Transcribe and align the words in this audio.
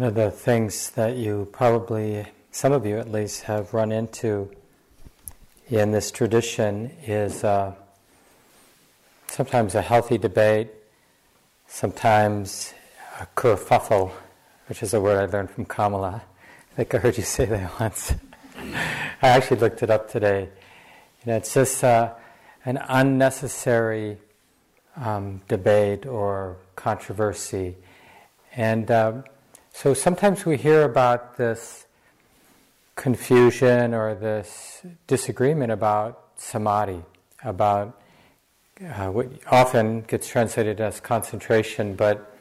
One 0.00 0.08
of 0.08 0.14
the 0.14 0.30
things 0.30 0.88
that 0.92 1.18
you 1.18 1.46
probably, 1.52 2.24
some 2.52 2.72
of 2.72 2.86
you 2.86 2.96
at 2.96 3.12
least, 3.12 3.42
have 3.42 3.74
run 3.74 3.92
into 3.92 4.50
in 5.68 5.92
this 5.92 6.10
tradition 6.10 6.90
is 7.06 7.44
uh, 7.44 7.74
sometimes 9.26 9.74
a 9.74 9.82
healthy 9.82 10.16
debate, 10.16 10.70
sometimes 11.66 12.72
a 13.20 13.26
kerfuffle, 13.36 14.10
which 14.70 14.82
is 14.82 14.94
a 14.94 15.00
word 15.02 15.18
I 15.18 15.30
learned 15.30 15.50
from 15.50 15.66
Kamala. 15.66 16.22
I 16.72 16.76
think 16.76 16.94
I 16.94 16.96
heard 16.96 17.18
you 17.18 17.22
say 17.22 17.44
that 17.44 17.78
once. 17.80 18.14
I 18.56 19.28
actually 19.28 19.60
looked 19.60 19.82
it 19.82 19.90
up 19.90 20.10
today. 20.10 20.48
You 21.24 21.32
know, 21.32 21.36
it's 21.36 21.52
just 21.52 21.84
uh, 21.84 22.14
an 22.64 22.78
unnecessary 22.88 24.16
um, 24.96 25.42
debate 25.46 26.06
or 26.06 26.56
controversy. 26.74 27.76
And 28.56 28.90
um, 28.90 29.24
so 29.72 29.94
sometimes 29.94 30.44
we 30.44 30.56
hear 30.56 30.82
about 30.82 31.36
this 31.36 31.86
confusion 32.96 33.94
or 33.94 34.14
this 34.14 34.82
disagreement 35.06 35.72
about 35.72 36.22
samadhi, 36.36 37.02
about 37.42 37.98
uh, 38.82 39.06
what 39.06 39.28
often 39.50 40.02
gets 40.02 40.28
translated 40.28 40.80
as 40.80 41.00
concentration, 41.00 41.94
but 41.94 42.34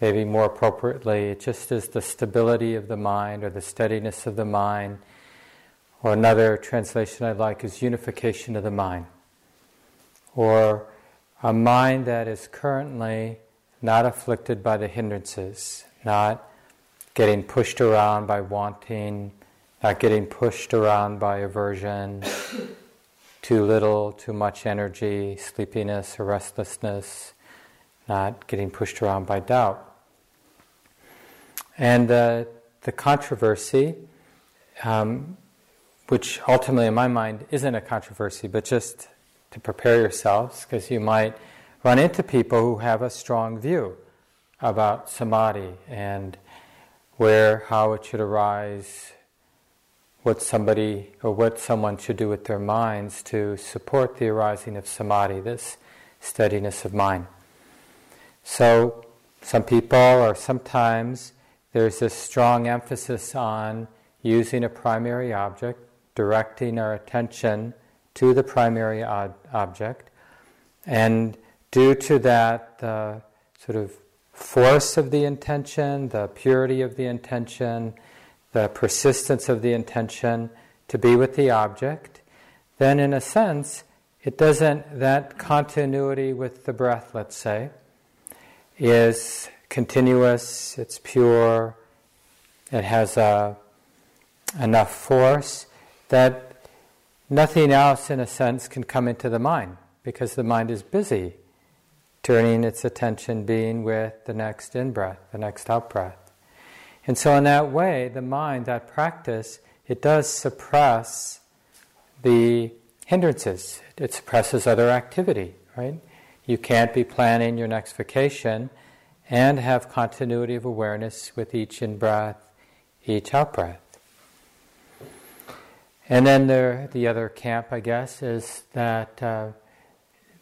maybe 0.00 0.24
more 0.24 0.44
appropriately, 0.44 1.30
it 1.30 1.40
just 1.40 1.72
is 1.72 1.88
the 1.88 2.02
stability 2.02 2.74
of 2.74 2.88
the 2.88 2.96
mind 2.96 3.42
or 3.42 3.50
the 3.50 3.60
steadiness 3.60 4.26
of 4.26 4.36
the 4.36 4.44
mind. 4.44 4.98
Or 6.02 6.12
another 6.12 6.56
translation 6.56 7.26
I 7.26 7.32
like 7.32 7.64
is 7.64 7.80
unification 7.80 8.56
of 8.56 8.62
the 8.62 8.70
mind. 8.70 9.06
Or 10.36 10.86
a 11.42 11.52
mind 11.52 12.06
that 12.06 12.28
is 12.28 12.48
currently 12.50 13.38
not 13.80 14.04
afflicted 14.04 14.62
by 14.62 14.76
the 14.76 14.88
hindrances, 14.88 15.84
not 16.04 16.48
getting 17.14 17.44
pushed 17.44 17.80
around 17.80 18.26
by 18.26 18.40
wanting, 18.40 19.30
not 19.82 20.00
getting 20.00 20.26
pushed 20.26 20.74
around 20.74 21.20
by 21.20 21.38
aversion, 21.38 22.24
too 23.42 23.64
little, 23.64 24.12
too 24.12 24.32
much 24.32 24.66
energy, 24.66 25.36
sleepiness 25.36 26.18
or 26.18 26.24
restlessness, 26.24 27.34
not 28.08 28.46
getting 28.48 28.70
pushed 28.70 29.00
around 29.00 29.26
by 29.26 29.38
doubt. 29.38 29.94
And 31.78 32.10
uh, 32.10 32.44
the 32.82 32.92
controversy, 32.92 33.94
um, 34.82 35.36
which 36.08 36.40
ultimately 36.48 36.86
in 36.86 36.94
my 36.94 37.08
mind 37.08 37.44
isn't 37.50 37.74
a 37.74 37.80
controversy, 37.80 38.48
but 38.48 38.64
just 38.64 39.08
to 39.52 39.60
prepare 39.60 40.00
yourselves, 40.00 40.64
because 40.64 40.90
you 40.90 41.00
might 41.00 41.36
run 41.84 41.98
into 41.98 42.22
people 42.22 42.60
who 42.60 42.78
have 42.78 43.02
a 43.02 43.10
strong 43.10 43.58
view 43.58 43.96
about 44.60 45.08
samadhi 45.08 45.74
and 45.88 46.36
where, 47.16 47.64
how 47.68 47.92
it 47.92 48.04
should 48.04 48.20
arise, 48.20 49.12
what 50.22 50.40
somebody 50.42 51.12
or 51.22 51.32
what 51.32 51.58
someone 51.58 51.96
should 51.96 52.16
do 52.16 52.28
with 52.28 52.46
their 52.46 52.58
minds 52.58 53.22
to 53.22 53.56
support 53.56 54.16
the 54.16 54.28
arising 54.28 54.76
of 54.76 54.86
samadhi, 54.86 55.40
this 55.40 55.76
steadiness 56.20 56.84
of 56.84 56.94
mind. 56.94 57.26
So, 58.42 59.04
some 59.42 59.62
people, 59.62 59.98
or 59.98 60.34
sometimes, 60.34 61.32
there's 61.72 61.98
this 61.98 62.14
strong 62.14 62.66
emphasis 62.66 63.34
on 63.34 63.88
using 64.22 64.64
a 64.64 64.68
primary 64.68 65.32
object, 65.32 65.80
directing 66.14 66.78
our 66.78 66.94
attention 66.94 67.74
to 68.14 68.32
the 68.32 68.42
primary 68.42 69.04
ob- 69.04 69.36
object, 69.52 70.08
and 70.86 71.36
due 71.70 71.94
to 71.94 72.18
that, 72.20 72.78
the 72.78 73.20
sort 73.58 73.76
of 73.76 73.92
force 74.34 74.96
of 74.96 75.10
the 75.10 75.24
intention, 75.24 76.08
the 76.08 76.26
purity 76.26 76.82
of 76.82 76.96
the 76.96 77.06
intention, 77.06 77.94
the 78.52 78.68
persistence 78.68 79.48
of 79.48 79.62
the 79.62 79.72
intention 79.72 80.50
to 80.88 80.98
be 80.98 81.16
with 81.16 81.36
the 81.36 81.50
object, 81.50 82.20
then 82.78 82.98
in 82.98 83.14
a 83.14 83.20
sense, 83.20 83.84
it 84.22 84.36
doesn't, 84.36 84.98
that 84.98 85.38
continuity 85.38 86.32
with 86.32 86.64
the 86.64 86.72
breath, 86.72 87.14
let's 87.14 87.36
say, 87.36 87.70
is 88.78 89.48
continuous, 89.68 90.76
it's 90.78 90.98
pure, 91.02 91.76
it 92.72 92.84
has 92.84 93.16
a, 93.16 93.56
enough 94.60 94.92
force 94.92 95.66
that 96.08 96.68
nothing 97.30 97.70
else, 97.70 98.10
in 98.10 98.18
a 98.18 98.26
sense, 98.26 98.66
can 98.66 98.82
come 98.82 99.06
into 99.06 99.28
the 99.28 99.38
mind 99.38 99.76
because 100.02 100.34
the 100.34 100.44
mind 100.44 100.70
is 100.70 100.82
busy 100.82 101.34
turning 102.24 102.64
its 102.64 102.84
attention, 102.84 103.44
being 103.44 103.84
with 103.84 104.24
the 104.24 104.34
next 104.34 104.74
in 104.74 104.90
breath, 104.92 105.18
the 105.30 105.38
next 105.38 105.70
out 105.70 105.88
breath. 105.90 106.32
And 107.06 107.16
so, 107.16 107.36
in 107.36 107.44
that 107.44 107.70
way, 107.70 108.08
the 108.08 108.22
mind, 108.22 108.64
that 108.64 108.88
practice, 108.88 109.60
it 109.86 110.00
does 110.00 110.28
suppress 110.28 111.40
the 112.22 112.72
hindrances. 113.06 113.82
It 113.98 114.14
suppresses 114.14 114.66
other 114.66 114.88
activity, 114.88 115.54
right? 115.76 116.00
You 116.46 116.56
can't 116.56 116.94
be 116.94 117.04
planning 117.04 117.58
your 117.58 117.68
next 117.68 117.92
vacation 117.92 118.70
and 119.28 119.60
have 119.60 119.90
continuity 119.90 120.54
of 120.54 120.64
awareness 120.64 121.36
with 121.36 121.54
each 121.54 121.82
in 121.82 121.98
breath, 121.98 122.42
each 123.04 123.34
out 123.34 123.52
breath. 123.52 123.80
And 126.08 126.26
then 126.26 126.46
there, 126.46 126.88
the 126.92 127.06
other 127.06 127.28
camp, 127.28 127.68
I 127.70 127.80
guess, 127.80 128.22
is 128.22 128.64
that 128.72 129.22
uh, 129.22 129.48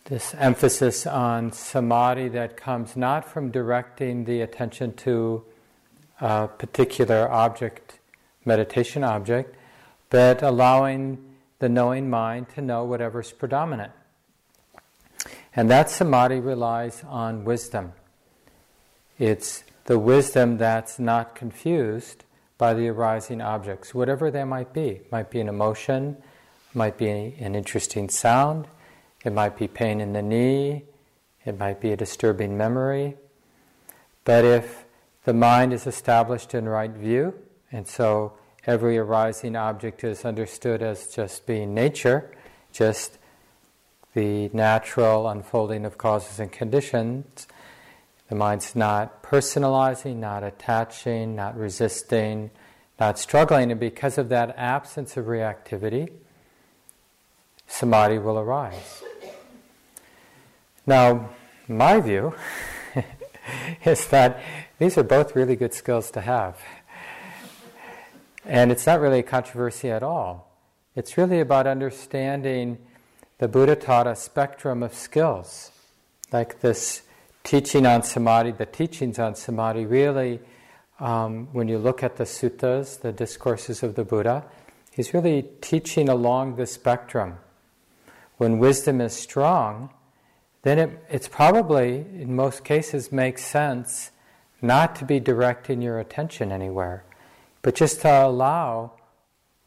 this 0.04 0.34
emphasis 0.34 1.06
on 1.06 1.52
samadhi 1.52 2.28
that 2.28 2.56
comes 2.56 2.96
not 2.96 3.28
from 3.28 3.50
directing 3.50 4.24
the 4.24 4.40
attention 4.40 4.92
to 4.94 5.44
a 6.20 6.48
particular 6.48 7.30
object, 7.30 8.00
meditation 8.44 9.04
object, 9.04 9.56
but 10.10 10.42
allowing 10.42 11.18
the 11.60 11.68
knowing 11.68 12.10
mind 12.10 12.48
to 12.54 12.60
know 12.60 12.84
whatever's 12.84 13.30
predominant. 13.32 13.92
And 15.54 15.70
that 15.70 15.88
samadhi 15.88 16.40
relies 16.40 17.04
on 17.06 17.44
wisdom. 17.44 17.92
It's 19.19 19.62
the 19.84 19.98
wisdom 19.98 20.58
that's 20.58 20.98
not 20.98 21.34
confused 21.34 22.24
by 22.58 22.74
the 22.74 22.88
arising 22.88 23.40
objects, 23.40 23.94
whatever 23.94 24.30
they 24.30 24.44
might 24.44 24.72
be. 24.72 25.00
Might 25.10 25.30
be 25.30 25.40
an 25.40 25.48
emotion, 25.48 26.16
might 26.74 26.96
be 26.96 27.08
an 27.08 27.54
interesting 27.54 28.08
sound, 28.08 28.66
it 29.25 29.33
might 29.33 29.56
be 29.56 29.69
pain 29.69 30.00
in 30.00 30.12
the 30.12 30.22
knee, 30.22 30.84
it 31.44 31.59
might 31.59 31.81
be 31.81 31.93
a 31.93 31.97
disturbing 31.97 32.56
memory. 32.56 33.16
But 34.25 34.44
if 34.44 34.84
the 35.25 35.34
mind 35.34 35.72
is 35.72 35.87
established 35.87 36.55
in 36.55 36.69
right 36.69 36.91
view, 36.91 37.34
and 37.71 37.87
so 37.87 38.32
every 38.66 38.99
arising 38.99 39.56
object 39.56 40.05
is 40.05 40.25
understood 40.25 40.82
as 40.82 41.09
just 41.09 41.47
being 41.47 41.75
nature, 41.75 42.31
just 42.72 43.19
the 44.15 44.50
natural 44.53 45.28
unfolding 45.28 45.84
of 45.84 45.99
causes 45.99 46.38
and 46.38 46.53
conditions, 46.53 47.47
the 48.28 48.34
mind's 48.34 48.77
not 48.77 49.22
personalizing, 49.22 50.16
not 50.16 50.43
attaching, 50.43 51.34
not 51.34 51.56
resisting, 51.56 52.50
not 53.00 53.19
struggling, 53.19 53.71
and 53.71 53.81
because 53.81 54.19
of 54.19 54.28
that 54.28 54.55
absence 54.56 55.16
of 55.16 55.27
reactivity, 55.27 56.11
samadhi 57.66 58.19
will 58.19 58.38
arise. 58.38 59.03
Now, 60.87 61.31
my 61.69 62.00
view 62.00 62.34
is 63.84 64.06
that 64.09 64.43
these 64.78 64.98
are 64.98 65.04
both 65.04 65.37
really 65.37 65.54
good 65.54 65.75
skills 65.75 66.10
to 66.12 66.20
have. 66.20 66.59
And 68.44 68.72
it's 68.72 68.84
not 68.84 69.00
really 69.00 69.20
a 69.20 69.22
controversy 69.22 69.91
at 69.91 70.03
all. 70.03 70.50
It's 70.97 71.16
really 71.16 71.38
about 71.38 71.69
understanding 71.69 72.78
the 73.38 73.47
Buddha 73.47 73.76
taught 73.76 74.09
a 74.09 74.16
spectrum 74.16 74.82
of 74.82 74.93
skills. 74.93 75.70
Like 76.32 76.60
this 76.60 77.03
teaching 77.44 77.87
on 77.87 78.03
samadhi, 78.03 78.50
the 78.50 78.66
teachings 78.66 79.20
on 79.20 79.37
samadhi 79.37 79.87
really, 79.87 80.40
um, 80.99 81.46
when 81.52 81.69
you 81.69 81.79
look 81.79 82.02
at 82.02 82.17
the 82.17 82.25
suttas, 82.25 83.00
the 83.00 83.12
discourses 83.12 83.84
of 83.84 83.94
the 83.94 84.05
Buddha, 84.05 84.44
he's 84.90 85.14
really 85.14 85.46
teaching 85.61 86.08
along 86.08 86.56
the 86.56 86.67
spectrum. 86.67 87.37
When 88.37 88.58
wisdom 88.58 89.00
is 89.00 89.12
strong, 89.12 89.90
then 90.62 90.79
it, 90.79 91.05
it's 91.11 91.29
probably, 91.29 91.97
in 91.97 92.35
most 92.35 92.64
cases, 92.64 93.12
makes 93.12 93.44
sense 93.44 94.11
not 94.61 94.94
to 94.97 95.05
be 95.05 95.19
directing 95.19 95.82
your 95.82 95.99
attention 95.99 96.53
anywhere, 96.53 97.05
but 97.62 97.75
just 97.75 98.00
to 98.03 98.26
allow 98.26 98.93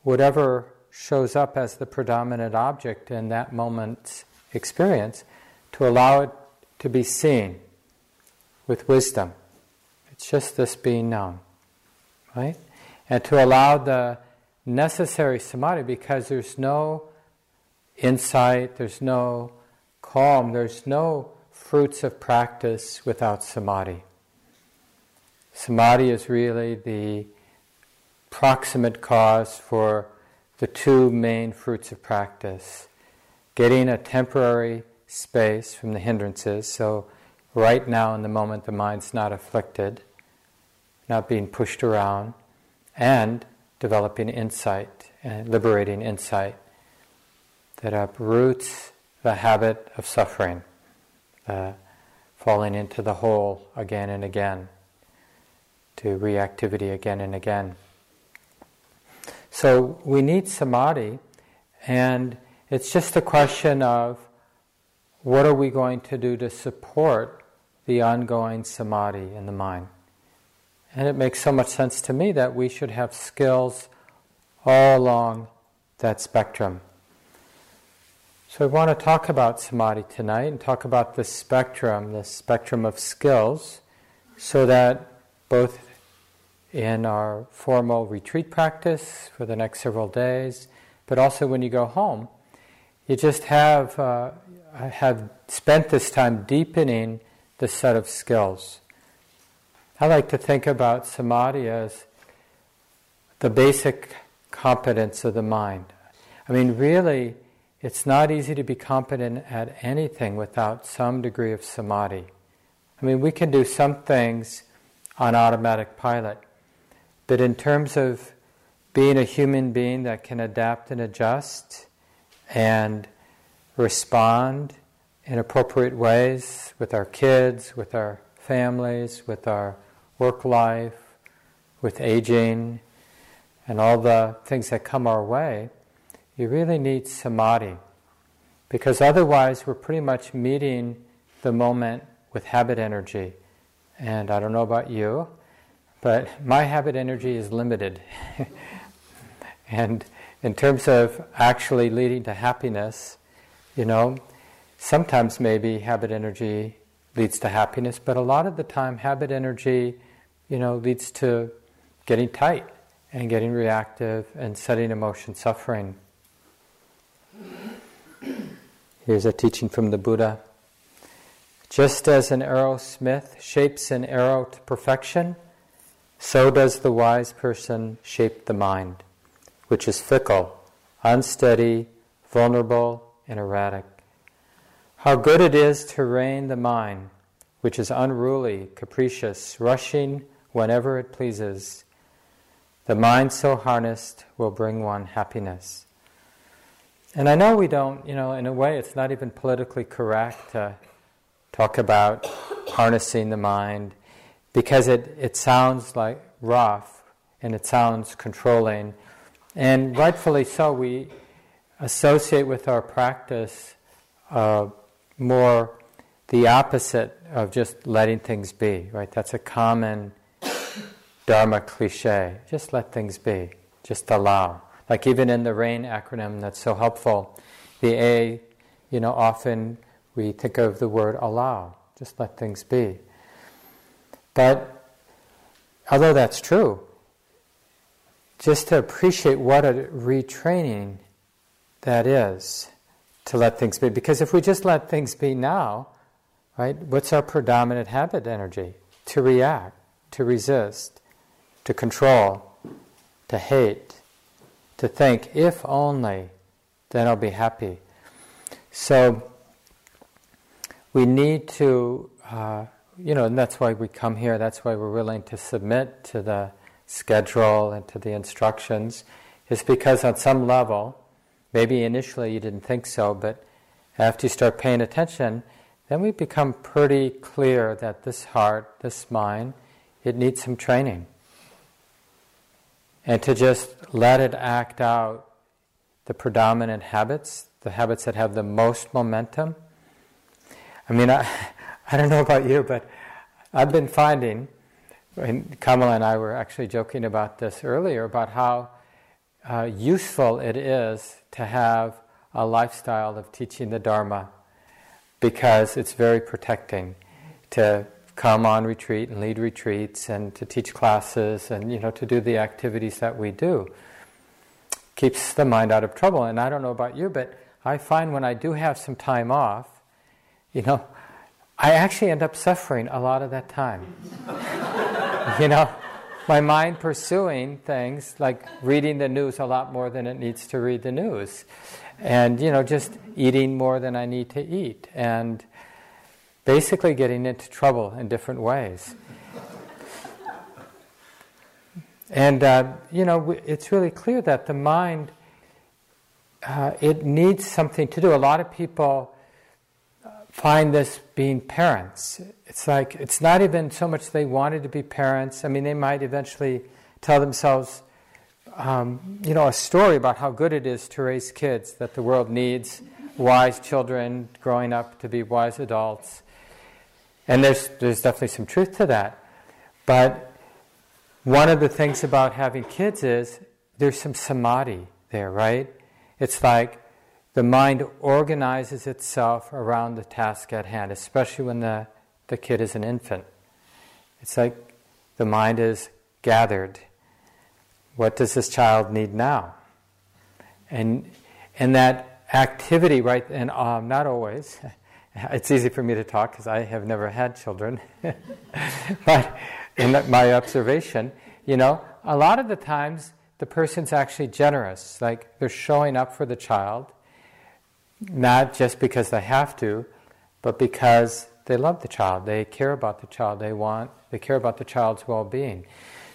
whatever 0.04 0.68
shows 0.90 1.36
up 1.36 1.58
as 1.58 1.76
the 1.76 1.86
predominant 1.86 2.56
object 2.56 3.12
in 3.12 3.28
that 3.28 3.52
moment's 3.52 4.24
experience, 4.54 5.26
to 5.74 5.86
allow 5.86 6.22
it 6.22 6.30
to 6.80 6.88
be 6.88 7.04
seen 7.04 7.60
with 8.68 8.88
wisdom. 8.88 9.34
It's 10.12 10.30
just 10.30 10.56
this 10.56 10.78
being 10.78 11.10
known, 11.10 11.40
right? 12.34 12.56
And 13.10 13.22
to 13.26 13.44
allow 13.44 13.78
the 13.78 14.18
necessary 14.66 15.40
samadhi 15.40 15.84
because 15.84 16.30
there's 16.30 16.58
no 16.58 17.04
insight, 17.98 18.78
there's 18.78 19.02
no 19.02 19.52
calm, 20.16 20.54
there's 20.54 20.88
no 20.88 21.30
fruits 21.52 22.02
of 22.02 22.22
practice 22.22 23.06
without 23.06 23.44
samadhi. 23.44 24.02
samadhi 25.52 26.10
is 26.10 26.30
really 26.30 26.74
the 26.74 27.28
proximate 28.30 29.02
cause 29.02 29.58
for 29.58 30.08
the 30.60 30.68
two 30.68 31.10
main 31.10 31.52
fruits 31.52 31.92
of 31.92 32.02
practice 32.02 32.88
getting 33.56 33.90
a 33.90 33.98
temporary 33.98 34.84
space 35.06 35.74
from 35.74 35.92
the 35.92 36.00
hindrances. 36.00 36.66
So, 36.66 37.08
right 37.54 37.86
now 37.86 38.16
in 38.16 38.22
the 38.22 38.30
moment, 38.30 38.64
the 38.64 38.72
mind's 38.72 39.14
not 39.14 39.34
afflicted, 39.34 40.02
not 41.10 41.28
being 41.28 41.46
pushed 41.46 41.84
around, 41.84 42.36
and 42.96 43.46
developing 43.82 44.30
insight 44.30 45.12
and 45.22 45.50
liberating 45.50 46.02
insight 46.02 46.56
that 47.82 47.94
uproots 47.94 48.94
the 49.26 49.34
habit 49.34 49.92
of 49.98 50.06
suffering, 50.06 50.62
uh, 51.48 51.72
falling 52.36 52.76
into 52.76 53.02
the 53.02 53.16
hole 53.16 53.68
again 53.76 54.08
and 54.08 54.24
again, 54.24 54.70
to 55.96 56.20
reactivity 56.20 56.94
again 56.94 57.20
and 57.20 57.34
again. 57.34 57.76
So 59.50 60.00
we 60.06 60.22
need 60.22 60.48
samadhi, 60.48 61.18
and 61.88 62.38
it's 62.70 62.94
just 62.94 63.16
a 63.16 63.22
question 63.22 63.82
of 63.82 64.20
what 65.24 65.48
are 65.48 65.56
we 65.56 65.72
going 65.72 66.02
to 66.02 66.20
do 66.20 66.38
to 66.38 66.48
support 66.48 67.44
the 67.88 68.04
ongoing 68.04 68.64
samadhi 68.64 69.36
in 69.36 69.48
the 69.48 69.52
mind. 69.52 69.88
And 70.96 71.08
it 71.08 71.14
makes 71.14 71.40
so 71.40 71.52
much 71.52 71.70
sense 71.70 72.00
to 72.02 72.14
me 72.14 72.32
that 72.34 72.54
we 72.54 72.70
should 72.70 72.92
have 72.92 73.12
skills 73.12 73.90
all 74.66 75.00
along 75.00 75.48
that 75.98 76.22
spectrum. 76.22 76.82
So 78.58 78.64
I 78.64 78.68
want 78.68 78.88
to 78.88 78.96
talk 78.96 79.28
about 79.28 79.60
samadhi 79.60 80.06
tonight 80.08 80.46
and 80.46 80.62
talk 80.62 80.86
about 80.86 81.16
the 81.16 81.26
spectrum, 81.26 82.14
the 82.14 82.24
spectrum 82.24 82.86
of 82.86 82.98
skills, 82.98 83.82
so 84.38 84.66
that 84.66 85.12
both 85.50 85.78
in 86.72 87.06
our 87.06 87.48
formal 87.52 88.06
retreat 88.06 88.52
practice 88.52 89.30
for 89.36 89.46
the 89.46 89.58
next 89.58 89.82
several 89.82 90.08
days, 90.08 90.70
but 91.06 91.20
also 91.20 91.48
when 91.48 91.64
you 91.64 91.70
go 91.70 91.86
home, 91.86 92.30
you 93.08 93.18
just 93.18 93.44
have 93.44 94.00
uh, 94.00 94.32
have 94.74 95.30
spent 95.50 95.90
this 95.90 96.10
time 96.10 96.44
deepening 96.44 97.20
the 97.58 97.68
set 97.68 97.98
of 97.98 98.08
skills. 98.08 98.80
I 100.00 100.08
like 100.08 100.30
to 100.30 100.38
think 100.38 100.66
about 100.66 101.06
samadhi 101.06 101.68
as 101.68 102.06
the 103.40 103.50
basic 103.50 104.16
competence 104.52 105.26
of 105.26 105.34
the 105.34 105.44
mind. 105.44 105.88
I 106.48 106.54
mean, 106.54 106.78
really 106.78 107.36
it's 107.82 108.06
not 108.06 108.32
easy 108.32 108.56
to 108.56 108.64
be 108.64 108.76
competent 108.76 109.46
at 109.50 109.78
anything 109.82 110.36
without 110.36 110.86
some 110.86 111.22
degree 111.22 111.52
of 111.52 111.64
samadhi. 111.64 112.26
I 113.02 113.06
mean, 113.06 113.20
we 113.20 113.32
can 113.32 113.52
do 113.52 113.64
some 113.66 114.04
things 114.04 114.64
on 115.18 115.36
automatic 115.36 115.98
pilot, 115.98 116.40
but 117.28 117.42
in 117.42 117.56
terms 117.56 117.98
of 117.98 118.34
being 118.94 119.18
a 119.18 119.24
human 119.24 119.72
being 119.74 120.04
that 120.04 120.24
can 120.24 120.40
adapt 120.40 120.90
and 120.90 121.02
adjust 121.02 121.88
and 122.54 123.08
respond 123.76 124.74
in 125.26 125.38
appropriate 125.38 125.96
ways 125.96 126.74
with 126.80 126.94
our 126.94 127.06
kids, 127.06 127.76
with 127.76 127.94
our 127.94 128.22
families, 128.36 129.28
with 129.28 129.48
our 129.48 129.76
work 130.18 130.46
life, 130.46 131.16
with 131.82 132.00
aging, 132.00 132.80
and 133.68 133.82
all 133.82 134.00
the 134.00 134.38
things 134.46 134.70
that 134.70 134.84
come 134.84 135.08
our 135.08 135.24
way, 135.24 135.70
you 136.38 136.48
really 136.48 136.78
need 136.78 137.08
samadhi. 137.08 137.78
Because 138.70 139.00
otherwise, 139.00 139.66
we're 139.66 139.76
pretty 139.76 140.02
much 140.02 140.34
meeting 140.34 141.04
the 141.42 141.52
moment 141.52 142.04
with 142.34 142.46
habit 142.46 142.80
energy. 142.80 143.34
And 144.00 144.30
I 144.30 144.40
don't 144.40 144.52
know 144.52 144.64
about 144.64 144.90
you, 144.90 145.28
but 146.02 146.46
my 146.46 146.64
habit 146.64 146.96
energy 146.96 147.36
is 147.36 147.52
limited. 147.52 148.02
and 149.70 150.04
in 150.44 150.54
terms 150.54 150.88
of 150.88 151.24
actually 151.36 151.90
leading 151.90 152.24
to 152.24 152.34
happiness, 152.34 153.18
you 153.76 153.86
know, 153.86 154.18
sometimes 154.78 155.40
maybe 155.40 155.80
habit 155.80 156.12
energy 156.12 156.78
leads 157.16 157.40
to 157.40 157.50
happiness, 157.50 158.00
but 158.04 158.18
a 158.18 158.22
lot 158.22 158.46
of 158.46 158.58
the 158.58 158.64
time, 158.64 158.98
habit 158.98 159.32
energy, 159.32 159.96
you 160.50 160.60
know, 160.60 160.76
leads 160.76 161.12
to 161.12 161.50
getting 162.06 162.30
tight 162.30 162.68
and 163.14 163.30
getting 163.30 163.52
reactive 163.52 164.28
and 164.36 164.58
setting 164.58 164.92
emotion 164.92 165.34
suffering. 165.34 165.96
Here's 169.06 169.26
a 169.26 169.34
teaching 169.34 169.70
from 169.70 169.92
the 169.92 169.98
Buddha. 169.98 170.40
Just 171.70 172.08
as 172.08 172.32
an 172.32 172.42
arrowsmith 172.42 173.40
shapes 173.40 173.92
an 173.92 174.06
arrow 174.06 174.46
to 174.46 174.60
perfection, 174.62 175.36
so 176.18 176.50
does 176.50 176.80
the 176.80 176.92
wise 176.92 177.34
person 177.34 177.98
shape 178.02 178.46
the 178.46 178.54
mind, 178.54 179.04
which 179.68 179.88
is 179.88 180.00
fickle, 180.00 180.58
unsteady, 181.04 181.88
vulnerable, 182.32 183.14
and 183.28 183.40
erratic. 183.40 183.86
How 184.98 185.16
good 185.16 185.42
it 185.42 185.54
is 185.54 185.86
to 185.86 186.04
rein 186.04 186.48
the 186.48 186.56
mind, 186.56 187.10
which 187.62 187.78
is 187.78 187.92
unruly, 187.92 188.70
capricious, 188.76 189.60
rushing 189.60 190.24
whenever 190.52 190.98
it 190.98 191.12
pleases. 191.12 191.84
The 192.86 192.96
mind 192.96 193.34
so 193.34 193.56
harnessed 193.56 194.26
will 194.38 194.52
bring 194.52 194.82
one 194.82 195.06
happiness. 195.06 195.85
And 197.18 197.30
I 197.30 197.36
know 197.36 197.56
we 197.56 197.70
don't, 197.70 198.06
you 198.06 198.14
know, 198.14 198.34
in 198.34 198.46
a 198.46 198.52
way 198.52 198.78
it's 198.78 198.94
not 198.94 199.10
even 199.10 199.30
politically 199.30 199.86
correct 199.86 200.52
to 200.52 200.76
talk 201.54 201.78
about 201.78 202.26
harnessing 202.68 203.30
the 203.30 203.38
mind 203.38 203.96
because 204.52 204.90
it, 204.90 205.16
it 205.18 205.38
sounds 205.38 205.96
like 205.96 206.22
rough 206.42 207.04
and 207.42 207.56
it 207.56 207.66
sounds 207.66 208.16
controlling. 208.16 208.94
And 209.56 209.98
rightfully 209.98 210.44
so, 210.44 210.74
we 210.74 211.08
associate 211.80 212.44
with 212.44 212.68
our 212.68 212.82
practice 212.82 213.76
uh, 214.30 214.68
more 215.18 215.80
the 216.28 216.48
opposite 216.48 217.18
of 217.32 217.50
just 217.50 217.88
letting 217.88 218.20
things 218.20 218.52
be, 218.52 218.90
right? 218.92 219.10
That's 219.10 219.34
a 219.34 219.40
common 219.40 220.12
Dharma 221.26 221.62
cliche. 221.62 222.40
Just 222.52 222.74
let 222.74 222.92
things 222.92 223.18
be, 223.18 223.52
just 223.84 224.12
allow. 224.12 224.65
Like 224.90 225.08
even 225.08 225.30
in 225.30 225.44
the 225.44 225.54
RAIN 225.54 225.84
acronym 225.84 226.42
that's 226.42 226.60
so 226.60 226.76
helpful, 226.76 227.40
the 227.82 227.94
A, 227.94 228.42
you 228.92 229.00
know, 229.00 229.14
often 229.14 229.78
we 230.16 230.32
think 230.32 230.58
of 230.58 230.80
the 230.80 230.88
word 230.88 231.18
allow, 231.20 231.76
just 231.98 232.20
let 232.20 232.38
things 232.38 232.64
be. 232.64 233.00
But 234.34 234.96
although 235.90 236.14
that's 236.14 236.40
true, 236.40 236.82
just 238.40 238.68
to 238.68 238.78
appreciate 238.78 239.40
what 239.40 239.66
a 239.66 239.74
retraining 239.74 240.98
that 241.82 242.06
is 242.06 242.70
to 243.26 243.38
let 243.38 243.58
things 243.58 243.80
be. 243.80 243.90
Because 243.90 244.22
if 244.22 244.34
we 244.34 244.42
just 244.42 244.66
let 244.66 244.90
things 244.90 245.16
be 245.16 245.34
now, 245.34 245.88
right, 246.58 246.78
what's 246.78 247.14
our 247.14 247.22
predominant 247.22 247.88
habit 247.88 248.28
energy? 248.28 248.76
To 249.08 249.22
react, 249.22 249.78
to 250.12 250.24
resist, 250.24 251.02
to 251.64 251.74
control, 251.74 252.52
to 253.30 253.38
hate, 253.38 254.02
to 254.78 254.88
think, 254.88 255.30
if 255.34 255.62
only, 255.66 256.30
then 256.90 257.08
I'll 257.08 257.16
be 257.16 257.30
happy. 257.30 257.78
So 258.72 259.32
we 260.94 261.06
need 261.06 261.48
to, 261.50 262.10
uh, 262.30 262.66
you 262.98 263.16
know, 263.16 263.26
and 263.26 263.38
that's 263.38 263.60
why 263.60 263.74
we 263.74 263.88
come 263.88 264.16
here, 264.18 264.38
that's 264.38 264.66
why 264.66 264.76
we're 264.76 264.92
willing 264.92 265.24
to 265.24 265.38
submit 265.38 266.04
to 266.06 266.22
the 266.22 266.52
schedule 266.86 267.72
and 267.72 267.88
to 267.88 268.00
the 268.00 268.12
instructions, 268.12 269.04
is 269.50 269.64
because 269.64 270.04
on 270.04 270.16
some 270.16 270.46
level, 270.48 270.98
maybe 271.54 271.84
initially 271.84 272.34
you 272.34 272.40
didn't 272.40 272.66
think 272.66 272.86
so, 272.86 273.14
but 273.14 273.44
after 273.98 274.26
you 274.26 274.30
start 274.30 274.58
paying 274.58 274.82
attention, 274.82 275.44
then 275.88 276.02
we 276.02 276.12
become 276.12 276.54
pretty 276.54 277.10
clear 277.10 277.76
that 277.76 278.04
this 278.04 278.26
heart, 278.26 278.76
this 278.82 279.10
mind, 279.10 279.54
it 280.04 280.16
needs 280.16 280.44
some 280.44 280.56
training 280.56 281.08
and 283.06 283.22
to 283.22 283.36
just 283.36 283.76
let 283.94 284.20
it 284.20 284.34
act 284.34 284.82
out 284.82 285.30
the 286.06 286.14
predominant 286.14 286.84
habits, 286.84 287.48
the 287.62 287.72
habits 287.72 288.06
that 288.06 288.16
have 288.16 288.36
the 288.36 288.44
most 288.44 288.94
momentum. 288.94 289.56
I 290.90 290.94
mean, 290.94 291.10
I, 291.10 291.28
I 291.92 291.98
don't 291.98 292.10
know 292.10 292.22
about 292.22 292.50
you, 292.50 292.64
but 292.64 292.88
I've 293.54 293.72
been 293.72 293.88
finding, 293.88 294.48
and 295.16 295.60
Kamala 295.60 295.96
and 295.96 296.04
I 296.04 296.18
were 296.18 296.34
actually 296.34 296.68
joking 296.68 297.06
about 297.06 297.40
this 297.40 297.64
earlier, 297.64 298.04
about 298.04 298.30
how 298.30 298.70
uh, 299.48 299.70
useful 299.76 300.40
it 300.40 300.58
is 300.58 301.18
to 301.32 301.46
have 301.46 301.96
a 302.34 302.46
lifestyle 302.46 303.18
of 303.18 303.32
teaching 303.32 303.70
the 303.70 303.80
Dharma 303.80 304.30
because 305.20 305.78
it's 305.78 305.94
very 305.94 306.20
protecting 306.20 306.96
to 307.52 307.88
come 308.16 308.46
on 308.46 308.66
retreat 308.66 309.10
and 309.10 309.20
lead 309.20 309.38
retreats 309.38 310.10
and 310.10 310.34
to 310.36 310.46
teach 310.46 310.74
classes 310.74 311.52
and 311.52 311.72
you 311.72 311.80
know 311.80 311.92
to 311.92 312.06
do 312.06 312.20
the 312.20 312.38
activities 312.38 313.00
that 313.00 313.18
we 313.18 313.32
do 313.32 313.68
keeps 314.96 315.34
the 315.34 315.46
mind 315.46 315.72
out 315.72 315.84
of 315.84 315.94
trouble 315.94 316.24
and 316.24 316.40
i 316.40 316.50
don't 316.50 316.62
know 316.62 316.72
about 316.72 316.96
you 316.96 317.10
but 317.10 317.38
i 317.66 317.78
find 317.78 318.14
when 318.14 318.24
i 318.24 318.34
do 318.34 318.54
have 318.54 318.78
some 318.78 318.96
time 318.96 319.32
off 319.32 319.68
you 320.54 320.62
know 320.62 320.84
i 321.58 321.72
actually 321.72 322.10
end 322.10 322.24
up 322.24 322.36
suffering 322.36 322.88
a 322.88 323.00
lot 323.00 323.22
of 323.22 323.32
that 323.32 323.50
time 323.50 323.94
you 325.40 325.48
know, 325.48 325.70
my 326.28 326.40
mind 326.40 326.80
pursuing 326.80 327.58
things 327.58 328.16
like 328.20 328.46
reading 328.62 329.00
the 329.00 329.10
news 329.10 329.40
a 329.40 329.46
lot 329.46 329.74
more 329.74 329.90
than 329.90 330.08
it 330.08 330.16
needs 330.16 330.48
to 330.48 330.60
read 330.60 330.84
the 330.84 330.92
news. 330.92 331.46
And, 332.00 332.40
you 332.40 332.52
know, 332.52 332.64
just 332.64 332.94
eating 333.16 333.58
more 333.58 333.80
than 333.80 333.96
I 333.96 334.06
need 334.06 334.30
to 334.32 334.46
eat. 334.46 334.88
And 334.94 335.44
basically 336.46 336.94
getting 336.94 337.26
into 337.26 337.50
trouble 337.50 337.94
in 338.00 338.08
different 338.08 338.40
ways. 338.40 338.96
And, 342.10 342.44
uh, 342.44 342.74
you 342.92 343.04
know, 343.04 343.32
it's 343.32 343.72
really 343.72 343.90
clear 343.90 344.22
that 344.22 344.46
the 344.46 344.54
mind, 344.54 345.12
uh, 346.48 346.74
it 346.80 347.04
needs 347.04 347.46
something 347.46 347.88
to 347.90 348.00
do. 348.00 348.14
A 348.14 348.16
lot 348.16 348.40
of 348.40 348.52
people 348.52 349.14
find 350.32 350.74
this 350.74 351.00
being 351.16 351.42
parents. 351.42 352.22
It's 352.46 352.68
like, 352.68 352.96
it's 352.96 353.22
not 353.22 353.42
even 353.42 353.72
so 353.72 353.88
much 353.88 354.12
they 354.12 354.26
wanted 354.26 354.62
to 354.64 354.70
be 354.70 354.84
parents. 354.84 355.44
I 355.44 355.48
mean, 355.48 355.64
they 355.64 355.74
might 355.74 356.04
eventually 356.04 356.62
tell 357.02 357.20
themselves, 357.20 357.82
um, 358.56 359.20
you 359.24 359.34
know, 359.34 359.48
a 359.48 359.54
story 359.54 359.96
about 359.96 360.18
how 360.18 360.30
good 360.30 360.54
it 360.54 360.68
is 360.68 360.88
to 360.90 361.02
raise 361.02 361.32
kids, 361.32 361.74
that 361.76 361.96
the 361.96 362.04
world 362.04 362.30
needs 362.30 362.82
wise 363.18 363.60
children 363.60 364.30
growing 364.42 364.74
up 364.74 365.00
to 365.00 365.10
be 365.10 365.24
wise 365.24 365.58
adults. 365.60 366.22
And 367.28 367.44
there's, 367.44 367.70
there's 367.80 368.02
definitely 368.02 368.30
some 368.30 368.46
truth 368.46 368.78
to 368.78 368.86
that. 368.88 369.24
But 369.86 370.32
one 371.24 371.50
of 371.50 371.60
the 371.60 371.70
things 371.70 372.04
about 372.04 372.34
having 372.34 372.64
kids 372.64 373.04
is 373.04 373.40
there's 373.78 374.00
some 374.00 374.14
samadhi 374.14 374.88
there, 375.10 375.32
right? 375.32 375.70
It's 376.20 376.44
like 376.44 376.82
the 377.34 377.44
mind 377.44 377.84
organizes 378.00 378.88
itself 378.88 379.52
around 379.52 379.96
the 379.96 380.04
task 380.04 380.54
at 380.54 380.66
hand, 380.66 380.92
especially 380.92 381.46
when 381.46 381.60
the, 381.60 381.88
the 382.28 382.38
kid 382.38 382.62
is 382.62 382.76
an 382.76 382.84
infant. 382.84 383.26
It's 384.22 384.38
like 384.38 384.56
the 385.18 385.26
mind 385.26 385.60
is 385.60 385.90
gathered. 386.22 386.80
What 387.96 388.16
does 388.16 388.34
this 388.34 388.50
child 388.50 388.92
need 388.92 389.14
now? 389.14 389.56
And, 390.70 391.10
and 391.60 391.76
that 391.76 392.22
activity, 392.34 393.02
right, 393.02 393.26
and 393.30 393.52
um, 393.52 393.88
not 393.88 394.08
always, 394.08 394.58
it's 395.32 395.50
easy 395.52 395.70
for 395.70 395.84
me 395.84 395.96
to 395.96 396.04
talk 396.04 396.32
because 396.32 396.48
I 396.48 396.64
have 396.64 396.86
never 396.86 397.10
had 397.10 397.36
children, 397.36 397.80
but 399.06 399.38
in 399.78 399.92
my 400.10 400.34
observation, 400.34 401.12
you 401.46 401.58
know, 401.58 401.82
a 402.04 402.18
lot 402.18 402.40
of 402.40 402.48
the 402.48 402.56
times 402.56 403.14
the 403.38 403.46
person's 403.46 403.94
actually 403.94 404.28
generous, 404.28 405.02
like 405.02 405.40
they're 405.40 405.50
showing 405.50 405.98
up 405.98 406.16
for 406.16 406.26
the 406.26 406.36
child 406.36 406.92
not 408.12 408.54
just 408.54 408.80
because 408.80 409.10
they 409.10 409.22
have 409.22 409.56
to, 409.58 409.86
but 410.42 410.60
because 410.60 411.28
they 411.46 411.58
love 411.58 411.82
the 411.82 411.88
child, 411.88 412.26
they 412.26 412.46
care 412.46 412.72
about 412.72 413.02
the 413.02 413.08
child, 413.08 413.40
they 413.40 413.54
want, 413.54 413.92
they 414.12 414.20
care 414.20 414.36
about 414.36 414.58
the 414.58 414.66
child's 414.66 415.08
well 415.08 415.24
being. 415.24 415.66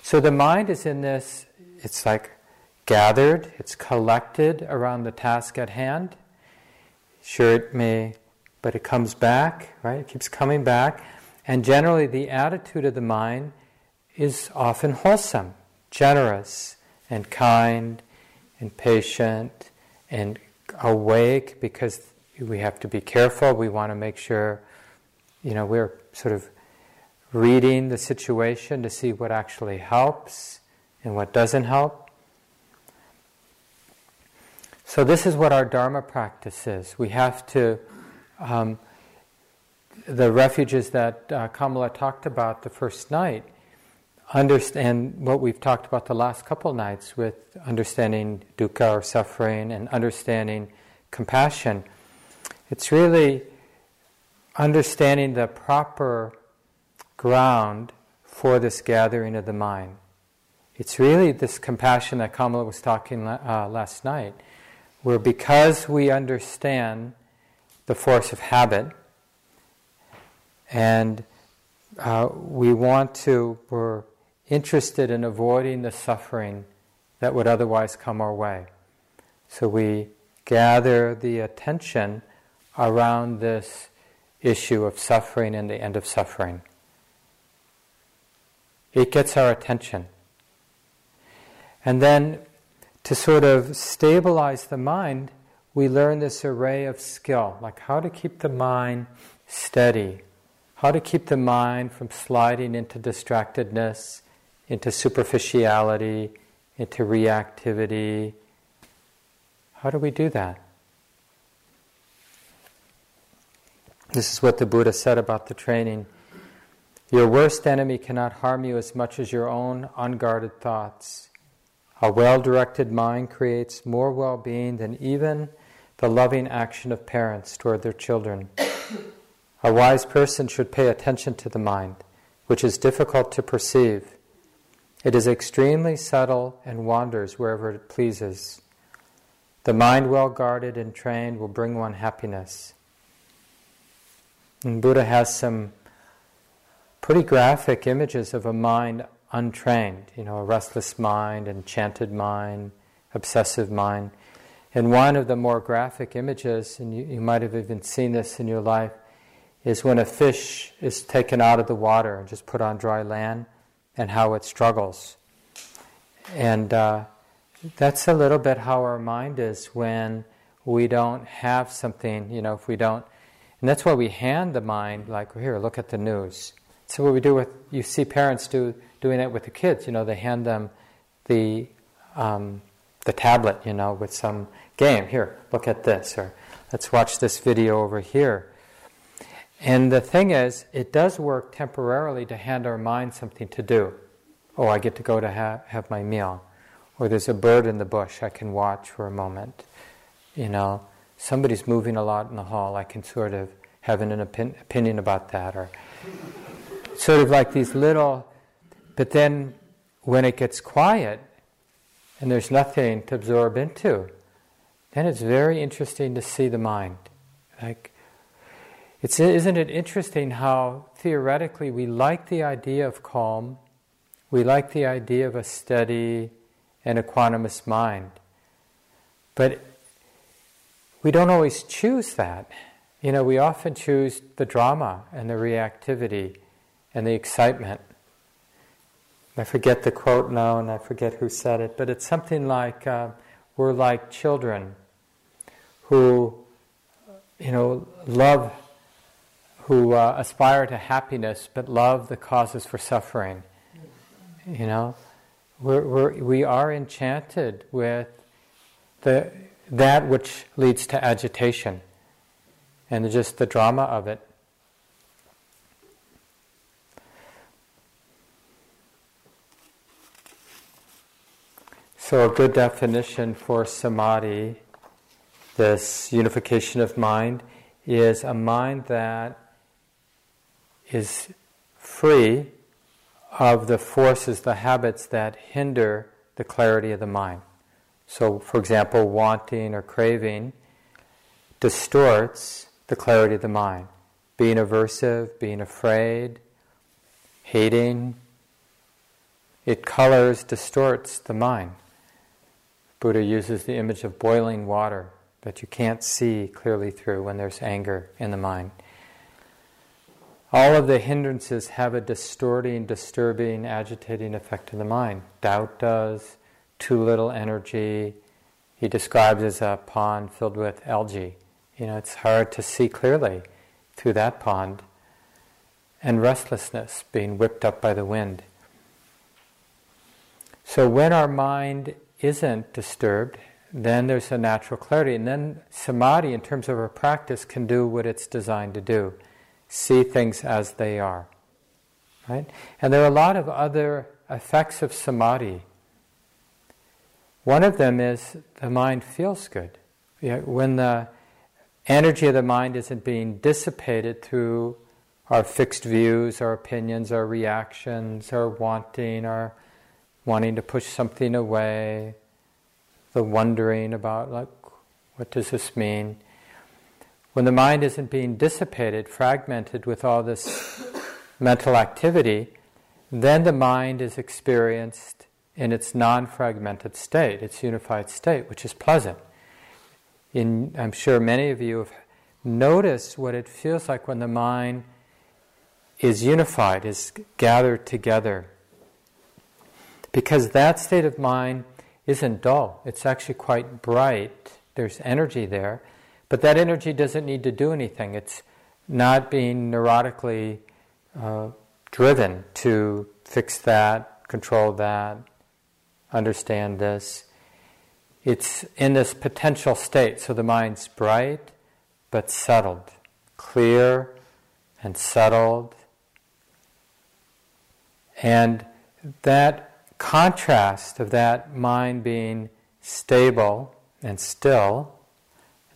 So 0.02 0.21
the 0.21 0.30
mind 0.30 0.71
is 0.71 0.87
in 0.87 1.00
this, 1.00 1.47
it's 1.78 2.04
like 2.04 2.30
gathered, 2.87 3.52
it's 3.59 3.75
collected 3.75 4.62
around 4.69 5.04
the 5.04 5.11
task 5.11 5.59
at 5.59 5.71
hand. 5.71 6.16
Sure, 7.23 7.54
it 7.54 7.75
may, 7.75 8.14
but 8.62 8.75
it 8.75 8.83
comes 8.85 9.14
back, 9.14 9.75
right? 9.83 10.00
It 10.00 10.09
keeps 10.09 10.29
coming 10.29 10.64
back. 10.64 11.05
And 11.47 11.64
generally, 11.64 12.07
the 12.07 12.31
attitude 12.31 12.85
of 12.85 12.95
the 12.95 13.00
mind 13.00 13.52
is 14.17 14.50
often 14.55 14.93
wholesome, 14.93 15.55
generous, 15.90 16.76
and 17.09 17.29
kind, 17.31 18.02
and 18.59 18.76
patient, 18.76 19.71
and 20.11 20.38
awake 20.81 21.61
because 21.61 22.07
we 22.38 22.59
have 22.59 22.79
to 22.81 22.88
be 22.88 23.00
careful. 23.00 23.55
We 23.55 23.69
want 23.69 23.90
to 23.90 23.95
make 23.95 24.17
sure, 24.17 24.61
you 25.43 25.55
know, 25.55 25.67
we're 25.67 25.99
sort 26.12 26.35
of 26.35 26.49
reading 27.33 27.88
the 27.88 27.99
situation 27.99 28.83
to 28.83 28.90
see 28.90 29.12
what 29.12 29.31
actually 29.31 29.79
helps 29.79 30.61
and 31.05 31.14
what 31.14 31.33
doesn't 31.33 31.64
help. 31.64 32.11
So, 34.85 35.05
this 35.05 35.25
is 35.25 35.37
what 35.37 35.52
our 35.52 35.64
Dharma 35.64 36.02
practice 36.02 36.67
is. 36.67 36.99
We 36.99 37.11
have 37.11 37.47
to, 37.49 37.79
um, 38.40 38.78
the 40.09 40.32
refuges 40.32 40.90
that 40.90 41.30
uh, 41.30 41.49
Kamala 41.49 41.90
talked 41.90 42.26
about 42.26 42.62
the 42.62 42.70
first 42.70 43.11
night, 43.11 43.44
understand 44.32 45.14
what 45.18 45.40
we've 45.40 45.61
talked 45.61 45.87
about 45.87 46.06
the 46.06 46.14
last 46.14 46.47
couple 46.47 46.73
nights 46.73 47.16
with 47.16 47.35
understanding 47.66 48.42
dukkha 48.56 48.99
or 48.99 49.02
suffering 49.02 49.73
and 49.73 49.88
understanding 49.88 50.68
compassion. 51.11 51.85
It's 52.70 52.90
really 52.92 53.42
understanding 54.56 55.35
the 55.35 55.47
proper 55.47 56.32
ground 57.16 57.92
for 58.25 58.59
this 58.59 58.80
gathering 58.80 59.35
of 59.37 59.47
the 59.47 59.52
mind. 59.52 59.97
It's 60.76 60.99
really 60.99 61.32
this 61.32 61.59
compassion 61.59 62.18
that 62.18 62.32
Kamala 62.32 62.64
was 62.64 62.80
talking 62.80 63.26
uh, 63.26 63.68
last 63.70 64.04
night, 64.04 64.35
where 65.02 65.18
because 65.18 65.88
we 65.88 66.11
understand 66.11 67.12
the 67.90 67.94
force 67.97 68.32
of 68.32 68.38
habit 68.38 68.87
and 70.70 71.25
uh, 71.99 72.28
we 72.32 72.73
want 72.73 73.12
to, 73.16 73.59
we're 73.68 74.04
interested 74.49 75.11
in 75.11 75.25
avoiding 75.25 75.82
the 75.82 75.90
suffering 75.90 76.64
that 77.18 77.35
would 77.35 77.49
otherwise 77.49 77.97
come 77.97 78.20
our 78.20 78.32
way. 78.32 78.66
So 79.49 79.66
we 79.66 80.06
gather 80.44 81.16
the 81.16 81.40
attention 81.40 82.23
around 82.78 83.40
this 83.40 83.88
issue 84.40 84.85
of 84.85 84.97
suffering 84.97 85.56
and 85.56 85.68
the 85.68 85.75
end 85.75 85.97
of 85.97 86.06
suffering. 86.06 86.62
It 88.92 89.11
gets 89.11 89.37
our 89.37 89.50
attention. 89.50 90.06
And 91.85 92.00
then 92.00 92.38
to 93.02 93.16
sort 93.16 93.42
of 93.42 93.75
stabilize 93.76 94.66
the 94.68 94.78
mind, 94.78 95.32
we 95.75 95.89
learn 95.89 96.19
this 96.19 96.45
array 96.45 96.85
of 96.85 97.00
skill, 97.00 97.57
like 97.61 97.81
how 97.81 98.00
to 98.00 98.11
keep 98.11 98.41
the 98.41 98.49
mind 98.49 99.07
steady, 99.47 100.21
how 100.77 100.91
to 100.91 101.00
keep 101.00 101.27
the 101.27 101.37
mind 101.37 101.93
from 101.93 102.11
sliding 102.11 102.75
into 102.75 102.99
distractedness, 102.99 104.23
into 104.69 104.91
superficiality, 104.91 106.31
into 106.77 107.05
reactivity. 107.05 108.33
How 109.75 109.91
do 109.91 109.99
we 109.99 110.11
do 110.11 110.29
that? 110.31 110.61
This 114.12 114.33
is 114.33 114.43
what 114.43 114.59
the 114.59 114.67
Buddha 114.67 114.93
said 114.93 115.19
about 115.19 115.47
the 115.47 115.55
training. 115.55 116.07
Your 117.12 117.29
worst 117.29 117.67
enemy 117.67 117.97
cannot 117.97 118.35
harm 118.35 118.65
you 118.65 118.77
as 118.77 118.95
much 118.95 119.21
as 119.21 119.31
your 119.31 119.49
own 119.49 119.89
unguarded 119.97 120.61
thoughts. 120.61 121.29
A 122.03 122.11
well 122.11 122.41
directed 122.41 122.91
mind 122.91 123.31
creates 123.31 123.87
more 123.87 124.11
well 124.11 124.37
being 124.37 124.79
than 124.79 124.97
even 125.03 125.50
the 126.00 126.09
loving 126.09 126.49
action 126.49 126.92
of 126.92 127.04
parents 127.04 127.59
toward 127.59 127.83
their 127.83 127.92
children. 127.92 128.49
A 129.62 129.71
wise 129.71 130.07
person 130.07 130.49
should 130.49 130.73
pay 130.73 130.88
attention 130.88 131.35
to 131.35 131.50
the 131.50 131.59
mind, 131.59 131.97
which 132.47 132.64
is 132.64 132.78
difficult 132.78 133.30
to 133.33 133.42
perceive. 133.42 134.14
It 135.04 135.14
is 135.14 135.26
extremely 135.26 135.97
subtle 135.97 136.59
and 136.64 136.87
wanders 136.87 137.38
wherever 137.38 137.71
it 137.71 137.90
pleases. 137.90 138.62
The 139.64 139.75
mind 139.75 140.11
well 140.11 140.30
guarded 140.30 140.78
and 140.78 140.95
trained 140.95 141.38
will 141.38 141.49
bring 141.49 141.75
one 141.75 141.92
happiness. 141.92 142.73
And 144.64 144.80
Buddha 144.80 145.04
has 145.04 145.35
some 145.35 145.75
pretty 147.02 147.23
graphic 147.23 147.87
images 147.87 148.33
of 148.33 148.47
a 148.47 148.54
mind 148.54 149.04
untrained, 149.33 150.07
you 150.16 150.25
know, 150.25 150.38
a 150.38 150.45
restless 150.45 150.99
mind, 150.99 151.47
enchanted 151.47 152.11
mind, 152.11 152.73
obsessive 153.14 153.71
mind. 153.71 154.12
And 154.75 154.91
one 154.91 155.17
of 155.17 155.27
the 155.27 155.37
more 155.37 155.61
graphic 155.61 156.15
images, 156.15 156.79
and 156.79 156.97
you, 156.97 157.05
you 157.05 157.21
might 157.21 157.43
have 157.43 157.55
even 157.55 157.83
seen 157.83 158.12
this 158.12 158.39
in 158.39 158.47
your 158.47 158.61
life, 158.61 158.93
is 159.65 159.85
when 159.85 159.99
a 159.99 160.05
fish 160.05 160.73
is 160.81 161.03
taken 161.03 161.41
out 161.41 161.61
of 161.61 161.67
the 161.67 161.75
water 161.75 162.19
and 162.19 162.29
just 162.29 162.47
put 162.47 162.61
on 162.61 162.77
dry 162.79 163.03
land 163.03 163.47
and 163.97 164.11
how 164.11 164.35
it 164.35 164.45
struggles. 164.45 165.17
And 166.35 166.73
uh, 166.73 167.05
that's 167.77 168.07
a 168.09 168.15
little 168.15 168.39
bit 168.39 168.59
how 168.59 168.83
our 168.83 168.99
mind 168.99 169.39
is 169.39 169.67
when 169.67 170.25
we 170.65 170.87
don't 170.87 171.27
have 171.27 171.71
something, 171.73 172.31
you 172.31 172.41
know, 172.41 172.55
if 172.55 172.69
we 172.69 172.77
don't. 172.77 173.05
And 173.61 173.69
that's 173.69 173.85
why 173.85 173.93
we 173.93 174.09
hand 174.09 174.55
the 174.55 174.61
mind, 174.61 175.09
like, 175.09 175.35
here, 175.35 175.59
look 175.59 175.79
at 175.79 175.89
the 175.89 175.99
news. 175.99 176.53
So 176.87 177.05
what 177.05 177.12
we 177.12 177.21
do 177.21 177.35
with, 177.35 177.49
you 177.71 177.83
see 177.83 178.05
parents 178.05 178.47
do 178.47 178.75
doing 179.00 179.19
that 179.19 179.33
with 179.33 179.45
the 179.45 179.50
kids, 179.50 179.87
you 179.87 179.93
know, 179.93 180.05
they 180.05 180.15
hand 180.15 180.47
them 180.47 180.71
the, 181.27 181.69
um, 182.17 182.62
the 183.04 183.12
tablet, 183.12 183.61
you 183.64 183.73
know, 183.73 183.92
with 183.92 184.12
some 184.12 184.49
game. 184.76 185.09
Here, 185.09 185.38
look 185.52 185.66
at 185.66 185.85
this, 185.85 186.16
or 186.19 186.35
let's 186.73 186.92
watch 186.92 187.19
this 187.19 187.38
video 187.38 187.80
over 187.80 188.00
here. 188.00 188.50
And 189.61 189.92
the 189.92 190.00
thing 190.00 190.30
is, 190.30 190.64
it 190.73 190.92
does 190.92 191.19
work 191.19 191.54
temporarily 191.54 192.25
to 192.26 192.37
hand 192.37 192.66
our 192.66 192.78
mind 192.78 193.12
something 193.14 193.49
to 193.49 193.62
do. 193.62 193.92
Oh, 194.57 194.69
I 194.69 194.78
get 194.78 194.97
to 194.97 195.02
go 195.02 195.21
to 195.21 195.30
have, 195.30 195.64
have 195.66 195.90
my 195.90 196.02
meal. 196.02 196.42
Or 196.99 197.09
there's 197.09 197.28
a 197.28 197.35
bird 197.35 197.66
in 197.66 197.78
the 197.78 197.85
bush 197.85 198.23
I 198.23 198.30
can 198.30 198.52
watch 198.52 198.90
for 198.90 199.07
a 199.07 199.11
moment. 199.11 199.64
You 200.35 200.49
know, 200.49 200.87
somebody's 201.16 201.66
moving 201.66 201.97
a 201.97 202.02
lot 202.02 202.30
in 202.30 202.37
the 202.37 202.45
hall, 202.45 202.76
I 202.76 202.85
can 202.85 203.02
sort 203.02 203.35
of 203.35 203.50
have 203.83 204.00
an 204.00 204.12
opin- 204.12 204.54
opinion 204.61 204.99
about 204.99 205.30
that. 205.33 205.57
Or 205.57 205.71
sort 206.95 207.21
of 207.21 207.30
like 207.30 207.52
these 207.52 207.75
little 207.75 208.26
But 208.97 209.12
then 209.12 209.54
when 210.02 210.25
it 210.25 210.37
gets 210.37 210.61
quiet 210.61 211.21
and 212.21 212.31
there's 212.31 212.50
nothing 212.50 213.03
to 213.05 213.15
absorb 213.15 213.57
into, 213.57 214.09
then 214.93 215.07
it's 215.07 215.23
very 215.23 215.62
interesting 215.62 216.15
to 216.15 216.23
see 216.23 216.49
the 216.49 216.59
mind. 216.59 216.99
Like, 217.62 217.93
it's, 219.03 219.19
isn't 219.19 219.57
it 219.57 219.71
interesting 219.71 220.33
how 220.33 220.87
theoretically 220.97 221.71
we 221.71 221.87
like 221.87 222.29
the 222.29 222.43
idea 222.43 222.87
of 222.87 223.03
calm, 223.03 223.57
we 224.31 224.45
like 224.45 224.73
the 224.73 224.85
idea 224.85 225.27
of 225.27 225.35
a 225.35 225.43
steady 225.43 226.31
and 226.85 226.99
equanimous 226.99 227.67
mind, 227.67 228.11
but 229.35 229.65
we 231.03 231.11
don't 231.11 231.31
always 231.31 231.62
choose 231.62 232.15
that. 232.15 232.50
You 233.00 233.12
know, 233.12 233.25
we 233.25 233.39
often 233.39 233.75
choose 233.75 234.21
the 234.37 234.45
drama 234.45 235.05
and 235.12 235.31
the 235.31 235.35
reactivity 235.35 236.37
and 236.93 237.07
the 237.07 237.15
excitement. 237.15 237.81
I 239.40 239.44
forget 239.44 239.85
the 239.85 239.90
quote 239.90 240.30
now 240.30 240.59
and 240.59 240.70
I 240.70 240.76
forget 240.76 241.14
who 241.14 241.30
said 241.30 241.62
it, 241.62 241.78
but 241.78 241.88
it's 241.88 242.06
something 242.06 242.47
like 242.47 242.87
uh, 242.87 243.09
we're 243.56 243.73
like 243.73 244.11
children 244.11 244.75
who, 245.85 246.35
you 247.38 247.50
know, 247.50 247.88
love, 248.06 248.52
who 249.62 249.94
uh, 249.94 250.16
aspire 250.18 250.66
to 250.66 250.76
happiness 250.76 251.49
but 251.54 251.70
love 251.70 252.09
the 252.09 252.18
causes 252.18 252.66
for 252.66 252.76
suffering. 252.76 253.42
You 254.47 254.66
know, 254.66 254.94
we're, 255.59 255.87
we're, 255.87 256.23
we 256.23 256.44
are 256.44 256.70
enchanted 256.70 257.64
with 257.73 258.09
the, 259.00 259.32
that 259.70 260.06
which 260.06 260.44
leads 260.59 260.87
to 260.88 261.02
agitation 261.02 261.80
and 262.90 263.11
just 263.11 263.38
the 263.38 263.47
drama 263.47 263.85
of 263.85 264.06
it. 264.06 264.20
So, 272.11 272.29
a 272.29 272.35
good 272.35 272.55
definition 272.55 273.35
for 273.35 273.64
samadhi, 273.64 274.57
this 275.57 276.12
unification 276.12 276.81
of 276.81 276.99
mind, 276.99 277.45
is 277.87 278.25
a 278.25 278.35
mind 278.35 278.87
that 278.87 279.38
is 280.90 281.29
free 281.76 282.49
of 283.38 283.69
the 283.69 283.79
forces, 283.79 284.40
the 284.40 284.57
habits 284.57 285.07
that 285.07 285.37
hinder 285.37 286.11
the 286.35 286.43
clarity 286.43 286.90
of 286.90 286.99
the 286.99 287.07
mind. 287.07 287.43
So, 288.09 288.40
for 288.40 288.59
example, 288.59 289.09
wanting 289.09 289.73
or 289.73 289.81
craving 289.81 290.52
distorts 291.61 292.67
the 292.88 292.97
clarity 292.97 293.37
of 293.37 293.43
the 293.43 293.49
mind. 293.49 293.87
Being 294.37 294.57
aversive, 294.57 295.38
being 295.38 295.61
afraid, 295.61 296.40
hating, 297.45 298.17
it 299.64 299.87
colors, 299.87 300.43
distorts 300.43 301.21
the 301.21 301.35
mind. 301.35 301.71
Buddha 303.00 303.23
uses 303.23 303.64
the 303.64 303.76
image 303.76 304.04
of 304.04 304.19
boiling 304.19 304.66
water 304.66 305.11
that 305.40 305.62
you 305.62 305.69
can't 305.69 306.04
see 306.04 306.50
clearly 306.52 306.90
through 306.90 307.23
when 307.23 307.38
there's 307.38 307.62
anger 307.62 308.11
in 308.19 308.30
the 308.30 308.37
mind. 308.37 308.71
All 310.52 310.75
of 310.75 310.87
the 310.87 310.99
hindrances 310.99 311.69
have 311.69 311.95
a 311.95 312.00
distorting, 312.00 312.85
disturbing, 312.85 313.64
agitating 313.64 314.35
effect 314.35 314.73
in 314.73 314.78
the 314.78 314.85
mind. 314.85 315.23
Doubt 315.40 315.78
does, 315.78 316.37
too 316.78 317.02
little 317.02 317.30
energy. 317.30 318.14
He 318.76 318.88
describes 318.88 319.42
as 319.42 319.62
a 319.62 319.78
pond 319.87 320.33
filled 320.33 320.57
with 320.57 320.87
algae. 320.87 321.37
You 321.78 321.87
know, 321.87 321.97
it's 321.97 322.16
hard 322.16 322.52
to 322.52 322.62
see 322.62 322.88
clearly 322.88 323.42
through 323.95 324.14
that 324.14 324.40
pond. 324.40 324.83
And 326.02 326.21
restlessness, 326.21 327.04
being 327.12 327.38
whipped 327.38 327.64
up 327.64 327.80
by 327.80 327.95
the 327.95 328.04
wind. 328.04 328.42
So 330.64 330.88
when 330.88 331.12
our 331.12 331.28
mind 331.28 331.95
isn't 332.21 332.73
disturbed, 332.73 333.39
then 333.73 334.06
there's 334.06 334.33
a 334.33 334.39
natural 334.39 334.78
clarity. 334.78 335.15
And 335.15 335.26
then 335.26 335.61
samadhi, 335.71 336.33
in 336.33 336.41
terms 336.41 336.69
of 336.69 336.78
our 336.78 336.89
practice, 336.89 337.45
can 337.45 337.67
do 337.67 337.87
what 337.87 338.06
it's 338.06 338.26
designed 338.26 338.75
to 338.75 338.80
do 338.80 339.15
see 339.73 340.02
things 340.02 340.45
as 340.45 340.73
they 340.73 340.99
are. 340.99 341.28
Right? 342.28 342.50
And 342.83 342.93
there 342.93 343.02
are 343.02 343.06
a 343.06 343.11
lot 343.11 343.37
of 343.37 343.49
other 343.49 344.09
effects 344.28 344.83
of 344.83 344.93
samadhi. 344.93 345.63
One 347.45 347.63
of 347.63 347.78
them 347.78 348.00
is 348.00 348.37
the 348.61 348.69
mind 348.69 349.04
feels 349.04 349.47
good. 349.49 349.78
When 350.21 350.76
the 350.76 351.09
energy 351.87 352.26
of 352.26 352.35
the 352.35 352.43
mind 352.43 352.76
isn't 352.76 353.04
being 353.04 353.39
dissipated 353.39 354.23
through 354.23 354.76
our 355.28 355.45
fixed 355.45 355.85
views, 355.85 356.41
our 356.41 356.52
opinions, 356.52 357.13
our 357.13 357.26
reactions, 357.26 358.33
our 358.33 358.49
wanting, 358.49 359.25
our 359.25 359.54
wanting 360.30 360.54
to 360.54 360.62
push 360.62 360.86
something 360.86 361.34
away, 361.34 362.14
the 363.14 363.23
wondering 363.23 363.93
about, 363.93 364.30
like, 364.30 364.47
what 365.16 365.28
does 365.32 365.50
this 365.50 365.76
mean? 365.76 366.16
When 367.32 367.47
the 367.47 367.50
mind 367.50 367.82
isn't 367.82 368.10
being 368.10 368.36
dissipated, 368.36 369.08
fragmented 369.08 369.86
with 369.86 370.04
all 370.04 370.23
this 370.23 370.84
mental 371.40 371.75
activity, 371.75 372.54
then 373.10 373.43
the 373.43 373.52
mind 373.52 374.00
is 374.00 374.19
experienced 374.19 375.26
in 375.56 375.73
its 375.73 375.97
non 375.97 376.28
fragmented 376.28 376.95
state, 376.95 377.43
its 377.43 377.64
unified 377.64 378.08
state, 378.08 378.49
which 378.49 378.64
is 378.64 378.73
pleasant. 378.73 379.19
In, 380.32 380.73
I'm 380.78 380.93
sure 380.93 381.19
many 381.19 381.50
of 381.50 381.60
you 381.60 381.78
have 381.78 381.93
noticed 382.45 383.19
what 383.19 383.34
it 383.34 383.49
feels 383.49 383.88
like 383.88 384.06
when 384.06 384.21
the 384.21 384.28
mind 384.28 384.84
is 385.99 386.23
unified, 386.23 386.84
is 386.84 387.12
gathered 387.36 387.84
together 387.84 388.47
because 390.12 390.50
that 390.50 390.78
state 390.78 391.04
of 391.04 391.18
mind 391.18 391.64
isn't 392.06 392.42
dull, 392.42 392.82
it's 392.84 393.06
actually 393.06 393.34
quite 393.34 393.82
bright. 393.82 394.52
There's 394.75 395.00
energy 395.04 395.46
there, 395.46 395.82
but 396.28 396.40
that 396.42 396.56
energy 396.56 396.92
doesn't 396.92 397.25
need 397.25 397.42
to 397.42 397.52
do 397.52 397.73
anything. 397.73 398.14
It's 398.14 398.42
not 398.88 399.30
being 399.30 399.70
neurotically 399.70 400.58
uh, 401.20 401.50
driven 401.90 402.44
to 402.54 403.08
fix 403.25 403.58
that, 403.58 404.28
control 404.28 404.73
that, 404.73 405.18
understand 406.12 406.78
this. 406.78 407.25
It's 408.25 408.64
in 408.76 408.94
this 408.94 409.14
potential 409.14 409.75
state, 409.75 410.20
so 410.20 410.34
the 410.34 410.42
mind's 410.42 410.88
bright 410.88 411.52
but 412.10 412.30
settled, 412.30 412.90
clear 413.36 414.14
and 414.82 414.96
settled. 414.96 415.75
And 418.23 418.66
that 419.23 419.70
contrast 420.00 420.99
of 420.99 421.10
that 421.10 421.54
mind 421.54 422.02
being 422.02 422.49
stable 422.80 423.73
and 424.02 424.19
still, 424.19 424.93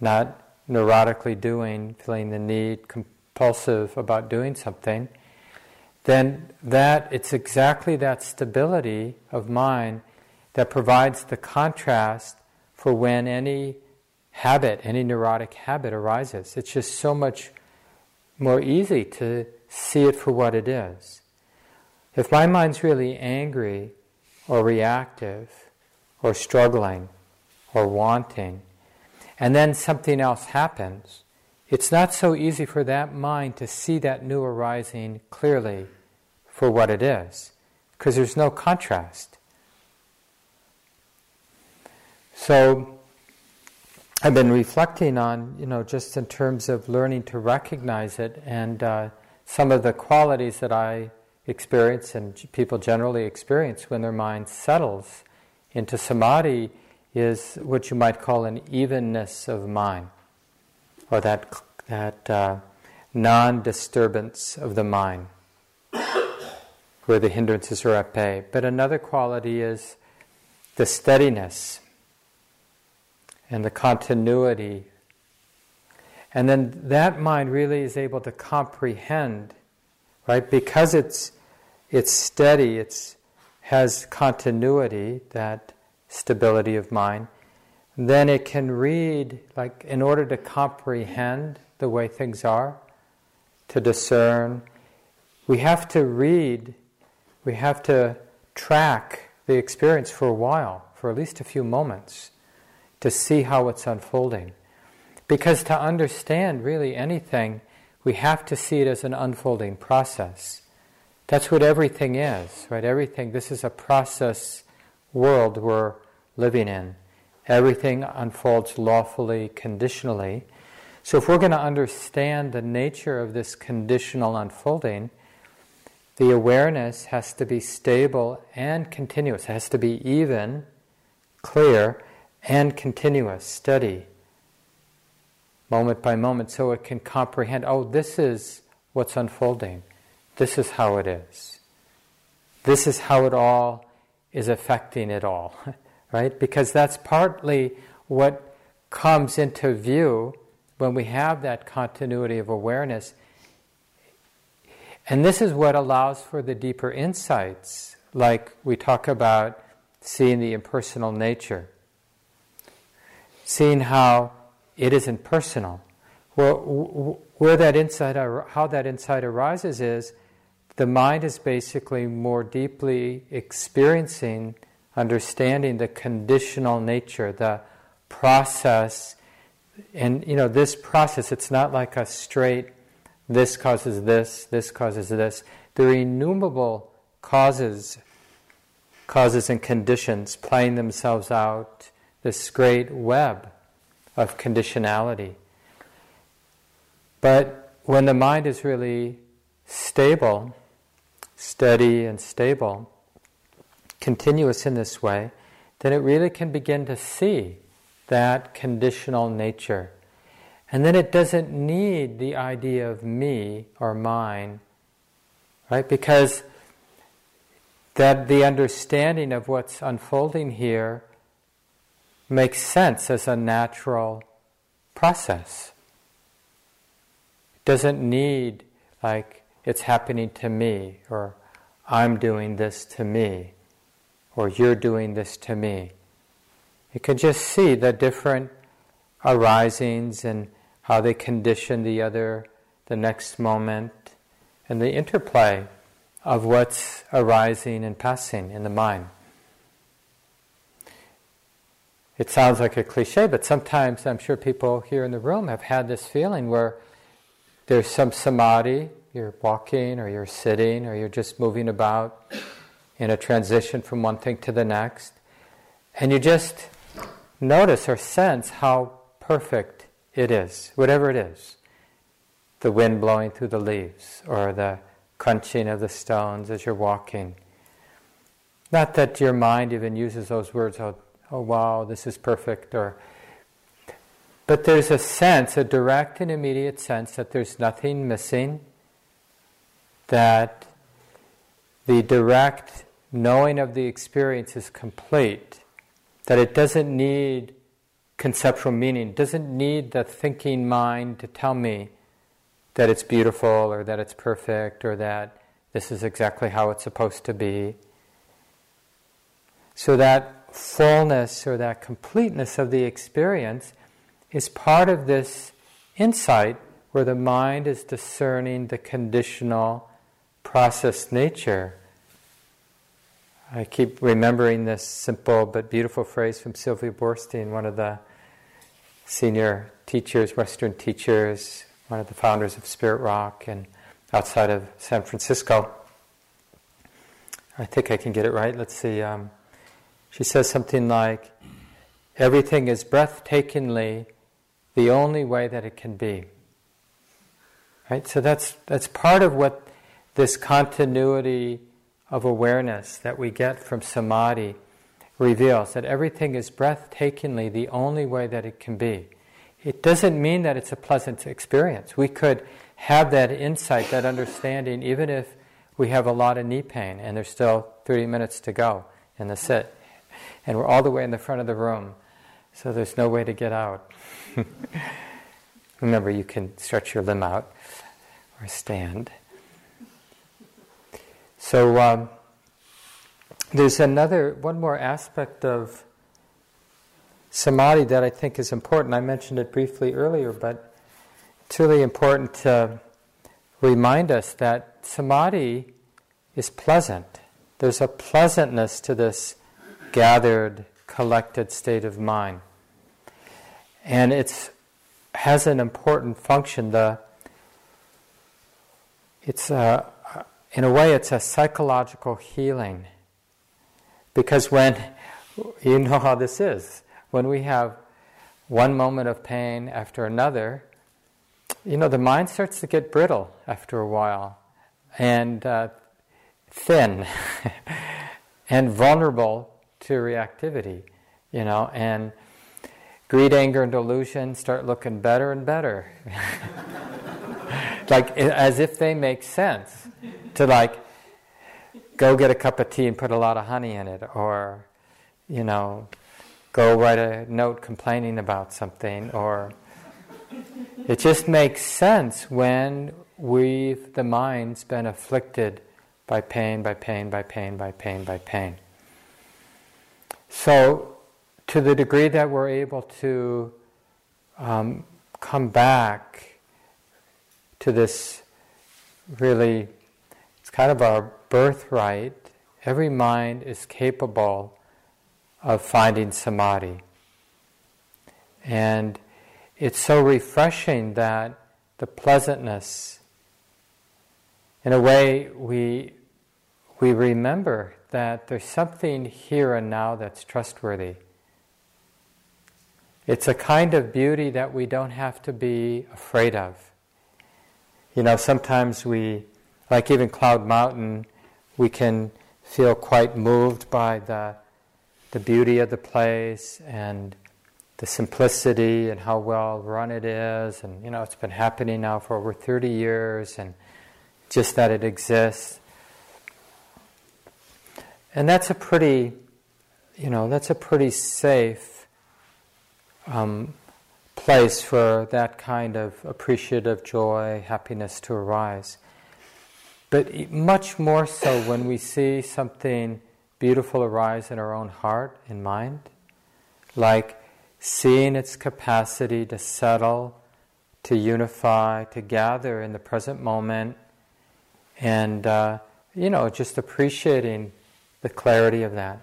not 0.00 0.40
neurotically 0.68 1.38
doing, 1.38 1.94
feeling 2.02 2.30
the 2.30 2.38
need, 2.38 2.88
compulsive 2.88 3.96
about 3.98 4.30
doing 4.30 4.54
something, 4.54 5.08
then 6.04 6.50
that 6.62 7.06
it's 7.12 7.34
exactly 7.34 7.96
that 7.96 8.22
stability 8.22 9.14
of 9.30 9.50
mind 9.50 10.00
that 10.54 10.70
provides 10.70 11.24
the 11.24 11.36
contrast 11.36 12.38
for 12.72 12.94
when 12.94 13.28
any 13.28 13.76
habit, 14.30 14.80
any 14.84 15.04
neurotic 15.04 15.52
habit 15.52 15.92
arises. 15.92 16.56
It's 16.56 16.72
just 16.72 16.94
so 16.94 17.14
much 17.14 17.50
more 18.38 18.60
easy 18.60 19.04
to 19.04 19.46
see 19.68 20.04
it 20.04 20.16
for 20.16 20.32
what 20.32 20.54
it 20.54 20.66
is. 20.66 21.20
If 22.16 22.32
my 22.32 22.46
mind's 22.46 22.82
really 22.82 23.18
angry, 23.18 23.92
or 24.48 24.64
reactive 24.64 25.50
or 26.22 26.34
struggling 26.34 27.08
or 27.72 27.86
wanting, 27.86 28.62
and 29.38 29.54
then 29.54 29.74
something 29.74 30.20
else 30.20 30.46
happens, 30.46 31.22
it's 31.68 31.90
not 31.90 32.14
so 32.14 32.34
easy 32.34 32.64
for 32.64 32.84
that 32.84 33.14
mind 33.14 33.56
to 33.56 33.66
see 33.66 33.98
that 33.98 34.24
new 34.24 34.42
arising 34.42 35.20
clearly 35.30 35.86
for 36.46 36.70
what 36.70 36.88
it 36.88 37.02
is, 37.02 37.52
because 37.98 38.16
there's 38.16 38.36
no 38.36 38.50
contrast. 38.50 39.38
So, 42.34 42.98
I've 44.22 44.34
been 44.34 44.50
reflecting 44.50 45.18
on, 45.18 45.56
you 45.58 45.66
know, 45.66 45.82
just 45.82 46.16
in 46.16 46.26
terms 46.26 46.68
of 46.68 46.88
learning 46.88 47.24
to 47.24 47.38
recognize 47.38 48.18
it 48.18 48.42
and 48.46 48.82
uh, 48.82 49.08
some 49.44 49.70
of 49.70 49.82
the 49.82 49.92
qualities 49.92 50.60
that 50.60 50.72
I 50.72 51.10
experience 51.46 52.14
and 52.14 52.34
people 52.52 52.78
generally 52.78 53.24
experience 53.24 53.90
when 53.90 54.02
their 54.02 54.12
mind 54.12 54.48
settles 54.48 55.24
into 55.72 55.98
samadhi 55.98 56.70
is 57.14 57.56
what 57.62 57.90
you 57.90 57.96
might 57.96 58.20
call 58.20 58.44
an 58.44 58.60
evenness 58.70 59.48
of 59.48 59.68
mind, 59.68 60.08
or 61.10 61.20
that, 61.20 61.62
that 61.88 62.28
uh, 62.28 62.56
non 63.12 63.62
disturbance 63.62 64.58
of 64.58 64.74
the 64.74 64.84
mind, 64.84 65.28
where 67.04 67.20
the 67.20 67.28
hindrances 67.28 67.84
are 67.84 67.94
at 67.94 68.12
bay. 68.12 68.44
But 68.50 68.64
another 68.64 68.98
quality 68.98 69.62
is 69.62 69.96
the 70.76 70.86
steadiness 70.86 71.80
and 73.48 73.64
the 73.64 73.70
continuity. 73.70 74.84
And 76.32 76.48
then 76.48 76.72
that 76.84 77.20
mind 77.20 77.52
really 77.52 77.82
is 77.82 77.96
able 77.96 78.20
to 78.22 78.32
comprehend, 78.32 79.54
right? 80.26 80.48
Because 80.50 80.94
it's 80.94 81.32
it's 81.90 82.10
steady, 82.10 82.78
it's 82.78 83.16
has 83.60 84.04
continuity, 84.06 85.20
that 85.30 85.72
stability 86.08 86.76
of 86.76 86.92
mind, 86.92 87.26
then 87.96 88.28
it 88.28 88.44
can 88.44 88.70
read, 88.70 89.40
like, 89.56 89.84
in 89.88 90.02
order 90.02 90.26
to 90.26 90.36
comprehend 90.36 91.58
the 91.78 91.88
way 91.88 92.06
things 92.06 92.44
are, 92.44 92.76
to 93.68 93.80
discern, 93.80 94.60
we 95.46 95.58
have 95.58 95.88
to 95.88 96.04
read, 96.04 96.74
we 97.44 97.54
have 97.54 97.82
to 97.82 98.16
track 98.54 99.30
the 99.46 99.54
experience 99.54 100.10
for 100.10 100.28
a 100.28 100.34
while, 100.34 100.84
for 100.94 101.10
at 101.10 101.16
least 101.16 101.40
a 101.40 101.44
few 101.44 101.64
moments, 101.64 102.32
to 103.00 103.10
see 103.10 103.42
how 103.42 103.68
it's 103.68 103.86
unfolding. 103.86 104.52
Because 105.26 105.62
to 105.64 105.80
understand 105.80 106.64
really 106.64 106.94
anything, 106.94 107.62
we 108.04 108.12
have 108.12 108.44
to 108.46 108.56
see 108.56 108.80
it 108.82 108.86
as 108.86 109.02
an 109.02 109.14
unfolding 109.14 109.76
process. 109.76 110.62
That's 111.26 111.50
what 111.50 111.62
everything 111.62 112.14
is, 112.14 112.66
right? 112.68 112.84
Everything, 112.84 113.32
this 113.32 113.50
is 113.50 113.64
a 113.64 113.70
process 113.70 114.62
world 115.14 115.56
we're 115.56 115.94
living 116.36 116.68
in. 116.68 116.96
Everything 117.46 118.04
unfolds 118.04 118.78
lawfully, 118.78 119.50
conditionally. 119.54 120.44
So, 121.02 121.18
if 121.18 121.28
we're 121.28 121.38
going 121.38 121.50
to 121.50 121.60
understand 121.60 122.52
the 122.52 122.62
nature 122.62 123.20
of 123.20 123.34
this 123.34 123.54
conditional 123.54 124.36
unfolding, 124.36 125.10
the 126.16 126.30
awareness 126.30 127.06
has 127.06 127.32
to 127.34 127.44
be 127.44 127.60
stable 127.60 128.42
and 128.54 128.90
continuous. 128.90 129.44
It 129.44 129.52
has 129.52 129.68
to 129.70 129.78
be 129.78 130.06
even, 130.08 130.64
clear, 131.42 132.02
and 132.44 132.76
continuous, 132.76 133.44
steady, 133.44 134.06
moment 135.70 136.02
by 136.02 136.16
moment, 136.16 136.50
so 136.50 136.72
it 136.72 136.84
can 136.84 137.00
comprehend 137.00 137.64
oh, 137.64 137.84
this 137.84 138.18
is 138.18 138.62
what's 138.92 139.16
unfolding. 139.16 139.82
This 140.36 140.58
is 140.58 140.70
how 140.70 140.96
it 140.96 141.06
is. 141.06 141.60
This 142.64 142.86
is 142.86 143.00
how 143.00 143.26
it 143.26 143.34
all 143.34 143.84
is 144.32 144.48
affecting 144.48 145.10
it 145.10 145.24
all, 145.24 145.54
right? 146.12 146.38
Because 146.38 146.72
that's 146.72 146.96
partly 146.96 147.72
what 148.08 148.56
comes 148.90 149.38
into 149.38 149.74
view 149.74 150.34
when 150.78 150.94
we 150.94 151.04
have 151.04 151.42
that 151.42 151.66
continuity 151.66 152.38
of 152.38 152.48
awareness. 152.48 153.14
And 155.08 155.24
this 155.24 155.42
is 155.42 155.52
what 155.52 155.74
allows 155.74 156.22
for 156.22 156.42
the 156.42 156.54
deeper 156.54 156.90
insights, 156.90 157.96
like 158.12 158.56
we 158.64 158.76
talk 158.76 159.06
about 159.06 159.60
seeing 160.00 160.40
the 160.40 160.52
impersonal 160.52 161.12
nature, 161.12 161.68
seeing 163.44 163.80
how 163.80 164.32
it 164.76 164.92
isn't 164.92 165.24
personal. 165.24 165.80
Well, 166.36 167.20
where 167.36 167.56
that 167.56 167.76
insight, 167.76 168.16
how 168.16 168.66
that 168.66 168.86
insight 168.86 169.24
arises 169.24 169.80
is 169.80 170.12
the 170.76 170.86
mind 170.86 171.22
is 171.22 171.38
basically 171.38 172.06
more 172.06 172.42
deeply 172.42 173.24
experiencing, 173.30 174.56
understanding 174.96 175.76
the 175.78 175.86
conditional 175.86 176.80
nature, 176.80 177.30
the 177.30 177.60
process. 178.08 179.14
And, 179.92 180.26
you 180.26 180.34
know, 180.34 180.48
this 180.48 180.74
process, 180.74 181.30
it's 181.30 181.50
not 181.50 181.72
like 181.72 181.96
a 181.96 182.04
straight, 182.04 182.70
this 183.28 183.56
causes 183.56 184.02
this, 184.02 184.44
this 184.46 184.72
causes 184.72 185.08
this. 185.08 185.44
There 185.76 185.88
are 185.88 185.94
innumerable 185.94 186.90
causes, 187.22 187.98
causes 189.06 189.48
and 189.48 189.62
conditions 189.62 190.34
playing 190.34 190.74
themselves 190.74 191.30
out, 191.30 191.90
this 192.22 192.50
great 192.50 192.90
web 192.90 193.50
of 194.16 194.38
conditionality. 194.38 195.34
But 197.20 197.74
when 197.84 198.04
the 198.04 198.14
mind 198.14 198.46
is 198.46 198.64
really 198.64 199.18
stable, 199.66 200.54
steady 201.36 202.04
and 202.04 202.20
stable, 202.20 202.90
continuous 204.00 204.66
in 204.66 204.74
this 204.74 205.02
way, 205.02 205.30
then 205.80 205.92
it 205.92 205.98
really 205.98 206.30
can 206.30 206.52
begin 206.52 206.86
to 206.86 206.96
see 206.96 207.56
that 208.08 208.54
conditional 208.54 209.30
nature. 209.30 209.90
And 210.70 210.84
then 210.84 210.94
it 210.94 211.12
doesn't 211.12 211.50
need 211.50 212.18
the 212.18 212.36
idea 212.36 212.90
of 212.90 213.02
me 213.02 213.66
or 213.78 213.94
mine, 213.94 214.60
right? 215.70 215.88
Because 215.88 216.42
that 217.94 218.28
the 218.28 218.44
understanding 218.44 219.32
of 219.32 219.48
what's 219.48 219.80
unfolding 219.80 220.52
here 220.52 221.04
makes 222.28 222.58
sense 222.58 223.10
as 223.10 223.28
a 223.28 223.36
natural 223.36 224.22
process. 224.94 225.72
It 227.56 227.64
doesn't 227.64 228.00
need 228.00 228.64
like 229.02 229.42
it's 229.64 229.82
happening 229.82 230.30
to 230.30 230.48
me, 230.48 230.98
or 231.10 231.34
I'm 231.88 232.18
doing 232.18 232.56
this 232.56 232.84
to 232.86 233.04
me, 233.04 233.52
or 234.36 234.48
you're 234.48 234.74
doing 234.74 235.14
this 235.14 235.36
to 235.38 235.56
me. 235.56 235.92
You 236.92 237.00
can 237.00 237.16
just 237.16 237.40
see 237.40 237.74
the 237.74 237.92
different 237.92 238.50
arisings 239.24 240.24
and 240.24 240.48
how 240.82 241.00
they 241.00 241.14
condition 241.14 241.82
the 241.82 242.02
other, 242.02 242.46
the 242.86 242.96
next 242.96 243.38
moment, 243.38 243.92
and 244.68 244.80
the 244.80 244.92
interplay 244.92 245.66
of 246.24 246.44
what's 246.44 247.04
arising 247.12 247.84
and 247.84 247.98
passing 247.98 248.50
in 248.50 248.62
the 248.62 248.70
mind. 248.70 249.08
It 252.16 252.30
sounds 252.30 252.60
like 252.60 252.76
a 252.76 252.84
cliche, 252.84 253.26
but 253.26 253.44
sometimes 253.44 254.06
I'm 254.06 254.18
sure 254.18 254.36
people 254.36 254.80
here 254.80 255.04
in 255.04 255.10
the 255.10 255.18
room 255.18 255.48
have 255.48 255.62
had 255.62 255.88
this 255.88 256.06
feeling 256.06 256.48
where 256.48 256.76
there's 257.66 257.88
some 257.88 258.12
samadhi 258.12 258.90
you're 259.12 259.34
walking 259.42 259.98
or 259.98 260.08
you're 260.08 260.26
sitting 260.26 260.86
or 260.86 260.94
you're 260.94 261.08
just 261.08 261.40
moving 261.40 261.68
about 261.68 262.24
in 262.98 263.10
a 263.10 263.16
transition 263.16 263.82
from 263.82 264.02
one 264.02 264.18
thing 264.18 264.36
to 264.38 264.52
the 264.52 264.64
next. 264.64 265.12
And 265.98 266.12
you 266.12 266.18
just 266.18 266.68
notice 267.40 267.88
or 267.88 267.96
sense 267.96 268.50
how 268.50 268.92
perfect 269.20 269.86
it 270.14 270.30
is, 270.30 270.72
whatever 270.74 271.10
it 271.10 271.16
is. 271.16 271.56
The 272.60 272.72
wind 272.72 273.00
blowing 273.00 273.30
through 273.30 273.48
the 273.48 273.60
leaves 273.60 274.22
or 274.26 274.52
the 274.52 274.78
crunching 275.18 275.68
of 275.68 275.80
the 275.80 275.88
stones 275.88 276.50
as 276.50 276.64
you're 276.64 276.74
walking. 276.74 277.34
Not 278.72 278.94
that 278.94 279.20
your 279.20 279.32
mind 279.32 279.72
even 279.72 279.94
uses 279.94 280.28
those 280.28 280.52
words, 280.52 280.80
oh, 280.80 280.96
oh 281.30 281.40
wow, 281.40 281.84
this 281.84 282.06
is 282.06 282.18
perfect, 282.18 282.74
or 282.74 282.96
but 284.46 284.64
there's 284.64 284.90
a 284.90 284.98
sense, 284.98 285.56
a 285.56 285.64
direct 285.64 286.20
and 286.20 286.30
immediate 286.30 286.78
sense 286.78 287.16
that 287.16 287.30
there's 287.30 287.58
nothing 287.58 288.06
missing, 288.06 288.60
that 290.08 290.66
the 291.86 292.02
direct 292.02 292.84
knowing 293.10 293.58
of 293.58 293.74
the 293.74 293.86
experience 293.86 294.54
is 294.56 294.68
complete, 294.68 295.60
that 296.26 296.38
it 296.38 296.54
doesn't 296.54 296.94
need 296.94 297.54
conceptual 298.18 298.72
meaning, 298.72 299.12
doesn't 299.12 299.56
need 299.56 299.92
the 299.92 300.04
thinking 300.04 300.68
mind 300.68 301.18
to 301.20 301.26
tell 301.26 301.54
me 301.54 301.88
that 302.74 302.90
it's 302.90 303.02
beautiful 303.02 303.48
or 303.48 303.82
that 303.84 303.98
it's 303.98 304.14
perfect 304.14 304.84
or 304.84 304.96
that 304.96 305.40
this 305.72 305.90
is 305.90 306.02
exactly 306.02 306.50
how 306.50 306.70
it's 306.70 306.84
supposed 306.84 307.24
to 307.24 307.32
be. 307.32 307.76
So 309.74 309.96
that 309.96 310.43
fullness 310.54 311.46
or 311.46 311.56
that 311.56 311.82
completeness 311.82 312.58
of 312.58 312.70
the 312.70 312.84
experience 312.84 313.72
is 314.30 314.48
part 314.48 314.88
of 314.88 315.06
this 315.06 315.52
insight 315.96 316.56
where 316.92 317.04
the 317.04 317.14
mind 317.14 317.66
is 317.66 317.82
discerning 317.82 318.68
the 318.68 318.78
conditional 318.78 319.90
process 320.44 321.10
nature. 321.10 321.74
I 323.52 323.64
keep 323.64 324.00
remembering 324.00 324.64
this 324.64 324.86
simple 324.86 325.44
but 325.44 325.70
beautiful 325.70 326.04
phrase 326.04 326.40
from 326.40 326.54
Sylvia 326.54 326.92
Boorstein, 326.92 327.50
one 327.50 327.66
of 327.66 327.76
the 327.76 327.98
senior 329.06 329.72
teachers, 329.86 330.36
Western 330.36 330.74
teachers, 330.74 331.64
one 331.88 331.98
of 331.98 332.06
the 332.06 332.14
founders 332.14 332.56
of 332.56 332.64
Spirit 332.64 333.00
Rock, 333.00 333.44
and 333.48 333.66
outside 334.12 334.50
of 334.50 334.68
San 334.78 335.02
Francisco. 335.02 335.70
I 337.58 337.64
think 337.64 337.90
I 337.90 337.96
can 337.96 338.12
get 338.12 338.24
it 338.24 338.32
right. 338.32 338.56
Let's 338.56 338.74
see. 338.74 339.02
Um, 339.02 339.30
she 340.14 340.22
says 340.22 340.48
something 340.48 340.86
like, 340.86 341.32
Everything 342.16 342.68
is 342.68 342.84
breathtakingly 342.84 344.06
the 344.76 344.88
only 344.88 345.24
way 345.24 345.48
that 345.48 345.64
it 345.64 345.76
can 345.76 345.96
be. 345.96 346.26
Right? 347.90 348.06
So 348.06 348.20
that's, 348.20 348.54
that's 348.66 348.86
part 348.86 349.24
of 349.24 349.34
what 349.34 349.66
this 350.14 350.36
continuity 350.36 351.58
of 352.10 352.24
awareness 352.24 352.96
that 352.98 353.18
we 353.18 353.32
get 353.32 353.58
from 353.58 353.82
samadhi 353.82 354.54
reveals 355.18 355.72
that 355.72 355.84
everything 355.84 356.36
is 356.36 356.48
breathtakingly 356.48 357.52
the 357.52 357.68
only 357.68 358.06
way 358.06 358.28
that 358.28 358.44
it 358.44 358.60
can 358.60 358.76
be. 358.76 359.08
It 359.64 359.82
doesn't 359.82 360.20
mean 360.20 360.42
that 360.42 360.56
it's 360.56 360.70
a 360.70 360.76
pleasant 360.76 361.26
experience. 361.26 361.96
We 361.96 362.06
could 362.06 362.46
have 362.76 363.10
that 363.10 363.32
insight, 363.32 363.90
that 363.90 364.04
understanding, 364.04 364.84
even 364.84 365.10
if 365.10 365.34
we 365.76 365.88
have 365.88 366.06
a 366.06 366.12
lot 366.12 366.38
of 366.38 366.46
knee 366.46 366.62
pain 366.62 367.00
and 367.00 367.16
there's 367.16 367.28
still 367.28 367.66
30 367.84 368.06
minutes 368.06 368.38
to 368.40 368.52
go 368.52 368.84
in 369.18 369.26
the 369.26 369.36
sit. 369.36 369.73
And 370.46 370.58
we're 370.58 370.66
all 370.66 370.82
the 370.82 370.90
way 370.90 371.04
in 371.04 371.10
the 371.10 371.18
front 371.18 371.40
of 371.40 371.46
the 371.46 371.54
room, 371.54 371.94
so 372.52 372.72
there's 372.72 372.96
no 372.96 373.08
way 373.08 373.24
to 373.24 373.32
get 373.32 373.52
out. 373.52 373.90
Remember, 375.80 376.10
you 376.10 376.24
can 376.24 376.56
stretch 376.58 376.94
your 376.94 377.02
limb 377.02 377.22
out 377.22 377.52
or 378.40 378.46
stand. 378.46 379.10
So 381.38 381.78
um, 381.80 382.08
there's 383.52 383.80
another, 383.80 384.34
one 384.40 384.60
more 384.60 384.78
aspect 384.78 385.44
of 385.44 385.84
samadhi 387.30 387.84
that 387.84 388.04
I 388.04 388.10
think 388.10 388.38
is 388.38 388.52
important. 388.52 388.94
I 388.94 389.00
mentioned 389.00 389.38
it 389.38 389.52
briefly 389.52 389.92
earlier, 389.92 390.32
but 390.32 390.74
it's 391.46 391.58
really 391.58 391.82
important 391.82 392.34
to 392.34 392.80
remind 393.60 394.10
us 394.10 394.32
that 394.34 394.78
samadhi 394.82 395.74
is 396.36 396.50
pleasant. 396.50 397.20
There's 397.58 397.80
a 397.80 397.88
pleasantness 397.88 398.80
to 398.80 398.94
this 398.94 399.36
gathered, 399.94 400.64
collected 400.88 401.52
state 401.52 401.84
of 401.84 402.00
mind. 402.00 402.40
And 403.84 404.12
it 404.12 404.50
has 405.14 405.46
an 405.46 405.60
important 405.60 406.18
function. 406.18 406.72
The, 406.72 406.98
it's 409.22 409.52
a, 409.52 409.86
in 410.52 410.64
a 410.64 410.72
way, 410.72 410.94
it's 410.94 411.12
a 411.12 411.20
psychological 411.20 412.16
healing. 412.16 412.86
Because 414.14 414.50
when, 414.50 414.76
you 415.62 415.78
know 415.78 416.00
how 416.00 416.16
this 416.16 416.40
is, 416.40 416.82
when 417.12 417.28
we 417.28 417.44
have 417.44 417.76
one 418.48 418.76
moment 418.76 419.08
of 419.08 419.22
pain 419.22 419.68
after 419.68 420.06
another, 420.06 420.64
you 421.64 421.76
know, 421.76 421.86
the 421.86 421.98
mind 421.98 422.28
starts 422.30 422.58
to 422.58 422.66
get 422.66 422.90
brittle 422.90 423.30
after 423.46 423.78
a 423.78 423.86
while 423.86 424.38
and 424.98 425.46
uh, 425.46 425.68
thin 426.50 427.06
and 428.50 428.70
vulnerable 428.70 429.53
to 429.84 429.94
reactivity, 429.94 430.82
you 431.32 431.44
know, 431.44 431.70
and 431.72 432.12
greed, 433.08 433.32
anger, 433.32 433.62
and 433.62 433.72
delusion 433.72 434.34
start 434.34 434.66
looking 434.66 435.00
better 435.00 435.32
and 435.32 435.46
better. 435.46 435.92
like 437.90 438.16
as 438.16 438.58
if 438.58 438.78
they 438.78 438.94
make 438.94 439.22
sense 439.22 439.88
to 440.34 440.46
like 440.46 440.78
go 441.96 442.16
get 442.16 442.30
a 442.30 442.34
cup 442.34 442.60
of 442.60 442.70
tea 442.70 442.86
and 442.86 442.96
put 442.96 443.10
a 443.10 443.16
lot 443.16 443.36
of 443.36 443.46
honey 443.46 443.72
in 443.72 443.86
it 443.88 444.02
or 444.14 444.66
you 445.28 445.44
know 445.44 445.86
go 446.52 446.78
write 446.78 446.98
a 446.98 447.32
note 447.32 447.60
complaining 447.62 448.18
about 448.18 448.52
something 448.52 449.10
or 449.10 449.52
it 450.88 450.98
just 450.98 451.28
makes 451.28 451.62
sense 451.62 452.30
when 452.30 452.92
we've 453.16 453.92
the 453.94 454.04
mind's 454.04 454.64
been 454.64 454.86
afflicted 454.86 455.60
by 456.06 456.20
pain 456.20 456.62
by 456.62 456.74
pain 456.74 457.10
by 457.10 457.22
pain 457.22 457.56
by 457.56 457.70
pain 457.70 458.04
by 458.04 458.18
pain 458.18 458.56
so 460.28 460.96
to 461.46 461.60
the 461.60 461.74
degree 461.74 462.08
that 462.08 462.30
we're 462.30 462.48
able 462.48 462.82
to 462.82 463.52
um, 464.38 464.84
come 465.20 465.48
back 465.48 466.38
to 467.60 467.72
this 467.72 468.22
really 469.18 469.68
it's 470.40 470.50
kind 470.50 470.70
of 470.70 470.82
our 470.82 471.12
birthright 471.28 472.14
every 472.64 472.88
mind 472.88 473.42
is 473.42 473.66
capable 473.66 474.56
of 475.42 475.60
finding 475.60 476.10
samadhi. 476.10 476.80
And 478.44 478.98
it's 479.58 479.78
so 479.78 480.02
refreshing 480.02 480.94
that 480.94 481.38
the 481.78 481.86
pleasantness, 481.86 483.00
in 484.64 484.72
a 484.72 484.80
way, 484.80 485.28
we, 485.34 485.92
we 486.80 486.92
remember 486.92 487.74
that 487.94 488.26
there's 488.26 488.44
something 488.44 489.04
here 489.04 489.54
and 489.54 489.70
now 489.70 489.94
that's 489.94 490.24
trustworthy. 490.24 490.96
It's 493.06 493.28
a 493.28 493.34
kind 493.34 493.72
of 493.72 493.92
beauty 493.92 494.30
that 494.30 494.52
we 494.52 494.66
don't 494.66 494.90
have 494.90 495.22
to 495.22 495.32
be 495.32 495.86
afraid 495.92 496.34
of. 496.34 496.72
You 497.94 498.02
know, 498.02 498.16
sometimes 498.16 498.84
we, 498.84 499.26
like 499.70 499.92
even 499.92 500.08
Cloud 500.08 500.44
Mountain, 500.44 501.06
we 501.56 501.68
can 501.68 502.10
feel 502.42 502.74
quite 502.74 503.16
moved 503.16 503.70
by 503.70 504.00
the 504.00 504.34
the 505.12 505.20
beauty 505.20 505.60
of 505.60 505.70
the 505.70 505.76
place 505.76 506.60
and 506.66 507.14
the 507.76 507.86
simplicity 507.86 508.90
and 508.90 508.98
how 508.98 509.20
well 509.20 509.60
run 509.60 509.92
it 509.92 510.04
is. 510.04 510.64
And, 510.64 510.84
you 510.84 510.90
know, 510.90 511.04
it's 511.04 511.14
been 511.14 511.30
happening 511.30 511.82
now 511.82 512.00
for 512.00 512.16
over 512.16 512.32
30 512.32 512.68
years 512.68 513.38
and 513.38 513.54
just 514.28 514.56
that 514.56 514.72
it 514.72 514.82
exists. 514.82 515.60
And 518.14 518.28
that's 518.28 518.48
a 518.48 518.54
pretty, 518.54 519.12
you 519.96 520.08
know, 520.08 520.28
that's 520.28 520.48
a 520.48 520.54
pretty 520.54 520.90
safe 520.90 521.86
um, 523.06 523.54
place 524.14 524.62
for 524.62 525.08
that 525.10 525.36
kind 525.36 525.76
of 525.76 525.94
appreciative 526.04 526.84
joy, 526.84 527.44
happiness 527.46 528.00
to 528.02 528.14
arise. 528.14 528.78
But 529.90 530.30
much 530.30 530.78
more 530.78 531.06
so 531.06 531.40
when 531.42 531.66
we 531.66 531.76
see 531.76 532.22
something 532.22 533.00
beautiful 533.38 533.82
arise 533.82 534.30
in 534.30 534.38
our 534.38 534.54
own 534.54 534.68
heart 534.68 535.16
and 535.28 535.42
mind, 535.42 535.80
like 536.76 537.20
seeing 537.58 538.16
its 538.16 538.36
capacity 538.36 539.26
to 539.26 539.38
settle, 539.38 540.20
to 540.84 540.96
unify, 540.96 541.84
to 541.84 542.00
gather 542.00 542.62
in 542.62 542.72
the 542.72 542.78
present 542.78 543.20
moment, 543.20 543.76
and 544.80 545.26
uh, 545.26 545.58
you 545.94 546.10
know, 546.10 546.28
just 546.28 546.58
appreciating 546.58 547.52
the 548.04 548.10
clarity 548.10 548.62
of 548.62 548.74
that. 548.74 549.00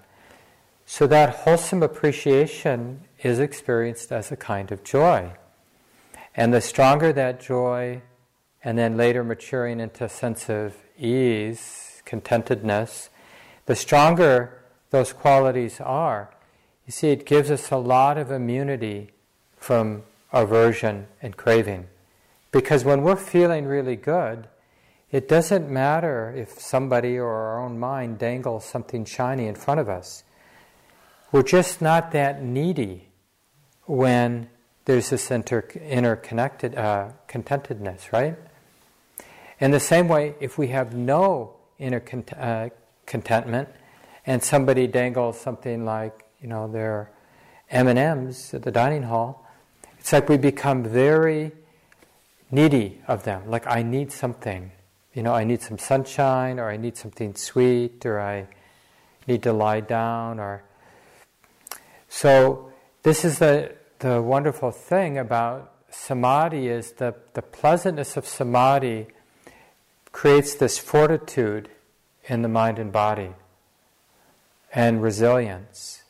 So 0.86 1.08
that 1.08 1.38
wholesome 1.38 1.82
appreciation 1.82 3.02
is 3.24 3.40
experienced 3.40 4.12
as 4.12 4.32
a 4.32 4.36
kind 4.36 4.72
of 4.72 4.84
joy. 4.84 5.32
And 6.36 6.54
the 6.54 6.62
stronger 6.62 7.12
that 7.12 7.42
joy, 7.42 8.04
and 8.64 8.78
then 8.78 8.98
later 8.98 9.24
maturing 9.24 9.80
into 9.80 10.04
a 10.04 10.10
sense 10.10 10.50
of 10.50 10.76
ease, 11.00 12.04
contentedness, 12.06 13.10
the 13.66 13.76
stronger 13.76 14.62
those 14.92 15.14
qualities 15.14 15.82
are, 15.82 16.30
you 16.86 16.92
see, 16.92 17.10
it 17.10 17.26
gives 17.26 17.50
us 17.50 17.72
a 17.72 17.78
lot 17.78 18.20
of 18.20 18.30
immunity 18.30 19.10
from 19.58 20.04
aversion 20.32 21.08
and 21.24 21.36
craving. 21.36 21.88
Because 22.52 22.86
when 22.86 23.02
we're 23.02 23.16
feeling 23.16 23.66
really 23.66 23.96
good, 23.96 24.48
it 25.12 25.28
doesn't 25.28 25.70
matter 25.70 26.34
if 26.36 26.60
somebody 26.60 27.18
or 27.18 27.30
our 27.30 27.64
own 27.64 27.78
mind 27.78 28.18
dangles 28.18 28.66
something 28.66 29.04
shiny 29.06 29.48
in 29.48 29.56
front 29.56 29.80
of 29.80 29.90
us. 29.90 30.24
We're 31.32 31.44
just 31.44 31.82
not 31.82 32.12
that 32.14 32.44
needy 32.44 33.10
when 33.86 34.50
there's 34.86 35.10
this 35.10 35.30
inter- 35.32 35.68
interconnected 35.76 36.76
uh, 36.76 37.10
contentedness, 37.28 38.12
right? 38.12 38.38
In 39.60 39.72
the 39.72 39.80
same 39.80 40.08
way, 40.08 40.36
if 40.40 40.58
we 40.58 40.68
have 40.68 40.96
no 40.96 41.56
inner 41.78 42.02
uh, 42.38 42.70
contentment, 43.06 43.70
and 44.26 44.44
somebody 44.44 44.88
dangles 44.88 45.40
something 45.40 45.84
like, 45.86 46.26
you 46.42 46.48
know, 46.48 46.72
their 46.72 47.12
M&Ms 47.70 48.54
at 48.54 48.64
the 48.64 48.72
dining 48.72 49.04
hall, 49.04 49.48
it's 50.00 50.14
like 50.14 50.30
we 50.30 50.38
become 50.38 50.84
very 50.84 51.52
needy 52.50 53.02
of 53.08 53.24
them. 53.24 53.50
Like, 53.50 53.68
I 53.68 53.84
need 53.84 54.12
something. 54.12 54.72
You 55.14 55.24
know, 55.24 55.34
I 55.34 55.44
need 55.44 55.62
some 55.62 55.78
sunshine, 55.78 56.60
or 56.60 56.70
I 56.70 56.78
need 56.78 56.96
something 56.96 57.36
sweet, 57.36 58.06
or 58.06 58.20
I 58.20 58.48
need 59.28 59.44
to 59.44 59.52
lie 59.52 59.82
down, 59.82 60.40
or. 60.40 60.64
So, 62.08 62.72
this 63.04 63.26
is 63.26 63.40
the, 63.40 63.74
the 64.00 64.22
wonderful 64.22 64.72
thing 64.72 65.18
about 65.18 65.72
samadhi 65.90 66.70
is 66.70 66.94
the, 66.94 67.16
the 67.34 67.42
pleasantness 67.42 68.16
of 68.16 68.26
samadhi 68.26 69.08
creates 70.12 70.56
this 70.56 70.78
fortitude 70.78 71.70
in 72.28 72.42
the 72.42 72.48
mind 72.48 72.80
and 72.80 72.92
body, 72.92 73.32
and 74.74 75.02
resilience, 75.02 76.04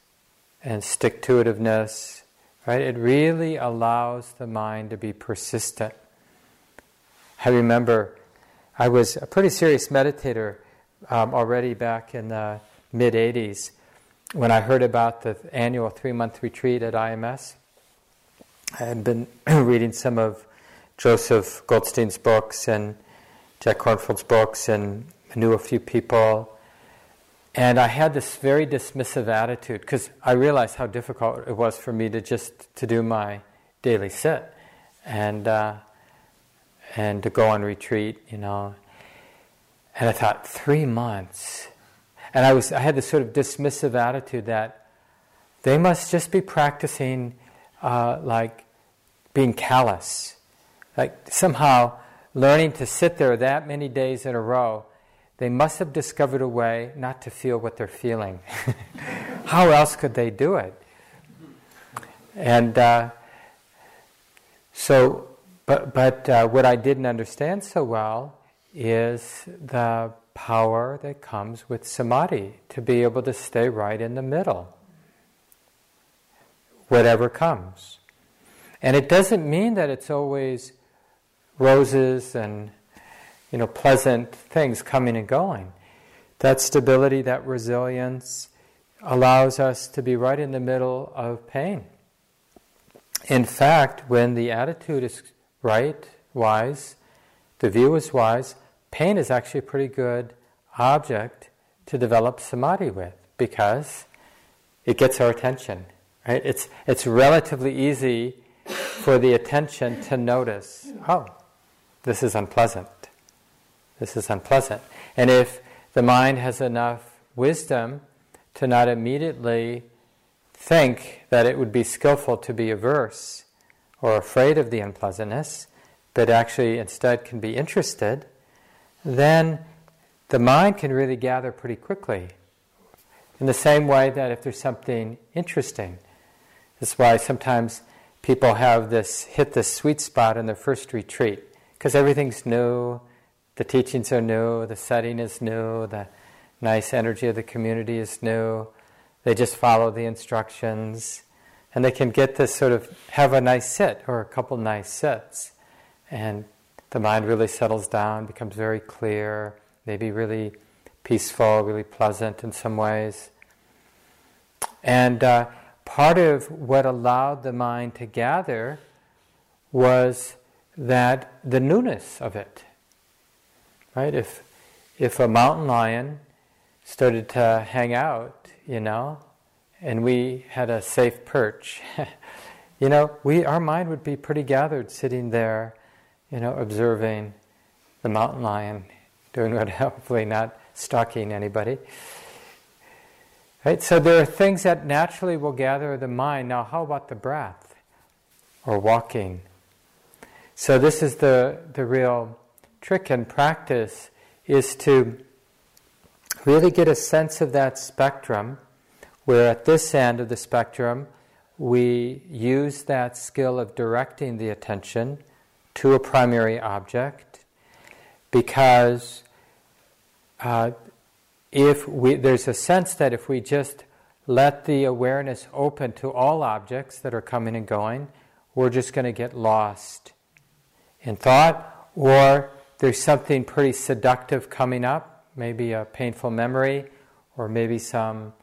and 0.64 0.84
stick 0.84 1.22
to 1.24 1.44
itiveness, 1.44 2.22
right? 2.68 2.82
It 2.82 2.98
really 2.98 3.56
allows 3.56 4.34
the 4.34 4.48
mind 4.48 4.92
to 4.92 4.98
be 4.98 5.14
persistent. 5.14 5.94
I 7.44 7.50
remember 7.50 8.16
I 8.82 8.88
was 8.88 9.16
a 9.16 9.28
pretty 9.28 9.50
serious 9.50 9.90
meditator 9.90 10.56
um, 11.08 11.36
already 11.36 11.76
back 11.76 12.16
in 12.16 12.30
the 12.30 12.62
mid 12.92 13.14
80s 13.14 13.70
when 14.34 14.50
I 14.50 14.60
heard 14.60 14.82
about 14.82 15.22
the 15.22 15.38
annual 15.54 15.92
three 15.92 16.14
month 16.14 16.42
retreat 16.42 16.82
at 16.82 16.96
IMS. 16.96 17.54
I 18.80 18.86
had 18.86 19.04
been 19.04 19.28
reading 19.48 19.92
some 19.92 20.18
of 20.18 20.48
Joseph 20.98 21.62
Goldstein's 21.68 22.18
books 22.18 22.68
and 22.68 22.96
Jack 23.60 23.78
Kornfield's 23.78 24.24
books 24.24 24.68
and 24.68 25.06
knew 25.36 25.54
a 25.54 25.60
few 25.60 25.80
people. 25.80 26.52
And 27.54 27.80
I 27.80 27.86
had 27.86 28.16
this 28.16 28.36
very 28.36 28.66
dismissive 28.66 29.28
attitude 29.28 29.82
because 29.82 30.10
I 30.24 30.32
realized 30.32 30.78
how 30.78 30.88
difficult 30.88 31.48
it 31.48 31.56
was 31.56 31.78
for 31.78 31.94
me 31.94 32.10
to 32.10 32.20
just 32.20 32.76
to 32.78 32.88
do 32.88 33.04
my 33.04 33.42
daily 33.84 34.10
sit 34.10 34.52
and 35.06 35.48
uh, 35.48 35.76
and 36.96 37.24
to 37.24 37.30
go 37.30 37.48
on 37.48 37.62
retreat, 37.62 38.18
you 38.30 38.38
know. 38.38 38.76
And 40.00 40.10
I 40.10 40.12
thought 40.12 40.48
three 40.48 40.86
months, 40.86 41.68
and 42.34 42.46
I 42.46 42.54
was 42.54 42.72
I 42.72 42.80
had 42.80 42.96
this 42.96 43.08
sort 43.08 43.24
of 43.24 43.34
dismissive 43.34 43.96
attitude 43.96 44.46
that 44.46 44.88
they 45.64 45.78
must 45.78 46.12
just 46.12 46.32
be 46.32 46.42
practicing 46.42 47.36
uh, 47.82 48.20
like 48.24 48.66
being 49.34 49.54
callous, 49.54 50.36
like 50.98 51.28
somehow 51.30 51.98
learning 52.34 52.74
to 52.74 52.86
sit 52.86 53.18
there 53.18 53.36
that 53.38 53.68
many 53.68 53.90
days 53.90 54.26
in 54.26 54.36
a 54.36 54.42
row 54.42 54.86
they 55.42 55.50
must 55.50 55.80
have 55.80 55.92
discovered 55.92 56.44
a 56.44 56.48
way 56.48 56.92
not 56.96 57.24
to 57.24 57.32
feel 57.32 57.58
what 57.58 57.76
they're 57.76 57.88
feeling. 57.88 58.42
How 59.46 59.72
else 59.72 59.96
could 59.96 60.14
they 60.14 60.30
do 60.30 60.54
it? 60.58 60.80
And 62.36 62.78
uh, 62.78 63.10
so, 64.72 65.30
but, 65.66 65.94
but 65.94 66.30
uh, 66.30 66.48
what 66.48 66.66
I 66.66 66.76
didn't 66.76 67.06
understand 67.06 67.64
so 67.64 67.84
well 67.84 68.40
is 68.74 69.44
the 69.46 70.14
power 70.34 71.00
that 71.04 71.22
comes 71.22 71.70
with 71.70 71.86
samadhi 71.86 72.56
to 72.70 72.82
be 72.82 73.04
able 73.04 73.22
to 73.24 73.34
stay 73.34 73.70
right 73.70 74.00
in 74.00 74.16
the 74.16 74.22
middle, 74.22 74.76
whatever 76.88 77.30
comes. 77.30 78.00
And 78.82 78.96
it 78.96 79.08
doesn't 79.08 79.48
mean 79.48 79.76
that 79.76 79.90
it's 79.90 80.10
always 80.10 80.74
roses 81.60 82.34
and 82.34 82.72
you 83.52 83.58
know 83.58 83.68
pleasant 83.68 84.34
things 84.34 84.82
coming 84.82 85.16
and 85.16 85.28
going. 85.28 85.74
That 86.40 86.60
stability, 86.60 87.22
that 87.24 87.46
resilience 87.46 88.50
allows 89.04 89.60
us 89.60 89.88
to 89.90 90.02
be 90.02 90.16
right 90.16 90.40
in 90.40 90.52
the 90.52 90.60
middle 90.60 91.12
of 91.16 91.48
pain. 91.48 91.86
In 93.28 93.46
fact, 93.46 94.10
when 94.10 94.34
the 94.34 94.52
attitude 94.52 95.04
is 95.04 95.22
right, 95.62 96.08
wise, 96.34 96.96
the 97.60 97.70
view 97.70 97.96
is 97.96 98.14
wise, 98.14 98.56
pain 98.90 99.18
is 99.18 99.30
actually 99.30 99.60
a 99.60 99.64
pretty 99.64 99.88
good 99.88 100.34
object 100.78 101.50
to 101.86 101.98
develop 101.98 102.40
samadhi 102.40 102.90
with 102.90 103.14
because 103.38 104.06
it 104.86 104.98
gets 104.98 105.22
our 105.22 105.30
attention. 105.30 105.86
Right? 106.28 106.42
It's, 106.46 106.70
it's 106.88 107.06
relatively 107.06 107.76
easy 107.76 108.36
for 108.66 109.18
the 109.18 109.34
attention 109.34 110.02
to 110.02 110.18
notice, 110.18 110.92
oh, 111.08 111.26
this 112.04 112.24
is 112.24 112.36
unpleasant. 112.36 112.88
This 114.00 114.18
is 114.18 114.30
unpleasant. 114.30 114.82
And 115.16 115.30
if 115.30 115.62
the 115.94 116.02
mind 116.02 116.38
has 116.40 116.62
enough 116.62 117.20
wisdom 117.36 118.02
to 118.56 118.68
not 118.68 118.88
immediately 118.88 119.84
think 120.54 121.22
that 121.30 121.46
it 121.46 121.58
would 121.58 121.72
be 121.72 121.84
skillful 121.84 122.38
to 122.38 122.54
be 122.54 122.72
averse 122.72 123.46
or 124.02 124.18
afraid 124.18 124.58
of 124.58 124.72
the 124.72 124.80
unpleasantness, 124.80 125.68
but 126.14 126.30
actually 126.30 126.80
instead 126.80 127.24
can 127.24 127.40
be 127.40 127.56
interested, 127.56 128.26
then 129.06 129.60
the 130.30 130.40
mind 130.40 130.78
can 130.78 130.92
really 130.92 131.16
gather 131.16 131.52
pretty 131.52 131.76
quickly. 131.76 132.30
In 133.40 133.48
the 133.48 133.54
same 133.54 133.88
way 133.88 134.10
that 134.10 134.32
if 134.32 134.42
there's 134.42 134.60
something 134.60 135.18
interesting, 135.34 135.98
that's 136.80 136.98
why 136.98 137.18
sometimes 137.18 137.82
people 138.22 138.56
have 138.56 138.90
this 138.90 139.24
hit 139.24 139.54
this 139.54 139.72
sweet 139.74 140.02
spot 140.02 140.38
in 140.38 140.46
their 140.46 140.56
first 140.56 140.94
retreat 140.94 141.44
because 141.74 141.96
everything's 141.96 142.46
new, 142.46 143.02
the 143.56 143.64
teachings 143.64 144.12
are 144.12 144.22
new, 144.22 144.66
the 144.68 144.76
setting 144.76 145.20
is 145.20 145.42
new, 145.42 145.88
the 145.88 146.08
nice 146.62 146.94
energy 146.94 147.28
of 147.28 147.36
the 147.36 147.44
community 147.44 147.98
is 147.98 148.22
new. 148.22 148.68
They 149.24 149.36
just 149.36 149.56
follow 149.56 149.92
the 149.92 150.06
instructions, 150.06 151.24
and 151.74 151.86
they 151.86 151.92
can 151.92 152.10
get 152.10 152.36
this 152.36 152.54
sort 152.54 152.72
of 152.72 152.90
have 153.12 153.34
a 153.34 153.42
nice 153.42 153.70
sit 153.70 154.04
or 154.08 154.20
a 154.22 154.26
couple 154.26 154.58
nice 154.58 154.92
sits, 154.92 155.52
and 156.10 156.46
the 156.92 157.00
mind 157.00 157.26
really 157.26 157.48
settles 157.48 157.88
down, 157.88 158.26
becomes 158.26 158.56
very 158.56 158.80
clear, 158.80 159.56
maybe 159.86 160.12
really 160.12 160.52
peaceful, 161.04 161.62
really 161.62 161.84
pleasant 161.84 162.44
in 162.44 162.52
some 162.52 162.78
ways. 162.78 163.30
And 164.84 165.24
uh, 165.24 165.48
part 165.86 166.18
of 166.18 166.52
what 166.52 166.86
allowed 166.86 167.44
the 167.44 167.54
mind 167.54 167.96
to 167.96 168.06
gather 168.06 168.80
was 169.72 170.36
that 170.78 171.34
the 171.44 171.60
newness 171.60 172.20
of 172.22 172.36
it. 172.36 172.66
Right? 173.96 174.14
If, 174.14 174.44
if 174.98 175.20
a 175.20 175.28
mountain 175.28 175.68
lion 175.68 176.20
started 176.84 177.30
to 177.30 177.66
hang 177.68 177.94
out, 177.94 178.48
you 178.68 178.80
know, 178.80 179.20
and 179.82 180.04
we 180.04 180.46
had 180.50 180.70
a 180.70 180.82
safe 180.82 181.26
perch, 181.26 181.82
you 182.80 182.90
know, 182.90 183.18
we, 183.24 183.44
our 183.46 183.60
mind 183.60 183.90
would 183.90 184.04
be 184.04 184.16
pretty 184.16 184.44
gathered 184.44 184.92
sitting 184.92 185.32
there, 185.32 185.76
you 186.32 186.40
know, 186.40 186.54
observing 186.56 187.34
the 188.02 188.10
mountain 188.10 188.42
lion 188.42 188.86
doing 189.34 189.56
what 189.56 189.70
hopefully 189.70 190.26
not 190.26 190.58
stalking 190.74 191.34
anybody. 191.34 191.78
Right? 193.64 193.82
So 193.82 194.00
there 194.00 194.22
are 194.22 194.26
things 194.26 194.64
that 194.64 194.86
naturally 194.86 195.38
will 195.38 195.52
gather 195.52 195.96
the 195.96 196.08
mind. 196.08 196.50
Now, 196.50 196.64
how 196.64 196.84
about 196.84 197.10
the 197.10 197.16
breath 197.16 197.76
or 198.66 198.80
walking? 198.80 199.42
So 200.56 200.80
this 200.80 201.04
is 201.04 201.18
the, 201.18 201.60
the 201.74 201.86
real 201.86 202.38
trick 202.82 203.12
in 203.12 203.26
practice 203.26 204.10
is 204.48 204.76
to 204.76 205.18
really 206.46 206.72
get 206.72 206.88
a 206.88 206.96
sense 206.96 207.40
of 207.40 207.52
that 207.52 207.78
spectrum, 207.78 208.58
where 209.26 209.50
at 209.50 209.66
this 209.66 209.94
end 209.94 210.20
of 210.20 210.30
the 210.30 210.38
spectrum, 210.38 211.08
we 211.58 212.24
use 212.30 212.84
that 212.84 213.18
skill 213.18 213.60
of 213.60 213.76
directing 213.76 214.38
the 214.38 214.50
attention 214.50 215.20
to 215.76 215.94
a 215.94 216.00
primary 216.00 216.60
object 216.60 217.46
because 218.32 219.24
uh, 220.40 220.72
if 221.52 221.88
we, 221.88 222.16
there's 222.16 222.48
a 222.48 222.54
sense 222.54 222.94
that 222.96 223.14
if 223.14 223.30
we 223.30 223.42
just 223.42 223.84
let 224.26 224.66
the 224.66 224.86
awareness 224.86 225.48
open 225.54 225.92
to 225.92 226.12
all 226.12 226.42
objects 226.42 227.00
that 227.00 227.14
are 227.14 227.22
coming 227.22 227.56
and 227.56 227.68
going, 227.68 228.08
we're 228.56 228.70
just 228.70 228.94
going 228.94 229.06
to 229.06 229.12
get 229.12 229.36
lost 229.36 230.14
in 231.02 231.16
thought, 231.16 231.90
or 231.96 232.50
there's 232.80 233.02
something 233.02 233.44
pretty 233.44 233.74
seductive 233.74 234.50
coming 234.50 234.86
up, 234.86 235.26
maybe 235.36 235.74
a 235.74 235.86
painful 235.86 236.32
memory, 236.32 236.86
or 237.38 237.48
maybe 237.48 237.78
some 237.78 238.34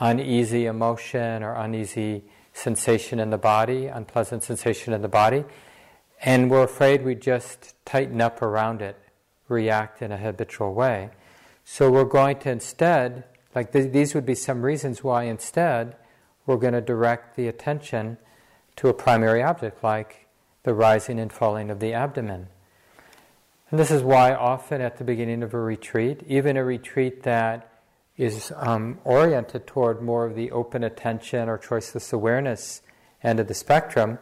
uneasy 0.00 0.66
emotion 0.66 1.42
or 1.42 1.52
uneasy 1.52 2.24
sensation 2.52 3.20
in 3.20 3.30
the 3.30 3.38
body, 3.38 3.86
unpleasant 3.86 4.42
sensation 4.42 4.92
in 4.92 5.02
the 5.02 5.08
body, 5.08 5.44
and 6.22 6.50
we're 6.50 6.64
afraid 6.64 7.04
we 7.04 7.14
just 7.14 7.74
tighten 7.84 8.20
up 8.20 8.42
around 8.42 8.82
it, 8.82 8.96
react 9.48 10.02
in 10.02 10.10
a 10.10 10.16
habitual 10.16 10.74
way. 10.74 11.10
So 11.64 11.90
we're 11.90 12.04
going 12.04 12.38
to 12.40 12.50
instead, 12.50 13.24
like 13.54 13.72
th- 13.72 13.92
these 13.92 14.14
would 14.14 14.26
be 14.26 14.34
some 14.34 14.62
reasons 14.62 15.04
why 15.04 15.24
instead 15.24 15.96
we're 16.46 16.56
going 16.56 16.74
to 16.74 16.80
direct 16.80 17.36
the 17.36 17.46
attention 17.46 18.18
to 18.76 18.88
a 18.88 18.94
primary 18.94 19.42
object, 19.42 19.84
like 19.84 20.26
the 20.62 20.74
rising 20.74 21.18
and 21.18 21.32
falling 21.32 21.70
of 21.70 21.80
the 21.80 21.92
abdomen. 21.92 22.48
And 23.70 23.78
this 23.78 23.90
is 23.90 24.02
why 24.02 24.34
often 24.34 24.80
at 24.80 24.96
the 24.98 25.04
beginning 25.04 25.42
of 25.42 25.54
a 25.54 25.60
retreat, 25.60 26.22
even 26.26 26.56
a 26.56 26.64
retreat 26.64 27.22
that 27.22 27.69
is 28.20 28.52
um, 28.56 28.98
oriented 29.04 29.66
toward 29.66 30.02
more 30.02 30.26
of 30.26 30.34
the 30.34 30.50
open 30.50 30.84
attention 30.84 31.48
or 31.48 31.58
choiceless 31.58 32.12
awareness 32.12 32.82
end 33.22 33.40
of 33.40 33.48
the 33.48 33.54
spectrum, 33.54 34.18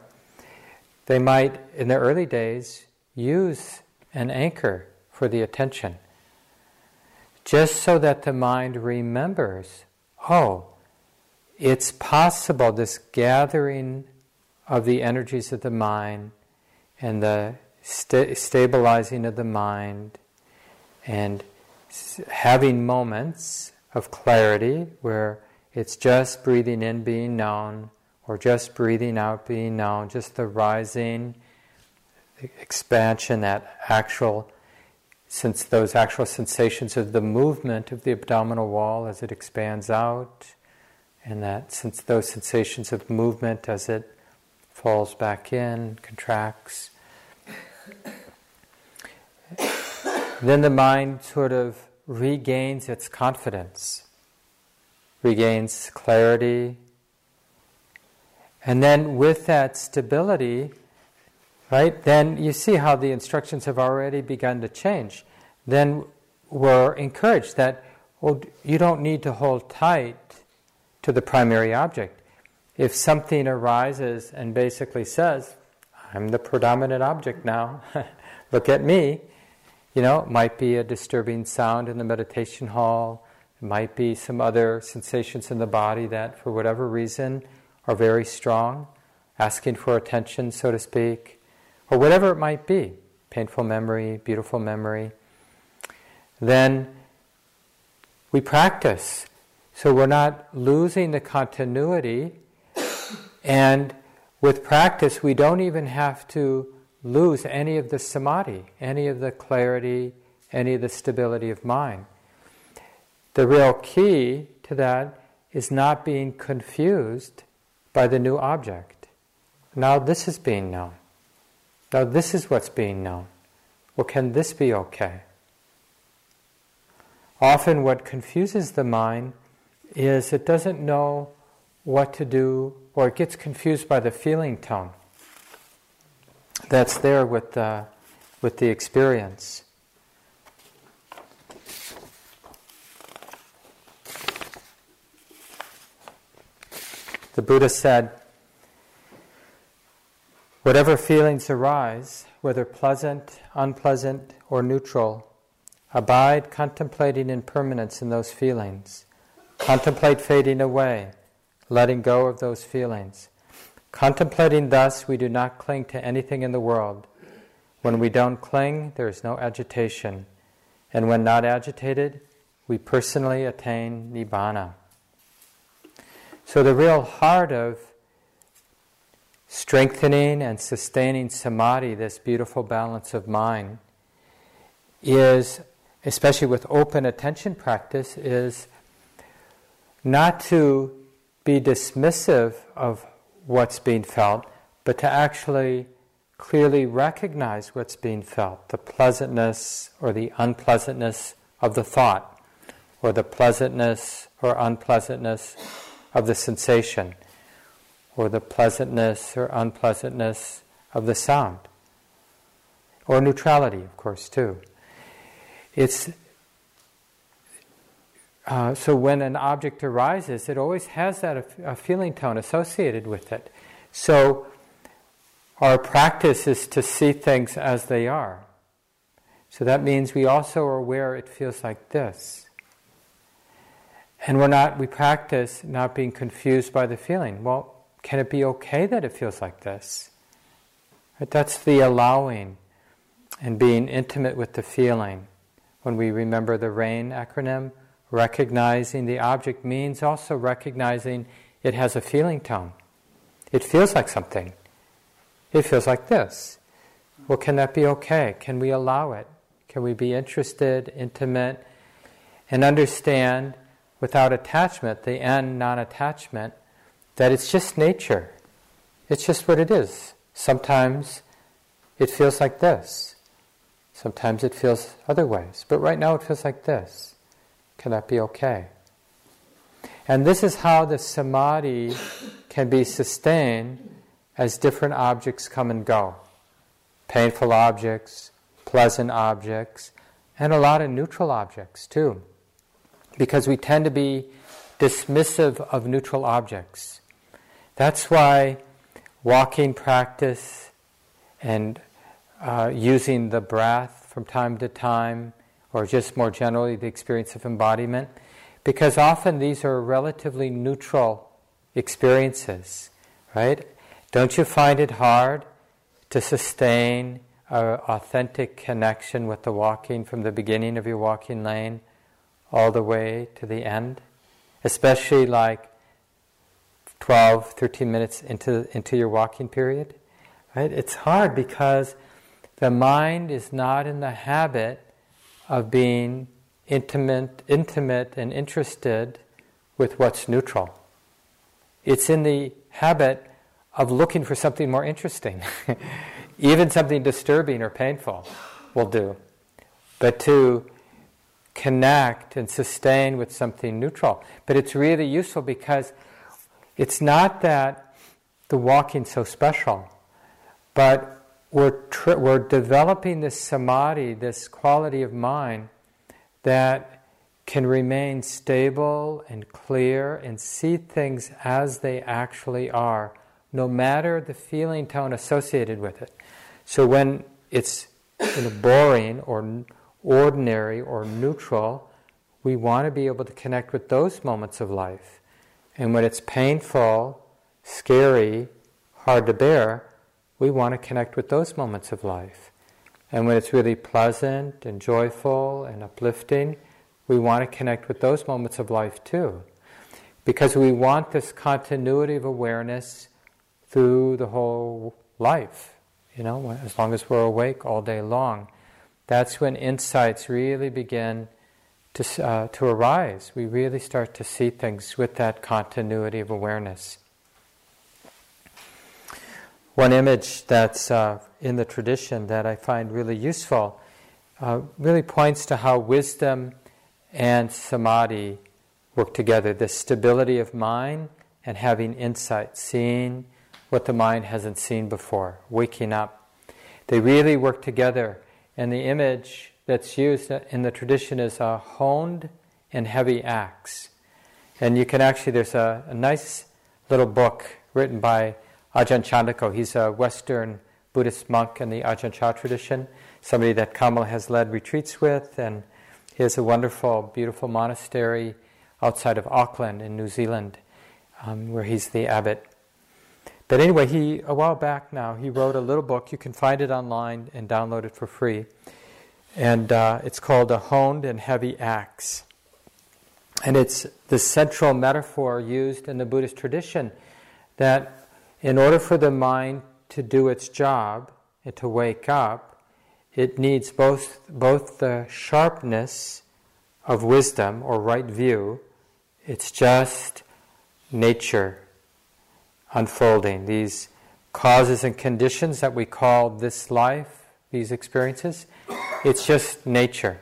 they 1.07 1.19
might, 1.19 1.61
in 1.77 1.89
the 1.89 1.97
early 1.97 2.27
days, 2.27 2.87
use 3.15 3.81
an 4.15 4.31
anchor 4.31 4.87
for 5.11 5.27
the 5.29 5.43
attention 5.43 5.97
just 7.45 7.77
so 7.77 7.99
that 7.99 8.23
the 8.25 8.33
mind 8.33 8.77
remembers 8.77 9.87
oh, 10.29 10.67
it's 11.59 11.91
possible 11.93 12.71
this 12.73 12.99
gathering 12.99 14.05
of 14.69 14.85
the 14.85 15.03
energies 15.03 15.51
of 15.51 15.63
the 15.63 15.71
mind 15.71 16.31
and 17.01 17.23
the 17.23 17.55
sta- 17.83 18.35
stabilizing 18.35 19.25
of 19.25 19.37
the 19.37 19.45
mind 19.45 20.19
and 21.07 21.43
having 22.31 22.85
moments 22.85 23.73
of 23.95 24.11
clarity 24.11 24.87
where 25.01 25.41
it's 25.75 25.97
just 25.97 26.45
breathing 26.45 26.83
in 26.83 27.05
being 27.05 27.37
known 27.37 27.91
or 28.27 28.37
just 28.37 28.75
breathing 28.75 29.17
out 29.17 29.47
being 29.47 29.77
known, 29.77 30.09
just 30.09 30.37
the 30.37 30.47
rising 30.47 31.35
expansion, 32.61 33.41
that 33.41 33.79
actual 33.89 34.51
since 35.29 35.63
those 35.65 35.95
actual 35.95 36.25
sensations 36.25 36.97
of 36.97 37.13
the 37.13 37.21
movement 37.21 37.93
of 37.93 38.03
the 38.03 38.13
abdominal 38.13 38.69
wall 38.69 39.07
as 39.07 39.23
it 39.23 39.31
expands 39.31 39.91
out, 39.91 40.55
and 41.25 41.43
that 41.43 41.71
since 41.71 42.01
those 42.03 42.29
sensations 42.29 42.93
of 42.93 43.11
movement 43.11 43.69
as 43.69 43.91
it 43.91 44.11
falls 44.71 45.15
back 45.15 45.53
in, 45.53 45.99
contracts, 46.01 46.91
then 50.43 50.63
the 50.63 50.71
mind 50.71 51.23
sort 51.23 51.53
of 51.53 51.88
regains 52.09 52.89
its 52.89 53.07
confidence, 53.07 54.09
regains 55.23 55.91
clarity, 55.91 56.79
and 58.65 58.83
then 58.83 59.17
with 59.17 59.47
that 59.47 59.77
stability, 59.77 60.71
right, 61.71 62.03
then 62.03 62.43
you 62.43 62.53
see 62.53 62.77
how 62.77 62.97
the 62.97 63.13
instructions 63.13 63.67
have 63.67 63.79
already 63.79 64.23
begun 64.23 64.61
to 64.63 64.69
change. 64.69 65.25
Then 65.67 66.05
we're 66.51 66.95
encouraged 66.95 67.57
that, 67.59 67.85
well, 68.21 68.41
you 68.65 68.79
don't 68.79 69.03
need 69.03 69.23
to 69.25 69.33
hold 69.35 69.71
tight 69.71 70.17
to 71.03 71.13
the 71.13 71.23
primary 71.23 71.75
object. 71.75 72.21
If 72.77 72.95
something 72.95 73.47
arises 73.47 74.33
and 74.33 74.55
basically 74.55 75.05
says, 75.05 75.57
I'm 76.15 76.29
the 76.29 76.39
predominant 76.39 77.03
object 77.03 77.45
now, 77.45 77.83
look 78.53 78.69
at 78.69 78.83
me, 78.83 79.21
You 79.95 80.03
know, 80.03 80.21
it 80.21 80.31
might 80.31 80.59
be 80.59 80.77
a 80.77 80.85
disturbing 80.85 81.45
sound 81.45 81.89
in 81.89 81.99
the 81.99 82.05
meditation 82.05 82.69
hall, 82.69 83.27
it 83.61 83.65
might 83.65 83.97
be 83.97 84.15
some 84.15 84.41
other 84.41 84.81
sensations 84.81 85.51
in 85.51 85.59
the 85.59 85.67
body 85.67 86.07
that, 86.07 86.39
for 86.39 86.53
whatever 86.53 86.89
reason, 86.89 87.43
are 87.87 87.97
very 87.97 88.25
strong, 88.25 88.87
asking 89.39 89.77
for 89.77 89.97
attention, 89.97 90.53
so 90.53 90.71
to 90.71 90.79
speak, 90.79 91.41
or 91.91 91.99
whatever 91.99 92.31
it 92.31 92.37
might 92.37 92.67
be 92.67 92.95
painful 93.31 93.65
memory, 93.65 94.21
beautiful 94.25 94.59
memory. 94.59 95.13
Then 96.41 96.89
we 98.33 98.41
practice. 98.41 99.27
So 99.75 99.93
we're 99.95 100.07
not 100.07 100.49
losing 100.53 101.11
the 101.11 101.21
continuity. 101.21 102.33
And 103.45 103.95
with 104.41 104.65
practice, 104.65 105.23
we 105.23 105.35
don't 105.35 105.61
even 105.61 105.87
have 105.87 106.27
to 106.29 106.75
lose 107.03 107.45
any 107.47 107.77
of 107.77 107.91
the 107.91 107.99
samadhi, 107.99 108.65
any 108.81 109.07
of 109.07 109.21
the 109.21 109.31
clarity, 109.31 110.13
any 110.53 110.75
of 110.75 110.81
the 110.81 110.89
stability 110.89 111.51
of 111.51 111.65
mind. 111.65 112.07
The 113.35 113.47
real 113.47 113.75
key 113.75 114.49
to 114.65 114.75
that 114.75 115.21
is 115.53 115.71
not 115.71 116.05
being 116.05 116.33
confused 116.33 117.45
by 117.93 118.09
the 118.09 118.19
new 118.19 118.37
object. 118.37 119.07
Now 119.75 119.99
this 119.99 120.27
is 120.27 120.39
being 120.39 120.71
known. 120.71 120.95
Now 121.93 122.05
this 122.05 122.35
is 122.35 122.51
what's 122.51 122.69
being 122.69 123.03
known. 123.03 123.27
Well, 123.97 124.05
can 124.05 124.33
this 124.33 124.53
be 124.53 124.73
okay? 124.73 125.23
Often, 127.41 127.85
what 127.85 128.05
confuses 128.05 128.73
the 128.73 128.85
mind 128.85 129.33
is 129.95 130.33
it 130.33 130.45
doesn't 130.45 130.81
know 130.81 131.31
what 131.85 132.13
to 132.15 132.25
do, 132.25 132.75
or 132.95 133.09
it 133.09 133.17
gets 133.17 133.37
confused 133.37 133.89
by 133.89 134.01
the 134.01 134.11
feeling 134.11 134.57
tone 134.57 134.91
that's 136.69 136.99
there 136.99 137.25
with 137.25 137.53
the, 137.53 137.87
with 138.43 138.59
the 138.59 138.69
experience. 138.69 139.65
The 147.35 147.43
Buddha 147.43 147.69
said, 147.69 148.11
Whatever 150.63 150.97
feelings 150.97 151.49
arise, 151.49 152.27
whether 152.41 152.65
pleasant, 152.65 153.41
unpleasant, 153.55 154.35
or 154.51 154.63
neutral, 154.63 155.33
abide 155.95 156.51
contemplating 156.51 157.31
impermanence 157.31 158.03
in 158.03 158.11
those 158.11 158.33
feelings. 158.33 159.07
Contemplate 159.57 160.21
fading 160.21 160.61
away, 160.61 161.13
letting 161.69 162.03
go 162.03 162.27
of 162.27 162.41
those 162.41 162.65
feelings. 162.65 163.29
Contemplating 163.93 164.69
thus, 164.69 165.09
we 165.09 165.17
do 165.17 165.29
not 165.29 165.59
cling 165.59 165.85
to 165.87 166.05
anything 166.05 166.43
in 166.43 166.53
the 166.53 166.61
world. 166.61 167.07
When 167.83 167.99
we 167.99 168.09
don't 168.09 168.41
cling, 168.41 168.93
there 168.97 169.09
is 169.09 169.25
no 169.25 169.39
agitation. 169.39 170.27
And 170.93 171.09
when 171.09 171.25
not 171.25 171.45
agitated, 171.45 172.21
we 172.67 172.79
personally 172.79 173.45
attain 173.45 174.13
nibbana. 174.13 174.75
So, 176.45 176.63
the 176.63 176.75
real 176.75 177.03
heart 177.03 177.53
of 177.53 177.79
strengthening 179.49 180.43
and 180.43 180.61
sustaining 180.61 181.31
samadhi, 181.31 181.95
this 181.95 182.19
beautiful 182.19 182.63
balance 182.63 183.15
of 183.15 183.27
mind, 183.27 183.79
is, 185.03 185.61
especially 186.05 186.47
with 186.47 186.67
open 186.69 187.07
attention 187.07 187.55
practice, 187.55 188.17
is 188.17 188.69
not 190.05 190.41
to 190.41 190.95
be 191.45 191.61
dismissive 191.61 192.55
of 192.77 193.07
what's 193.49 193.79
being 193.79 194.03
felt, 194.03 194.45
but 194.85 194.99
to 194.99 195.11
actually 195.11 195.87
clearly 196.37 196.85
recognize 196.85 197.75
what's 197.75 197.97
being 197.97 198.23
felt 198.23 198.69
the 198.69 198.79
pleasantness 198.79 199.91
or 200.01 200.13
the 200.13 200.31
unpleasantness 200.37 201.35
of 201.61 201.75
the 201.75 201.83
thought, 201.83 202.41
or 203.01 203.11
the 203.11 203.25
pleasantness 203.25 204.29
or 204.43 204.55
unpleasantness 204.59 205.57
of 206.13 206.27
the 206.27 206.35
sensation, 206.35 207.15
or 208.17 208.29
the 208.29 208.41
pleasantness 208.41 209.37
or 209.37 209.47
unpleasantness 209.47 210.63
of 210.93 211.07
the 211.07 211.15
sound, 211.15 211.59
or 213.07 213.21
neutrality, 213.21 213.79
of 213.79 213.97
course, 213.97 214.29
too. 214.29 214.59
It's 215.75 216.11
uh, 218.49 218.75
so 218.75 218.97
when 218.97 219.21
an 219.21 219.37
object 219.37 219.85
arises, 219.85 220.49
it 220.49 220.57
always 220.57 220.87
has 220.87 221.21
that 221.21 221.37
a, 221.37 221.73
a 221.73 221.77
feeling 221.77 222.15
tone 222.15 222.39
associated 222.39 223.07
with 223.07 223.31
it. 223.31 223.53
So 223.93 224.47
our 225.61 225.77
practice 225.77 226.47
is 226.47 226.67
to 226.69 226.83
see 226.83 227.13
things 227.13 227.59
as 227.59 227.85
they 227.85 228.09
are. 228.09 228.41
So 229.51 229.67
that 229.67 229.83
means 229.83 230.15
we 230.15 230.25
also 230.25 230.65
are 230.65 230.79
aware 230.79 231.15
it 231.15 231.29
feels 231.29 231.63
like 231.63 231.91
this. 231.91 232.47
And 234.27 234.39
we're 234.39 234.49
not, 234.49 234.79
we 234.79 234.87
practice 234.87 235.63
not 235.63 235.95
being 235.95 236.11
confused 236.11 236.73
by 236.73 236.87
the 236.87 236.97
feeling. 236.97 237.45
Well, 237.45 237.75
can 238.03 238.19
it 238.19 238.31
be 238.31 238.45
okay 238.45 238.87
that 238.87 239.05
it 239.05 239.13
feels 239.13 239.43
like 239.43 239.61
this? 239.61 240.11
But 241.19 241.31
that's 241.31 241.59
the 241.59 241.81
allowing 241.81 242.57
and 243.43 243.59
being 243.59 243.89
intimate 243.89 244.39
with 244.39 244.55
the 244.55 244.63
feeling. 244.63 245.27
When 245.83 245.99
we 245.99 246.11
remember 246.11 246.57
the 246.57 246.71
RAIN 246.71 247.11
acronym, 247.11 247.73
Recognizing 248.11 249.07
the 249.07 249.19
object 249.19 249.65
means 249.65 250.03
also 250.03 250.37
recognizing 250.37 251.27
it 251.63 251.75
has 251.75 251.95
a 251.95 252.01
feeling 252.01 252.41
tone. 252.41 252.73
It 253.53 253.65
feels 253.65 253.95
like 253.95 254.09
something. 254.09 254.53
It 255.53 255.63
feels 255.63 255.87
like 255.87 256.09
this. 256.09 256.59
Well, 257.27 257.39
can 257.39 257.57
that 257.57 257.75
be 257.75 257.85
okay? 257.87 258.37
Can 258.41 258.59
we 258.59 258.71
allow 258.71 259.13
it? 259.13 259.27
Can 259.69 259.83
we 259.83 259.93
be 259.93 260.15
interested, 260.15 260.93
intimate, 260.97 261.65
and 262.51 262.65
understand 262.65 263.55
without 264.01 264.33
attachment, 264.33 265.03
the 265.03 265.21
end 265.21 265.59
non 265.59 265.79
attachment, 265.79 266.55
that 267.17 267.33
it's 267.33 267.53
just 267.53 267.77
nature? 267.77 268.31
It's 269.09 269.27
just 269.27 269.47
what 269.47 269.59
it 269.59 269.71
is. 269.71 270.15
Sometimes 270.33 271.23
it 271.99 272.11
feels 272.11 272.41
like 272.41 272.61
this. 272.61 273.17
Sometimes 273.93 274.45
it 274.45 274.55
feels 274.55 274.95
other 275.09 275.27
ways. 275.27 275.67
But 275.69 275.81
right 275.81 275.99
now 275.99 276.15
it 276.15 276.23
feels 276.23 276.45
like 276.45 276.65
this. 276.65 277.15
Can 277.79 277.93
that 277.93 278.09
be 278.09 278.21
okay? 278.21 278.67
And 280.07 280.27
this 280.27 280.43
is 280.43 280.57
how 280.57 280.85
the 280.85 280.99
samadhi 280.99 281.95
can 282.49 282.69
be 282.69 282.85
sustained 282.85 283.95
as 284.37 284.59
different 284.59 284.95
objects 284.95 285.49
come 285.49 285.71
and 285.71 285.85
go 285.85 286.15
painful 287.09 287.55
objects, 287.55 288.31
pleasant 288.67 289.11
objects, 289.11 289.93
and 290.39 290.53
a 290.53 290.59
lot 290.59 290.83
of 290.83 290.91
neutral 290.91 291.31
objects 291.31 291.87
too. 291.87 292.23
Because 293.17 293.49
we 293.49 293.57
tend 293.57 293.87
to 293.87 293.91
be 293.91 294.27
dismissive 294.79 295.59
of 295.73 295.87
neutral 295.87 296.25
objects. 296.25 297.01
That's 297.77 298.11
why 298.11 298.59
walking 299.25 299.73
practice 299.73 300.71
and 301.43 301.81
uh, 302.41 302.71
using 302.73 303.31
the 303.31 303.41
breath 303.41 304.07
from 304.13 304.25
time 304.25 304.59
to 304.59 304.69
time 304.69 305.33
or 305.73 305.87
just 305.87 306.17
more 306.17 306.31
generally 306.31 306.77
the 306.77 306.87
experience 306.87 307.35
of 307.35 307.45
embodiment, 307.45 308.09
because 308.65 308.99
often 308.99 309.39
these 309.39 309.65
are 309.65 309.81
relatively 309.81 310.51
neutral 310.51 311.31
experiences, 311.75 312.91
right? 313.35 313.67
Don't 314.11 314.37
you 314.39 314.45
find 314.45 314.81
it 314.81 314.93
hard 314.93 315.45
to 316.11 316.21
sustain 316.21 317.21
an 317.51 317.79
authentic 317.89 318.57
connection 318.57 319.27
with 319.27 319.43
the 319.43 319.53
walking 319.53 320.05
from 320.05 320.23
the 320.23 320.33
beginning 320.33 320.77
of 320.77 320.87
your 320.87 320.99
walking 320.99 321.45
lane 321.45 321.81
all 322.51 322.73
the 322.73 322.83
way 322.83 323.29
to 323.35 323.47
the 323.47 323.65
end? 323.65 324.01
Especially 324.65 325.27
like 325.27 325.71
12, 327.01 327.53
13 327.53 327.93
minutes 327.93 328.23
into, 328.23 328.67
into 328.77 328.97
your 328.97 329.09
walking 329.09 329.49
period? 329.49 329.95
Right? 330.57 330.73
It's 330.73 330.95
hard 330.95 331.35
because 331.35 331.95
the 332.57 332.71
mind 332.71 333.31
is 333.31 333.53
not 333.53 333.87
in 333.87 334.01
the 334.01 334.11
habit 334.11 334.83
of 335.49 335.71
being 335.71 336.29
intimate, 336.67 337.43
intimate 337.49 338.15
and 338.17 338.33
interested 338.33 339.19
with 339.77 339.99
what's 339.99 340.29
neutral. 340.29 340.79
It's 341.85 342.11
in 342.11 342.23
the 342.23 342.53
habit 342.71 343.25
of 343.77 343.91
looking 343.91 344.25
for 344.25 344.35
something 344.35 344.71
more 344.71 344.85
interesting. 344.85 345.43
Even 346.39 346.71
something 346.71 347.03
disturbing 347.03 347.63
or 347.63 347.71
painful 347.71 348.27
will 348.75 348.89
do. 348.89 349.17
But 349.99 350.19
to 350.21 350.67
connect 351.55 352.37
and 352.37 352.49
sustain 352.49 353.17
with 353.17 353.33
something 353.33 353.81
neutral. 353.81 354.23
But 354.47 354.57
it's 354.57 354.75
really 354.75 355.07
useful 355.07 355.43
because 355.43 355.93
it's 356.77 357.01
not 357.01 357.41
that 357.41 357.97
the 358.49 358.57
walking's 358.57 359.11
so 359.11 359.25
special, 359.25 359.89
but 360.75 361.18
we're, 361.51 361.83
tr- 361.89 362.17
we're 362.17 362.39
developing 362.39 363.21
this 363.21 363.41
samadhi, 363.41 364.15
this 364.15 364.49
quality 364.49 365.03
of 365.03 365.13
mind 365.13 365.69
that 366.43 367.07
can 367.47 367.67
remain 367.67 368.23
stable 368.23 369.25
and 369.29 369.49
clear 369.49 370.17
and 370.17 370.39
see 370.39 370.77
things 370.77 371.31
as 371.45 371.79
they 371.79 372.03
actually 372.03 372.71
are, 372.71 373.15
no 373.53 373.67
matter 373.67 374.21
the 374.21 374.35
feeling 374.35 374.87
tone 374.87 375.13
associated 375.13 375.79
with 375.79 376.03
it. 376.03 376.13
So 376.67 376.87
when 376.87 377.25
it's 377.51 377.89
you 378.21 378.43
know, 378.43 378.51
boring 378.51 379.21
or, 379.21 379.65
ordinary 380.03 380.81
or 380.81 381.05
neutral, 381.05 381.91
we 382.43 382.57
want 382.57 382.87
to 382.87 382.91
be 382.91 383.07
able 383.07 383.25
to 383.25 383.33
connect 383.33 383.73
with 383.73 383.89
those 383.89 384.23
moments 384.23 384.61
of 384.61 384.71
life. 384.71 385.21
And 385.77 385.95
when 385.95 386.05
it's 386.05 386.21
painful, 386.21 387.25
scary, 387.63 388.49
hard 388.95 389.27
to 389.27 389.33
bear, 389.33 389.88
we 390.39 390.51
want 390.51 390.73
to 390.73 390.79
connect 390.79 391.17
with 391.17 391.29
those 391.29 391.57
moments 391.57 391.93
of 391.93 392.05
life. 392.05 392.51
And 393.11 393.27
when 393.27 393.37
it's 393.37 393.53
really 393.53 393.75
pleasant 393.75 394.65
and 394.67 394.81
joyful 394.81 395.65
and 395.65 395.83
uplifting, 395.83 396.57
we 397.07 397.19
want 397.19 397.51
to 397.51 397.57
connect 397.57 397.89
with 397.89 398.01
those 398.01 398.27
moments 398.29 398.59
of 398.59 398.71
life 398.71 399.03
too. 399.03 399.43
Because 400.25 400.55
we 400.55 400.73
want 400.73 401.11
this 401.11 401.33
continuity 401.33 402.17
of 402.17 402.25
awareness 402.25 403.09
through 403.67 404.19
the 404.19 404.27
whole 404.27 404.95
life, 405.19 405.75
you 406.15 406.23
know, 406.23 406.51
as 406.63 406.79
long 406.79 406.93
as 406.93 407.09
we're 407.09 407.23
awake 407.23 407.65
all 407.65 407.81
day 407.81 408.03
long. 408.03 408.49
That's 409.07 409.41
when 409.41 409.57
insights 409.57 410.29
really 410.29 410.69
begin 410.69 411.29
to, 411.95 412.25
uh, 412.25 412.49
to 412.49 412.67
arise. 412.67 413.33
We 413.35 413.47
really 413.47 413.79
start 413.79 414.13
to 414.15 414.25
see 414.25 414.51
things 414.51 414.99
with 414.99 415.15
that 415.15 415.43
continuity 415.43 416.21
of 416.21 416.31
awareness. 416.31 416.99
One 419.79 419.93
image 419.93 420.45
that's 420.45 420.91
uh, 420.91 421.21
in 421.41 421.55
the 421.55 421.65
tradition 421.65 422.27
that 422.27 422.47
I 422.47 422.57
find 422.57 422.91
really 422.91 423.15
useful 423.15 423.81
uh, 424.41 424.63
really 424.77 425.03
points 425.03 425.47
to 425.47 425.59
how 425.59 425.79
wisdom 425.79 426.55
and 427.13 427.53
samadhi 427.53 428.39
work 428.97 429.15
together 429.15 429.55
the 429.55 429.69
stability 429.69 430.41
of 430.41 430.53
mind 430.53 431.11
and 431.47 431.57
having 431.57 431.95
insight, 431.95 432.57
seeing 432.59 433.27
what 433.69 433.85
the 433.85 433.93
mind 433.93 434.25
hasn't 434.25 434.59
seen 434.59 434.89
before, 434.89 435.39
waking 435.49 435.93
up. 435.93 436.29
They 436.89 436.99
really 436.99 437.37
work 437.37 437.63
together. 437.63 438.21
And 438.57 438.73
the 438.73 438.83
image 438.83 439.53
that's 439.67 439.97
used 439.97 440.33
in 440.51 440.63
the 440.63 440.73
tradition 440.73 441.21
is 441.21 441.39
a 441.39 441.59
honed 441.59 442.31
and 442.73 442.89
heavy 442.89 443.23
axe. 443.23 443.91
And 444.61 444.77
you 444.77 444.85
can 444.85 445.01
actually, 445.01 445.35
there's 445.35 445.55
a, 445.55 445.85
a 445.87 445.95
nice 445.95 446.47
little 446.91 447.07
book 447.07 447.59
written 447.75 448.01
by 448.01 448.35
Ajahn 448.75 449.03
Chandako. 449.03 449.55
He's 449.55 449.75
a 449.75 449.91
Western 449.91 450.61
Buddhist 450.93 451.31
monk 451.31 451.61
in 451.61 451.71
the 451.71 451.83
Ajahn 451.83 452.13
Chah 452.13 452.33
tradition, 452.33 452.89
somebody 453.21 453.53
that 453.55 453.75
Kamala 453.75 454.07
has 454.07 454.31
led 454.31 454.53
retreats 454.53 455.01
with, 455.01 455.39
and 455.39 455.63
he 456.15 456.23
has 456.23 456.37
a 456.37 456.43
wonderful, 456.43 457.11
beautiful 457.15 457.49
monastery 457.49 458.35
outside 458.83 459.19
of 459.19 459.27
Auckland 459.29 459.81
in 459.81 459.97
New 459.97 460.09
Zealand, 460.09 460.59
um, 461.25 461.53
where 461.53 461.65
he's 461.65 461.89
the 461.89 462.07
abbot. 462.07 462.45
But 463.49 463.61
anyway, 463.61 463.87
he 463.87 464.21
a 464.27 464.35
while 464.35 464.55
back 464.55 464.93
now 464.93 465.15
he 465.15 465.31
wrote 465.31 465.57
a 465.57 465.61
little 465.61 465.83
book. 465.83 466.13
You 466.13 466.19
can 466.19 466.33
find 466.35 466.61
it 466.61 466.71
online 466.71 467.31
and 467.33 467.49
download 467.49 467.85
it 467.85 467.97
for 467.97 468.07
free, 468.07 468.45
and 469.35 469.73
uh, 469.73 470.01
it's 470.05 470.21
called 470.21 470.51
"A 470.51 470.59
Honed 470.59 471.07
and 471.07 471.19
Heavy 471.19 471.59
Axe." 471.59 472.25
And 473.45 473.57
it's 473.57 473.87
the 474.09 474.19
central 474.19 474.75
metaphor 474.75 475.41
used 475.41 475.89
in 475.89 475.97
the 475.99 476.05
Buddhist 476.05 476.37
tradition 476.37 476.93
that 477.57 477.98
in 478.41 478.59
order 478.59 478.79
for 478.79 478.97
the 478.97 479.11
mind 479.11 479.63
to 479.91 480.03
do 480.03 480.29
its 480.29 480.49
job 480.49 481.11
and 481.45 481.55
to 481.57 481.69
wake 481.69 482.09
up, 482.09 482.63
it 483.15 483.39
needs 483.39 483.71
both, 483.73 484.21
both 484.29 484.79
the 484.79 485.07
sharpness 485.09 486.23
of 486.87 487.03
wisdom 487.03 487.63
or 487.63 487.81
right 487.81 488.07
view, 488.07 488.61
it's 489.27 489.51
just 489.51 490.23
nature 490.93 491.59
unfolding. 492.73 493.47
These 493.47 493.89
causes 494.33 494.85
and 494.85 494.97
conditions 494.97 495.61
that 495.61 495.75
we 495.75 495.85
call 495.85 496.31
this 496.31 496.71
life, 496.71 497.27
these 497.51 497.73
experiences, 497.73 498.47
it's 499.05 499.27
just 499.27 499.67
nature. 499.67 500.21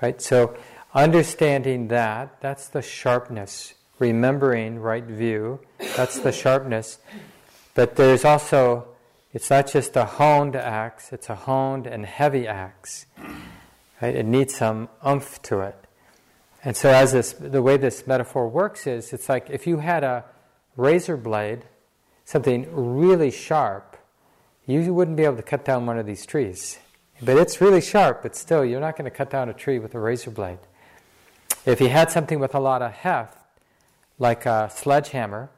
Right? 0.00 0.20
So 0.20 0.56
understanding 0.94 1.88
that, 1.88 2.40
that's 2.40 2.68
the 2.68 2.82
sharpness. 2.82 3.74
Remembering 3.98 4.80
right 4.80 5.04
view, 5.04 5.60
that's 5.96 6.18
the 6.18 6.32
sharpness. 6.32 6.98
But 7.74 7.96
there's 7.96 8.24
also 8.24 8.86
it's 9.32 9.48
not 9.48 9.66
just 9.66 9.96
a 9.96 10.04
honed 10.04 10.56
axe, 10.56 11.12
it's 11.12 11.30
a 11.30 11.34
honed 11.34 11.86
and 11.86 12.04
heavy 12.04 12.46
axe. 12.46 13.06
Right? 14.00 14.14
It 14.14 14.26
needs 14.26 14.54
some 14.54 14.90
umph 15.00 15.40
to 15.42 15.60
it. 15.60 15.76
And 16.64 16.76
so, 16.76 16.90
as 16.90 17.12
this, 17.12 17.32
the 17.32 17.62
way 17.62 17.76
this 17.76 18.06
metaphor 18.06 18.46
works 18.48 18.86
is, 18.86 19.12
it's 19.12 19.28
like 19.28 19.48
if 19.48 19.66
you 19.66 19.78
had 19.78 20.04
a 20.04 20.24
razor 20.76 21.16
blade, 21.16 21.64
something 22.24 22.68
really 22.72 23.30
sharp, 23.30 23.96
you 24.66 24.92
wouldn't 24.94 25.16
be 25.16 25.24
able 25.24 25.36
to 25.36 25.42
cut 25.42 25.64
down 25.64 25.86
one 25.86 25.98
of 25.98 26.06
these 26.06 26.26
trees. 26.26 26.78
But 27.20 27.36
it's 27.36 27.60
really 27.60 27.80
sharp, 27.80 28.22
but 28.22 28.36
still, 28.36 28.64
you're 28.64 28.80
not 28.80 28.96
going 28.96 29.10
to 29.10 29.16
cut 29.16 29.30
down 29.30 29.48
a 29.48 29.54
tree 29.54 29.78
with 29.78 29.94
a 29.94 29.98
razor 29.98 30.30
blade. 30.30 30.58
If 31.64 31.80
you 31.80 31.88
had 31.88 32.10
something 32.10 32.38
with 32.38 32.54
a 32.54 32.60
lot 32.60 32.82
of 32.82 32.92
heft, 32.92 33.38
like 34.18 34.46
a 34.46 34.70
sledgehammer, 34.72 35.50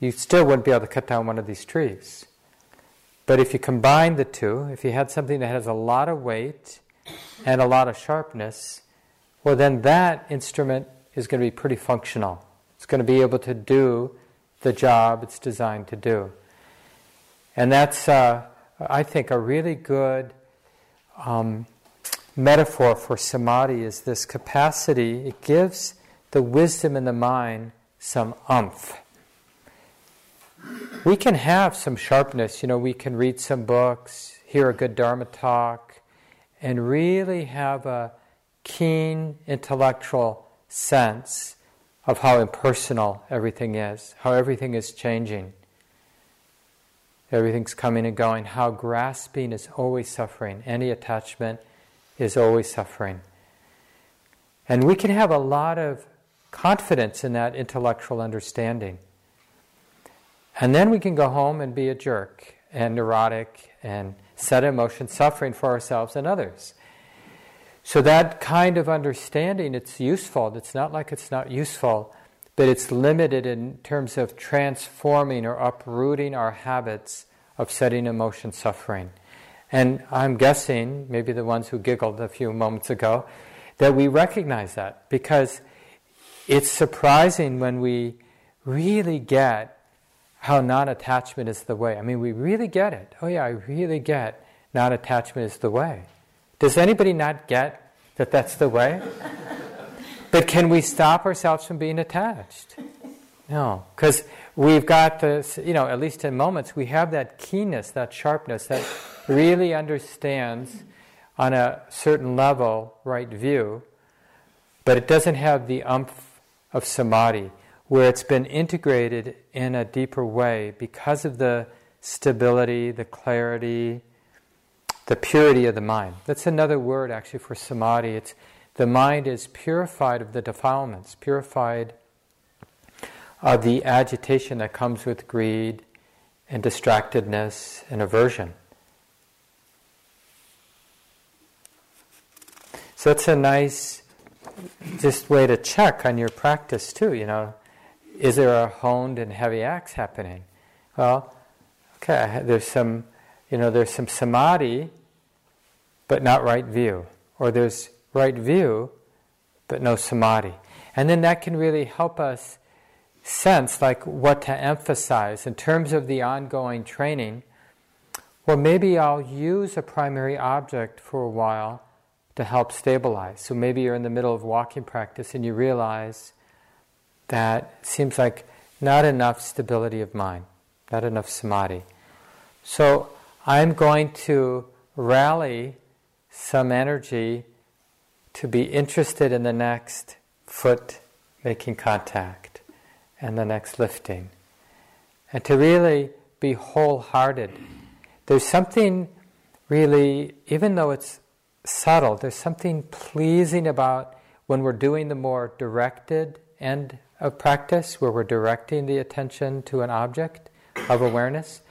you 0.00 0.10
still 0.10 0.44
wouldn't 0.44 0.64
be 0.64 0.70
able 0.70 0.80
to 0.80 0.86
cut 0.86 1.06
down 1.06 1.26
one 1.26 1.38
of 1.38 1.46
these 1.46 1.64
trees. 1.64 2.26
But 3.26 3.40
if 3.40 3.52
you 3.52 3.58
combine 3.58 4.16
the 4.16 4.24
two, 4.24 4.68
if 4.70 4.84
you 4.84 4.92
had 4.92 5.10
something 5.10 5.40
that 5.40 5.46
has 5.46 5.66
a 5.66 5.72
lot 5.72 6.08
of 6.08 6.22
weight 6.22 6.80
and 7.46 7.60
a 7.60 7.66
lot 7.66 7.88
of 7.88 7.96
sharpness, 7.96 8.82
well, 9.42 9.56
then 9.56 9.82
that 9.82 10.26
instrument 10.28 10.88
is 11.14 11.26
going 11.26 11.40
to 11.40 11.46
be 11.46 11.50
pretty 11.50 11.76
functional. 11.76 12.44
It's 12.76 12.86
going 12.86 12.98
to 12.98 13.04
be 13.04 13.20
able 13.20 13.38
to 13.40 13.54
do 13.54 14.14
the 14.60 14.72
job 14.72 15.22
it's 15.22 15.38
designed 15.38 15.86
to 15.88 15.96
do. 15.96 16.32
And 17.56 17.70
that's, 17.70 18.08
uh, 18.08 18.44
I 18.80 19.02
think, 19.02 19.30
a 19.30 19.38
really 19.38 19.74
good 19.74 20.32
um, 21.24 21.66
metaphor 22.36 22.96
for 22.96 23.16
samadhi 23.16 23.84
is 23.84 24.00
this 24.00 24.26
capacity, 24.26 25.28
it 25.28 25.40
gives 25.40 25.94
the 26.32 26.42
wisdom 26.42 26.96
in 26.96 27.04
the 27.04 27.12
mind 27.12 27.72
some 27.98 28.34
umph 28.48 28.98
we 31.04 31.16
can 31.16 31.34
have 31.34 31.76
some 31.76 31.96
sharpness. 31.96 32.62
You 32.62 32.68
know, 32.68 32.78
we 32.78 32.94
can 32.94 33.16
read 33.16 33.40
some 33.40 33.64
books, 33.64 34.38
hear 34.46 34.70
a 34.70 34.74
good 34.74 34.94
Dharma 34.94 35.26
talk, 35.26 36.00
and 36.62 36.88
really 36.88 37.44
have 37.44 37.86
a 37.86 38.12
keen 38.64 39.38
intellectual 39.46 40.48
sense 40.68 41.56
of 42.06 42.18
how 42.18 42.40
impersonal 42.40 43.22
everything 43.30 43.74
is, 43.74 44.14
how 44.20 44.32
everything 44.32 44.74
is 44.74 44.92
changing. 44.92 45.52
Everything's 47.30 47.74
coming 47.74 48.06
and 48.06 48.16
going, 48.16 48.44
how 48.44 48.70
grasping 48.70 49.52
is 49.52 49.68
always 49.76 50.08
suffering, 50.08 50.62
any 50.66 50.90
attachment 50.90 51.60
is 52.18 52.36
always 52.36 52.72
suffering. 52.72 53.20
And 54.68 54.84
we 54.84 54.94
can 54.94 55.10
have 55.10 55.30
a 55.30 55.38
lot 55.38 55.78
of 55.78 56.06
confidence 56.50 57.24
in 57.24 57.32
that 57.32 57.54
intellectual 57.54 58.20
understanding. 58.20 58.98
And 60.60 60.74
then 60.74 60.90
we 60.90 60.98
can 60.98 61.14
go 61.14 61.28
home 61.28 61.60
and 61.60 61.74
be 61.74 61.88
a 61.88 61.94
jerk 61.94 62.54
and 62.72 62.94
neurotic 62.94 63.72
and 63.82 64.14
set 64.36 64.64
emotion 64.64 65.08
suffering 65.08 65.52
for 65.52 65.70
ourselves 65.70 66.16
and 66.16 66.26
others. 66.26 66.74
So 67.82 68.00
that 68.02 68.40
kind 68.40 68.78
of 68.78 68.88
understanding, 68.88 69.74
it's 69.74 70.00
useful. 70.00 70.56
It's 70.56 70.74
not 70.74 70.92
like 70.92 71.12
it's 71.12 71.30
not 71.30 71.50
useful, 71.50 72.14
but 72.56 72.68
it's 72.68 72.90
limited 72.90 73.46
in 73.46 73.78
terms 73.78 74.16
of 74.16 74.36
transforming 74.36 75.44
or 75.44 75.54
uprooting 75.54 76.34
our 76.34 76.52
habits 76.52 77.26
of 77.58 77.70
setting 77.70 78.06
emotion 78.06 78.52
suffering. 78.52 79.10
And 79.70 80.04
I'm 80.10 80.36
guessing, 80.36 81.06
maybe 81.08 81.32
the 81.32 81.44
ones 81.44 81.68
who 81.68 81.78
giggled 81.78 82.20
a 82.20 82.28
few 82.28 82.52
moments 82.52 82.90
ago, 82.90 83.26
that 83.78 83.94
we 83.94 84.08
recognize 84.08 84.74
that 84.74 85.08
because 85.10 85.60
it's 86.46 86.70
surprising 86.70 87.58
when 87.58 87.80
we 87.80 88.14
really 88.64 89.18
get 89.18 89.73
how 90.44 90.60
non 90.60 90.90
attachment 90.90 91.48
is 91.48 91.62
the 91.62 91.74
way. 91.74 91.96
I 91.96 92.02
mean, 92.02 92.20
we 92.20 92.32
really 92.32 92.68
get 92.68 92.92
it. 92.92 93.14
Oh, 93.22 93.28
yeah, 93.28 93.44
I 93.44 93.48
really 93.48 93.98
get 93.98 94.46
non 94.74 94.92
attachment 94.92 95.50
is 95.50 95.56
the 95.56 95.70
way. 95.70 96.02
Does 96.58 96.76
anybody 96.76 97.14
not 97.14 97.48
get 97.48 97.94
that 98.16 98.30
that's 98.30 98.56
the 98.56 98.68
way? 98.68 99.00
but 100.30 100.46
can 100.46 100.68
we 100.68 100.82
stop 100.82 101.24
ourselves 101.24 101.64
from 101.64 101.78
being 101.78 101.98
attached? 101.98 102.76
No, 103.48 103.86
because 103.96 104.24
we've 104.54 104.84
got 104.84 105.20
this, 105.20 105.58
you 105.64 105.72
know, 105.72 105.86
at 105.86 105.98
least 105.98 106.26
in 106.26 106.36
moments, 106.36 106.76
we 106.76 106.86
have 106.86 107.10
that 107.12 107.38
keenness, 107.38 107.90
that 107.92 108.12
sharpness 108.12 108.66
that 108.66 108.86
really 109.26 109.72
understands 109.72 110.82
on 111.38 111.54
a 111.54 111.80
certain 111.88 112.36
level 112.36 112.98
right 113.02 113.28
view, 113.28 113.82
but 114.84 114.98
it 114.98 115.08
doesn't 115.08 115.36
have 115.36 115.68
the 115.68 115.82
umph 115.84 116.38
of 116.74 116.84
samadhi 116.84 117.50
where 117.88 118.08
it's 118.08 118.22
been 118.22 118.46
integrated 118.46 119.36
in 119.52 119.74
a 119.74 119.84
deeper 119.84 120.24
way 120.24 120.74
because 120.78 121.24
of 121.24 121.38
the 121.38 121.66
stability, 122.00 122.90
the 122.90 123.04
clarity, 123.04 124.00
the 125.06 125.16
purity 125.16 125.66
of 125.66 125.74
the 125.74 125.80
mind. 125.80 126.14
That's 126.26 126.46
another 126.46 126.78
word 126.78 127.10
actually 127.10 127.40
for 127.40 127.54
samadhi. 127.54 128.10
It's 128.10 128.34
the 128.74 128.86
mind 128.86 129.26
is 129.26 129.46
purified 129.48 130.22
of 130.22 130.32
the 130.32 130.42
defilements, 130.42 131.14
purified 131.14 131.94
of 133.42 133.62
the 133.62 133.84
agitation 133.84 134.58
that 134.58 134.72
comes 134.72 135.04
with 135.04 135.28
greed 135.28 135.82
and 136.48 136.62
distractedness 136.62 137.84
and 137.90 138.00
aversion. 138.00 138.54
So 142.96 143.10
it's 143.10 143.28
a 143.28 143.36
nice 143.36 144.02
just 144.98 145.28
way 145.28 145.46
to 145.46 145.58
check 145.58 146.06
on 146.06 146.16
your 146.16 146.30
practice 146.30 146.92
too, 146.92 147.12
you 147.12 147.26
know. 147.26 147.54
Is 148.18 148.36
there 148.36 148.54
a 148.54 148.68
honed 148.68 149.18
and 149.18 149.32
heavy 149.32 149.62
axe 149.62 149.94
happening? 149.94 150.44
Well, 150.96 151.34
okay, 151.96 152.42
there's 152.44 152.66
some, 152.66 153.04
you 153.50 153.58
know, 153.58 153.70
there's 153.70 153.90
some 153.90 154.06
samadhi, 154.06 154.90
but 156.06 156.22
not 156.22 156.44
right 156.44 156.64
view. 156.64 157.06
Or 157.38 157.50
there's 157.50 157.90
right 158.12 158.34
view, 158.34 158.90
but 159.66 159.82
no 159.82 159.96
samadhi. 159.96 160.54
And 160.94 161.10
then 161.10 161.22
that 161.22 161.42
can 161.42 161.56
really 161.56 161.84
help 161.84 162.20
us 162.20 162.58
sense 163.24 163.82
like 163.82 164.06
what 164.06 164.42
to 164.42 164.52
emphasize 164.52 165.46
in 165.46 165.54
terms 165.54 165.92
of 165.92 166.06
the 166.06 166.22
ongoing 166.22 166.84
training. 166.84 167.42
Well, 168.46 168.58
maybe 168.58 168.98
I'll 168.98 169.22
use 169.22 169.76
a 169.76 169.82
primary 169.82 170.38
object 170.38 171.00
for 171.00 171.22
a 171.22 171.30
while 171.30 171.82
to 172.36 172.44
help 172.44 172.70
stabilize. 172.70 173.40
So 173.40 173.54
maybe 173.54 173.82
you're 173.82 173.94
in 173.94 174.02
the 174.02 174.10
middle 174.10 174.34
of 174.34 174.42
walking 174.44 174.84
practice 174.84 175.34
and 175.34 175.44
you 175.44 175.54
realize 175.54 176.32
that 177.28 177.78
seems 177.82 178.18
like 178.18 178.46
not 178.80 179.04
enough 179.04 179.40
stability 179.40 180.00
of 180.00 180.14
mind, 180.14 180.44
not 180.90 181.04
enough 181.04 181.28
samadhi. 181.28 181.82
So 182.62 183.10
I'm 183.46 183.72
going 183.72 184.12
to 184.12 184.66
rally 184.96 185.76
some 186.30 186.72
energy 186.72 187.44
to 188.34 188.48
be 188.48 188.62
interested 188.62 189.32
in 189.32 189.42
the 189.42 189.52
next 189.52 190.16
foot 190.46 191.00
making 191.44 191.76
contact 191.76 192.60
and 193.20 193.38
the 193.38 193.44
next 193.44 193.78
lifting. 193.78 194.30
And 195.32 195.44
to 195.44 195.56
really 195.56 196.10
be 196.40 196.52
wholehearted. 196.54 197.50
There's 198.26 198.44
something 198.44 199.08
really, 199.68 200.34
even 200.48 200.74
though 200.74 200.90
it's 200.90 201.20
subtle. 201.64 202.16
There's 202.16 202.34
something 202.34 202.82
pleasing 202.84 203.66
about 203.66 204.16
when 204.46 204.60
we're 204.60 204.72
doing 204.72 205.08
the 205.08 205.14
more 205.14 205.54
directed 205.58 206.38
end 206.60 206.98
of 207.20 207.38
practice, 207.38 208.00
where 208.00 208.10
we're 208.10 208.24
directing 208.24 208.86
the 208.86 208.98
attention 208.98 209.62
to 209.62 209.82
an 209.82 209.90
object 209.90 210.50
of 210.88 211.00
awareness. 211.00 211.62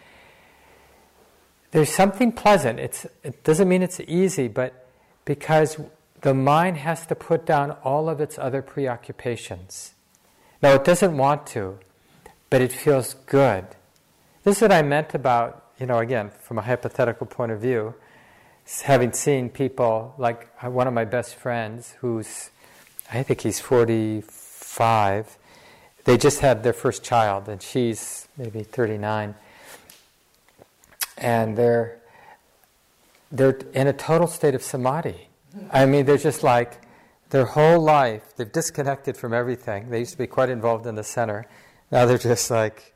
There's 1.71 1.93
something 1.93 2.31
pleasant. 2.31 2.79
It's, 2.79 3.05
it 3.23 3.43
doesn't 3.43 3.67
mean 3.67 3.81
it's 3.81 3.99
easy, 4.01 4.47
but 4.47 4.87
because 5.25 5.77
the 6.21 6.33
mind 6.33 6.77
has 6.77 7.05
to 7.07 7.15
put 7.15 7.45
down 7.45 7.71
all 7.83 8.09
of 8.09 8.21
its 8.21 8.37
other 8.39 8.61
preoccupations. 8.61 9.93
Now, 10.61 10.73
it 10.75 10.83
doesn't 10.85 11.17
want 11.17 11.47
to, 11.47 11.79
but 12.49 12.61
it 12.61 12.71
feels 12.71 13.15
good. 13.25 13.65
This 14.43 14.57
is 14.57 14.61
what 14.61 14.71
I 14.71 14.81
meant 14.81 15.13
about, 15.13 15.65
you 15.79 15.85
know, 15.85 15.99
again, 15.99 16.29
from 16.29 16.57
a 16.57 16.61
hypothetical 16.61 17.27
point 17.27 17.51
of 17.51 17.59
view 17.59 17.95
having 18.83 19.11
seen 19.13 19.49
people 19.49 20.15
like 20.17 20.49
uh, 20.61 20.69
one 20.69 20.87
of 20.87 20.93
my 20.93 21.05
best 21.05 21.35
friends 21.35 21.95
who's 21.99 22.49
I 23.11 23.21
think 23.23 23.41
he's 23.41 23.59
45 24.73 25.37
they 26.05 26.17
just 26.17 26.39
had 26.39 26.63
their 26.63 26.73
first 26.73 27.03
child 27.03 27.47
and 27.47 27.61
she's 27.61 28.27
maybe 28.37 28.63
39 28.63 29.35
and 31.17 31.57
they're 31.57 31.99
they're 33.31 33.57
in 33.73 33.87
a 33.87 33.93
total 33.93 34.27
state 34.27 34.53
of 34.53 34.61
samadhi. 34.61 35.27
I 35.71 35.85
mean 35.85 36.05
they're 36.05 36.17
just 36.17 36.43
like 36.43 36.81
their 37.29 37.45
whole 37.45 37.79
life 37.79 38.35
they've 38.35 38.51
disconnected 38.51 39.15
from 39.15 39.33
everything. 39.33 39.89
They 39.89 39.99
used 39.99 40.11
to 40.11 40.17
be 40.17 40.27
quite 40.27 40.49
involved 40.49 40.85
in 40.85 40.95
the 40.95 41.03
center. 41.03 41.45
Now 41.91 42.05
they're 42.05 42.17
just 42.17 42.51
like 42.51 42.93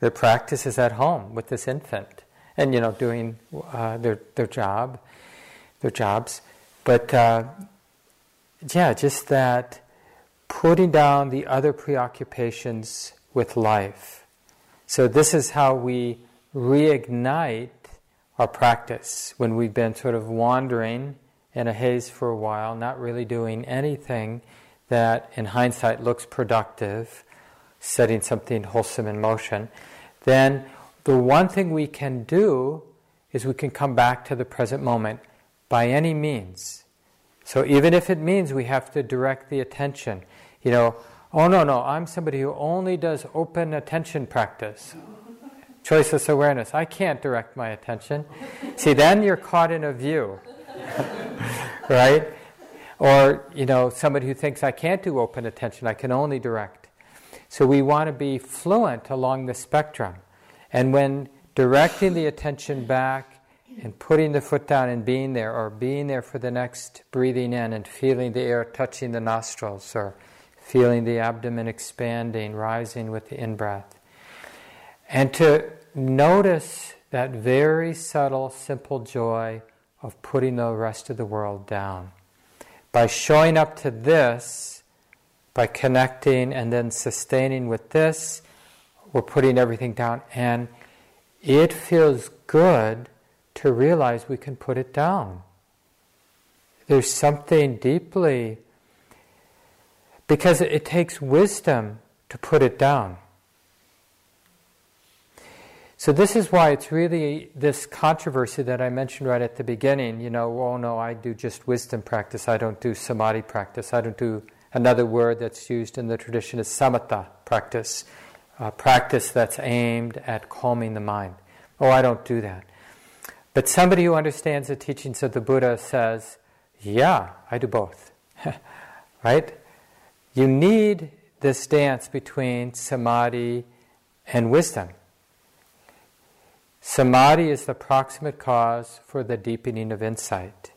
their 0.00 0.10
practice 0.10 0.66
is 0.66 0.78
at 0.78 0.92
home 0.92 1.34
with 1.34 1.48
this 1.48 1.68
infant. 1.68 2.22
And 2.56 2.74
you 2.74 2.80
know 2.80 2.92
doing 2.92 3.38
uh, 3.72 3.98
their 3.98 4.18
their 4.34 4.46
job 4.46 4.98
their 5.80 5.90
jobs. 5.92 6.40
But 6.84 7.14
uh, 7.14 7.44
yeah, 8.74 8.94
just 8.94 9.28
that 9.28 9.80
putting 10.48 10.90
down 10.90 11.28
the 11.28 11.46
other 11.46 11.72
preoccupations 11.72 13.12
with 13.34 13.56
life. 13.56 14.26
So, 14.86 15.06
this 15.06 15.34
is 15.34 15.50
how 15.50 15.74
we 15.74 16.18
reignite 16.54 17.68
our 18.38 18.48
practice 18.48 19.34
when 19.36 19.56
we've 19.56 19.74
been 19.74 19.94
sort 19.94 20.14
of 20.14 20.28
wandering 20.28 21.16
in 21.54 21.68
a 21.68 21.72
haze 21.72 22.08
for 22.08 22.28
a 22.28 22.36
while, 22.36 22.74
not 22.74 22.98
really 22.98 23.24
doing 23.24 23.64
anything 23.66 24.42
that 24.88 25.30
in 25.36 25.46
hindsight 25.46 26.02
looks 26.02 26.24
productive, 26.24 27.24
setting 27.80 28.20
something 28.20 28.64
wholesome 28.64 29.06
in 29.06 29.20
motion. 29.20 29.68
Then, 30.24 30.64
the 31.04 31.16
one 31.16 31.48
thing 31.48 31.70
we 31.70 31.86
can 31.86 32.24
do 32.24 32.82
is 33.32 33.44
we 33.44 33.54
can 33.54 33.70
come 33.70 33.94
back 33.94 34.24
to 34.26 34.36
the 34.36 34.44
present 34.44 34.82
moment 34.82 35.20
by 35.68 35.88
any 35.88 36.14
means. 36.14 36.84
So 37.48 37.64
even 37.64 37.94
if 37.94 38.10
it 38.10 38.18
means 38.18 38.52
we 38.52 38.64
have 38.64 38.90
to 38.90 39.02
direct 39.02 39.48
the 39.48 39.60
attention, 39.60 40.20
you 40.60 40.70
know, 40.70 40.96
oh 41.32 41.48
no, 41.48 41.64
no, 41.64 41.80
I'm 41.80 42.06
somebody 42.06 42.42
who 42.42 42.52
only 42.52 42.98
does 42.98 43.24
open 43.32 43.72
attention 43.72 44.26
practice, 44.26 44.94
choiceless 45.82 46.28
awareness. 46.28 46.74
I 46.74 46.84
can't 46.84 47.22
direct 47.22 47.56
my 47.56 47.70
attention. 47.70 48.26
See, 48.76 48.92
then 48.92 49.22
you're 49.22 49.38
caught 49.38 49.72
in 49.72 49.82
a 49.82 49.94
view, 49.94 50.38
right? 51.88 52.28
Or, 52.98 53.50
you 53.54 53.64
know, 53.64 53.88
somebody 53.88 54.26
who 54.26 54.34
thinks 54.34 54.62
I 54.62 54.70
can't 54.70 55.02
do 55.02 55.18
open 55.18 55.46
attention, 55.46 55.86
I 55.86 55.94
can 55.94 56.12
only 56.12 56.38
direct. 56.38 56.88
So 57.48 57.66
we 57.66 57.80
want 57.80 58.08
to 58.08 58.12
be 58.12 58.36
fluent 58.36 59.08
along 59.08 59.46
the 59.46 59.54
spectrum. 59.54 60.16
And 60.70 60.92
when 60.92 61.30
directing 61.54 62.12
the 62.12 62.26
attention 62.26 62.84
back 62.84 63.37
and 63.80 63.98
putting 63.98 64.32
the 64.32 64.40
foot 64.40 64.66
down 64.66 64.88
and 64.88 65.04
being 65.04 65.32
there, 65.32 65.54
or 65.54 65.70
being 65.70 66.06
there 66.06 66.22
for 66.22 66.38
the 66.38 66.50
next 66.50 67.02
breathing 67.10 67.52
in 67.52 67.72
and 67.72 67.86
feeling 67.86 68.32
the 68.32 68.40
air 68.40 68.64
touching 68.64 69.12
the 69.12 69.20
nostrils, 69.20 69.94
or 69.94 70.14
feeling 70.60 71.04
the 71.04 71.18
abdomen 71.18 71.68
expanding, 71.68 72.54
rising 72.54 73.10
with 73.10 73.28
the 73.28 73.40
in 73.40 73.56
breath. 73.56 73.98
And 75.08 75.32
to 75.34 75.70
notice 75.94 76.94
that 77.10 77.30
very 77.30 77.94
subtle, 77.94 78.50
simple 78.50 79.00
joy 79.00 79.62
of 80.02 80.20
putting 80.22 80.56
the 80.56 80.72
rest 80.72 81.08
of 81.10 81.16
the 81.16 81.24
world 81.24 81.66
down. 81.66 82.12
By 82.92 83.06
showing 83.06 83.56
up 83.56 83.76
to 83.76 83.90
this, 83.90 84.82
by 85.54 85.66
connecting 85.66 86.52
and 86.52 86.72
then 86.72 86.90
sustaining 86.90 87.68
with 87.68 87.90
this, 87.90 88.42
we're 89.12 89.22
putting 89.22 89.58
everything 89.58 89.92
down. 89.94 90.22
And 90.34 90.68
it 91.42 91.72
feels 91.72 92.30
good 92.46 93.08
to 93.58 93.72
realize 93.72 94.28
we 94.28 94.36
can 94.36 94.56
put 94.56 94.78
it 94.78 94.92
down. 94.92 95.42
There's 96.86 97.12
something 97.12 97.76
deeply, 97.76 98.58
because 100.28 100.60
it, 100.60 100.84
takes 100.84 101.20
wisdom 101.20 101.98
to 102.28 102.38
put 102.38 102.62
it 102.62 102.78
down. 102.78 103.16
So, 105.96 106.12
this 106.12 106.36
is 106.36 106.52
why 106.52 106.70
it's 106.70 106.92
really 106.92 107.50
this 107.56 107.84
controversy 107.84 108.62
that 108.62 108.80
I 108.80 108.88
mentioned 108.90 109.28
right 109.28 109.42
at 109.42 109.56
the 109.56 109.64
beginning. 109.64 110.20
You 110.20 110.30
know, 110.30 110.62
oh 110.62 110.76
no, 110.76 110.96
I 110.96 111.14
do 111.14 111.34
just 111.34 111.66
wisdom 111.66 112.02
practice, 112.02 112.46
I 112.46 112.56
don't 112.56 112.80
do 112.80 112.94
samadhi 112.94 113.42
practice, 113.42 113.92
I 113.92 114.00
don't 114.00 114.16
do 114.16 114.44
another 114.72 115.04
word 115.04 115.40
that's 115.40 115.68
used 115.68 115.98
in 115.98 116.06
the 116.06 116.16
tradition 116.16 116.60
is 116.60 116.68
samatha 116.68 117.26
practice, 117.44 118.04
a 118.60 118.70
practice 118.70 119.32
that's 119.32 119.58
aimed 119.58 120.18
at 120.18 120.48
calming 120.48 120.94
the 120.94 121.00
mind. 121.00 121.34
Oh, 121.80 121.90
I 121.90 122.02
don't 122.02 122.24
do 122.24 122.40
that. 122.42 122.64
But 123.58 123.68
somebody 123.68 124.04
who 124.04 124.14
understands 124.14 124.68
the 124.68 124.76
teachings 124.76 125.20
of 125.24 125.32
the 125.32 125.40
Buddha 125.40 125.78
says, 125.78 126.38
yeah, 126.80 127.30
I 127.50 127.58
do 127.58 127.66
both. 127.66 128.12
right? 129.24 129.52
You 130.32 130.46
need 130.46 131.10
this 131.40 131.66
dance 131.66 132.06
between 132.06 132.74
samadhi 132.74 133.64
and 134.28 134.52
wisdom. 134.52 134.90
Samadhi 136.80 137.50
is 137.50 137.64
the 137.64 137.74
proximate 137.74 138.38
cause 138.38 139.00
for 139.04 139.24
the 139.24 139.36
deepening 139.36 139.90
of 139.90 140.04
insight. 140.04 140.70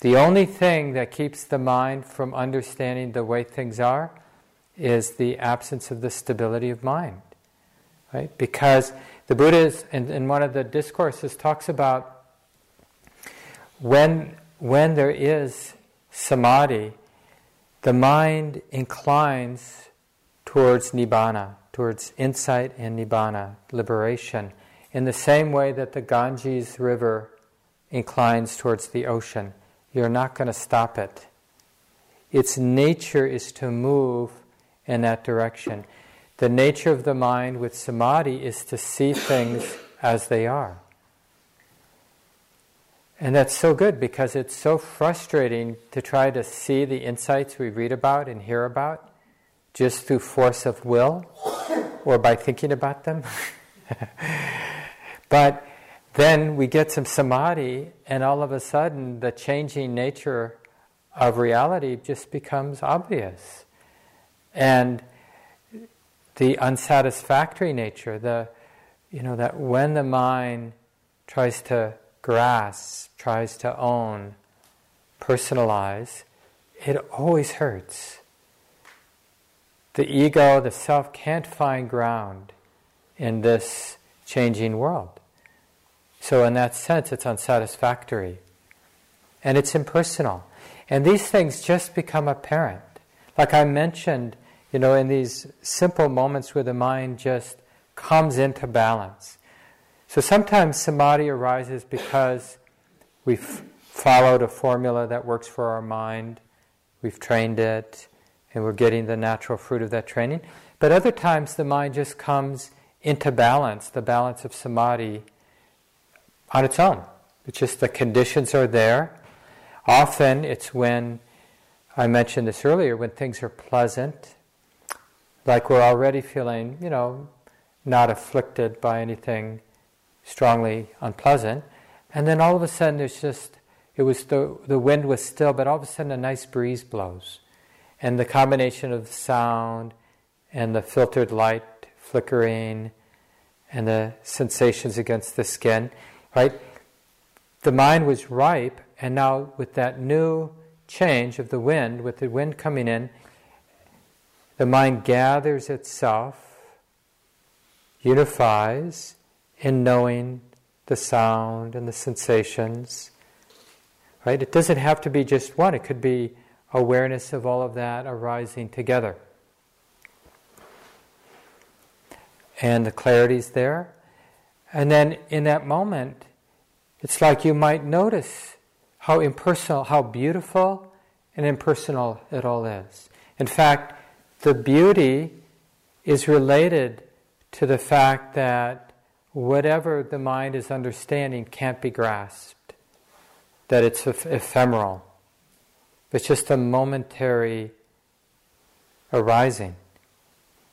The 0.00 0.18
only 0.18 0.44
thing 0.44 0.92
that 0.92 1.10
keeps 1.10 1.44
the 1.44 1.56
mind 1.56 2.04
from 2.04 2.34
understanding 2.34 3.12
the 3.12 3.24
way 3.24 3.42
things 3.42 3.80
are 3.80 4.10
is 4.76 5.12
the 5.12 5.38
absence 5.38 5.90
of 5.90 6.02
the 6.02 6.10
stability 6.10 6.68
of 6.68 6.84
mind. 6.84 7.22
Right? 8.12 8.36
Because 8.36 8.92
the 9.28 9.34
Buddha, 9.34 9.56
is, 9.56 9.86
in, 9.92 10.10
in 10.10 10.28
one 10.28 10.42
of 10.42 10.52
the 10.52 10.62
discourses, 10.62 11.34
talks 11.34 11.70
about 11.70 12.16
when, 13.80 14.36
when 14.58 14.94
there 14.94 15.10
is 15.10 15.74
samadhi, 16.10 16.92
the 17.82 17.92
mind 17.92 18.62
inclines 18.70 19.88
towards 20.44 20.90
nibbana, 20.90 21.54
towards 21.72 22.12
insight 22.16 22.72
and 22.76 22.98
nibbana, 22.98 23.56
liberation, 23.70 24.52
in 24.92 25.04
the 25.04 25.12
same 25.12 25.52
way 25.52 25.72
that 25.72 25.92
the 25.92 26.00
Ganges 26.00 26.80
River 26.80 27.30
inclines 27.90 28.56
towards 28.56 28.88
the 28.88 29.06
ocean. 29.06 29.54
You're 29.92 30.08
not 30.08 30.34
going 30.34 30.46
to 30.46 30.52
stop 30.52 30.98
it. 30.98 31.26
Its 32.32 32.58
nature 32.58 33.26
is 33.26 33.52
to 33.52 33.70
move 33.70 34.30
in 34.86 35.02
that 35.02 35.24
direction. 35.24 35.84
The 36.38 36.48
nature 36.48 36.90
of 36.90 37.04
the 37.04 37.14
mind 37.14 37.60
with 37.60 37.76
samadhi 37.76 38.44
is 38.44 38.64
to 38.66 38.78
see 38.78 39.12
things 39.12 39.76
as 40.02 40.28
they 40.28 40.46
are. 40.46 40.78
And 43.20 43.34
that's 43.34 43.56
so 43.56 43.74
good 43.74 43.98
because 43.98 44.36
it's 44.36 44.54
so 44.54 44.78
frustrating 44.78 45.76
to 45.90 46.00
try 46.00 46.30
to 46.30 46.44
see 46.44 46.84
the 46.84 46.98
insights 46.98 47.58
we 47.58 47.68
read 47.68 47.90
about 47.90 48.28
and 48.28 48.42
hear 48.42 48.64
about 48.64 49.10
just 49.74 50.04
through 50.04 50.20
force 50.20 50.66
of 50.66 50.84
will 50.84 51.26
or 52.04 52.16
by 52.18 52.36
thinking 52.36 52.70
about 52.70 53.02
them. 53.04 53.24
but 55.28 55.66
then 56.14 56.56
we 56.56 56.66
get 56.66 56.90
some 56.90 57.04
samadhi, 57.04 57.92
and 58.06 58.24
all 58.24 58.42
of 58.42 58.50
a 58.50 58.60
sudden, 58.60 59.20
the 59.20 59.30
changing 59.30 59.94
nature 59.94 60.58
of 61.14 61.38
reality 61.38 61.96
just 61.96 62.30
becomes 62.30 62.82
obvious. 62.82 63.64
And 64.54 65.02
the 66.36 66.58
unsatisfactory 66.58 67.72
nature, 67.72 68.18
the 68.18 68.48
you 69.10 69.22
know 69.22 69.36
that 69.36 69.58
when 69.58 69.94
the 69.94 70.02
mind 70.02 70.72
tries 71.26 71.62
to 71.62 71.94
grasp, 72.22 73.10
tries 73.18 73.56
to 73.58 73.78
own, 73.78 74.34
personalize, 75.20 76.24
it 76.84 76.96
always 77.10 77.52
hurts. 77.52 78.18
The 79.94 80.06
ego, 80.06 80.60
the 80.60 80.70
self, 80.70 81.12
can't 81.12 81.46
find 81.46 81.90
ground 81.90 82.52
in 83.16 83.40
this 83.40 83.98
changing 84.26 84.78
world. 84.78 85.18
So, 86.20 86.44
in 86.44 86.54
that 86.54 86.74
sense, 86.74 87.12
it's 87.12 87.26
unsatisfactory. 87.26 88.38
And 89.42 89.56
it's 89.56 89.74
impersonal. 89.74 90.44
And 90.90 91.04
these 91.04 91.28
things 91.28 91.62
just 91.62 91.94
become 91.94 92.28
apparent. 92.28 92.82
Like 93.36 93.54
I 93.54 93.64
mentioned, 93.64 94.36
you 94.72 94.78
know, 94.78 94.94
in 94.94 95.08
these 95.08 95.46
simple 95.62 96.08
moments 96.08 96.54
where 96.54 96.64
the 96.64 96.74
mind 96.74 97.18
just 97.18 97.56
comes 97.94 98.38
into 98.38 98.66
balance. 98.66 99.37
So 100.10 100.22
sometimes 100.22 100.78
samadhi 100.78 101.28
arises 101.28 101.84
because 101.84 102.56
we've 103.26 103.62
followed 103.82 104.40
a 104.40 104.48
formula 104.48 105.06
that 105.06 105.26
works 105.26 105.46
for 105.46 105.68
our 105.68 105.82
mind, 105.82 106.40
we've 107.02 107.20
trained 107.20 107.60
it, 107.60 108.08
and 108.54 108.64
we're 108.64 108.72
getting 108.72 109.04
the 109.04 109.18
natural 109.18 109.58
fruit 109.58 109.82
of 109.82 109.90
that 109.90 110.06
training. 110.06 110.40
But 110.78 110.92
other 110.92 111.12
times 111.12 111.56
the 111.56 111.64
mind 111.64 111.92
just 111.92 112.16
comes 112.16 112.70
into 113.02 113.30
balance, 113.30 113.90
the 113.90 114.00
balance 114.00 114.46
of 114.46 114.54
samadhi, 114.54 115.24
on 116.52 116.64
its 116.64 116.78
own. 116.78 117.02
It's 117.46 117.58
just 117.58 117.80
the 117.80 117.88
conditions 117.88 118.54
are 118.54 118.66
there. 118.66 119.14
Often 119.86 120.46
it's 120.46 120.72
when, 120.72 121.20
I 121.98 122.06
mentioned 122.06 122.48
this 122.48 122.64
earlier, 122.64 122.96
when 122.96 123.10
things 123.10 123.42
are 123.42 123.50
pleasant, 123.50 124.36
like 125.44 125.68
we're 125.68 125.82
already 125.82 126.22
feeling, 126.22 126.78
you 126.80 126.88
know, 126.88 127.28
not 127.84 128.08
afflicted 128.08 128.80
by 128.80 129.02
anything 129.02 129.60
strongly 130.28 130.88
unpleasant. 131.00 131.64
And 132.12 132.26
then 132.26 132.40
all 132.40 132.54
of 132.54 132.62
a 132.62 132.68
sudden, 132.68 132.98
there's 132.98 133.20
just, 133.20 133.58
it 133.96 134.02
was 134.02 134.24
the, 134.24 134.58
the 134.66 134.78
wind 134.78 135.06
was 135.06 135.24
still, 135.24 135.52
but 135.52 135.66
all 135.66 135.76
of 135.76 135.82
a 135.82 135.86
sudden 135.86 136.12
a 136.12 136.16
nice 136.16 136.44
breeze 136.44 136.84
blows. 136.84 137.40
And 138.00 138.18
the 138.18 138.24
combination 138.24 138.92
of 138.92 139.08
sound 139.08 139.94
and 140.52 140.74
the 140.74 140.82
filtered 140.82 141.32
light 141.32 141.64
flickering 141.96 142.92
and 143.72 143.88
the 143.88 144.14
sensations 144.22 144.98
against 144.98 145.36
the 145.36 145.44
skin, 145.44 145.90
right? 146.36 146.52
The 147.62 147.72
mind 147.72 148.06
was 148.06 148.30
ripe, 148.30 148.80
and 149.00 149.14
now 149.14 149.52
with 149.56 149.74
that 149.74 149.98
new 149.98 150.50
change 150.86 151.38
of 151.38 151.48
the 151.48 151.60
wind, 151.60 152.02
with 152.02 152.18
the 152.18 152.30
wind 152.30 152.56
coming 152.56 152.86
in, 152.86 153.10
the 154.56 154.66
mind 154.66 155.04
gathers 155.04 155.68
itself, 155.68 156.58
unifies, 158.00 159.16
in 159.60 159.82
knowing 159.82 160.40
the 160.86 160.96
sound 160.96 161.74
and 161.74 161.86
the 161.86 161.92
sensations. 161.92 163.10
Right? 164.24 164.42
It 164.42 164.52
doesn't 164.52 164.78
have 164.78 165.00
to 165.02 165.10
be 165.10 165.24
just 165.24 165.56
one, 165.56 165.74
it 165.74 165.84
could 165.84 166.00
be 166.00 166.32
awareness 166.72 167.32
of 167.32 167.46
all 167.46 167.62
of 167.62 167.74
that 167.74 168.06
arising 168.06 168.68
together. 168.68 169.16
And 172.60 172.84
the 172.84 172.90
clarity's 172.90 173.50
there. 173.50 173.94
And 174.72 174.90
then 174.90 175.16
in 175.30 175.44
that 175.44 175.66
moment, 175.66 176.26
it's 177.00 177.22
like 177.22 177.44
you 177.44 177.54
might 177.54 177.84
notice 177.84 178.56
how 178.98 179.20
impersonal, 179.20 179.84
how 179.84 180.02
beautiful 180.02 180.92
and 181.36 181.46
impersonal 181.46 182.20
it 182.30 182.44
all 182.44 182.66
is. 182.66 183.08
In 183.38 183.46
fact, 183.46 183.94
the 184.40 184.54
beauty 184.54 185.32
is 186.04 186.28
related 186.28 187.04
to 187.52 187.66
the 187.66 187.78
fact 187.78 188.34
that 188.34 188.87
whatever 189.38 190.02
the 190.02 190.18
mind 190.18 190.56
is 190.56 190.68
understanding 190.68 191.44
can't 191.44 191.80
be 191.80 191.90
grasped, 191.90 192.72
that 193.68 193.84
it's 193.84 194.04
ephemeral. 194.04 195.04
It's 196.10 196.26
just 196.26 196.50
a 196.50 196.56
momentary 196.56 197.70
arising. 199.12 199.76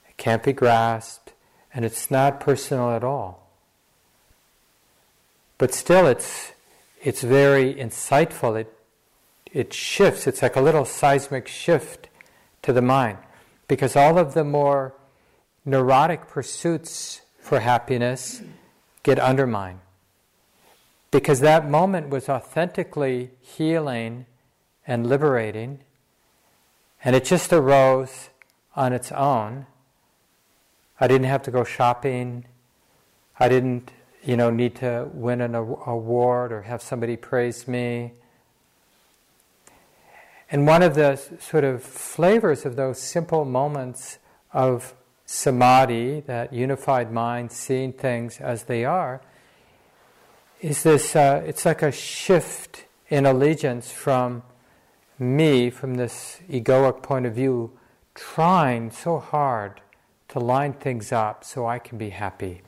It 0.10 0.18
can't 0.18 0.42
be 0.42 0.52
grasped, 0.52 1.34
and 1.76 1.86
it's 1.86 2.10
not 2.10 2.40
personal 2.40 2.90
at 2.90 3.04
all. 3.04 3.52
But 5.60 5.72
still, 5.72 6.08
it's, 6.08 6.54
it's 7.04 7.22
very 7.22 7.76
insightful. 7.76 8.60
It, 8.60 8.74
it 9.54 9.74
shifts, 9.74 10.26
it's 10.26 10.42
like 10.42 10.56
a 10.56 10.62
little 10.62 10.86
seismic 10.86 11.48
shift 11.48 12.10
to 12.64 12.74
the 12.74 12.82
mind. 12.82 13.20
Because 13.68 13.96
all 13.96 14.18
of 14.18 14.34
the 14.34 14.44
more 14.44 14.96
neurotic 15.66 16.28
pursuits 16.28 17.22
for 17.46 17.60
happiness 17.60 18.42
get 19.04 19.20
undermined. 19.20 19.80
Because 21.12 21.42
that 21.42 21.70
moment 21.70 22.10
was 22.10 22.28
authentically 22.28 23.30
healing 23.40 24.26
and 24.88 25.06
liberating, 25.06 25.82
and 27.04 27.16
it 27.16 27.24
just 27.24 27.54
arose 27.54 28.30
on 28.76 28.94
its 28.94 29.12
own. 29.12 29.68
I 31.00 31.08
didn't 31.08 31.28
have 31.28 31.44
to 31.44 31.52
go 31.52 31.64
shopping. 31.64 32.46
I 33.40 33.48
didn't, 33.48 33.92
you 34.24 34.36
know, 34.36 34.50
need 34.50 34.74
to 34.78 35.08
win 35.14 35.40
an 35.40 35.54
award 35.54 36.52
or 36.52 36.64
have 36.64 36.82
somebody 36.82 37.16
praise 37.16 37.68
me. 37.68 38.14
And 40.50 40.66
one 40.66 40.82
of 40.82 40.96
the 40.96 41.16
sort 41.40 41.64
of 41.64 41.84
flavors 41.84 42.66
of 42.66 42.76
those 42.76 43.00
simple 43.00 43.46
moments 43.46 44.18
of 44.52 44.96
samadhi, 45.26 46.22
that 46.22 46.54
unified 46.54 47.12
mind, 47.12 47.52
seeing 47.52 47.94
things 47.94 48.40
as 48.40 48.64
they 48.64 48.86
are, 48.86 49.22
is 50.62 50.84
this, 50.84 51.16
uh, 51.16 51.44
it's 51.46 51.66
like 51.66 51.82
a 51.82 51.92
shift 51.92 52.86
in 53.10 53.26
allegiance 53.26 53.92
from 53.92 54.44
me, 55.20 55.70
from 55.70 55.96
this 55.96 56.40
egoic 56.50 57.02
point 57.04 57.26
of 57.26 57.34
view, 57.34 57.72
trying 58.14 58.92
so 58.92 59.20
hard 59.20 59.82
to 60.30 60.40
line 60.40 60.74
things 60.74 61.12
up 61.12 61.44
so 61.44 61.66
I 61.66 61.80
can 61.80 61.98
be 61.98 62.10
happy. 62.10 62.62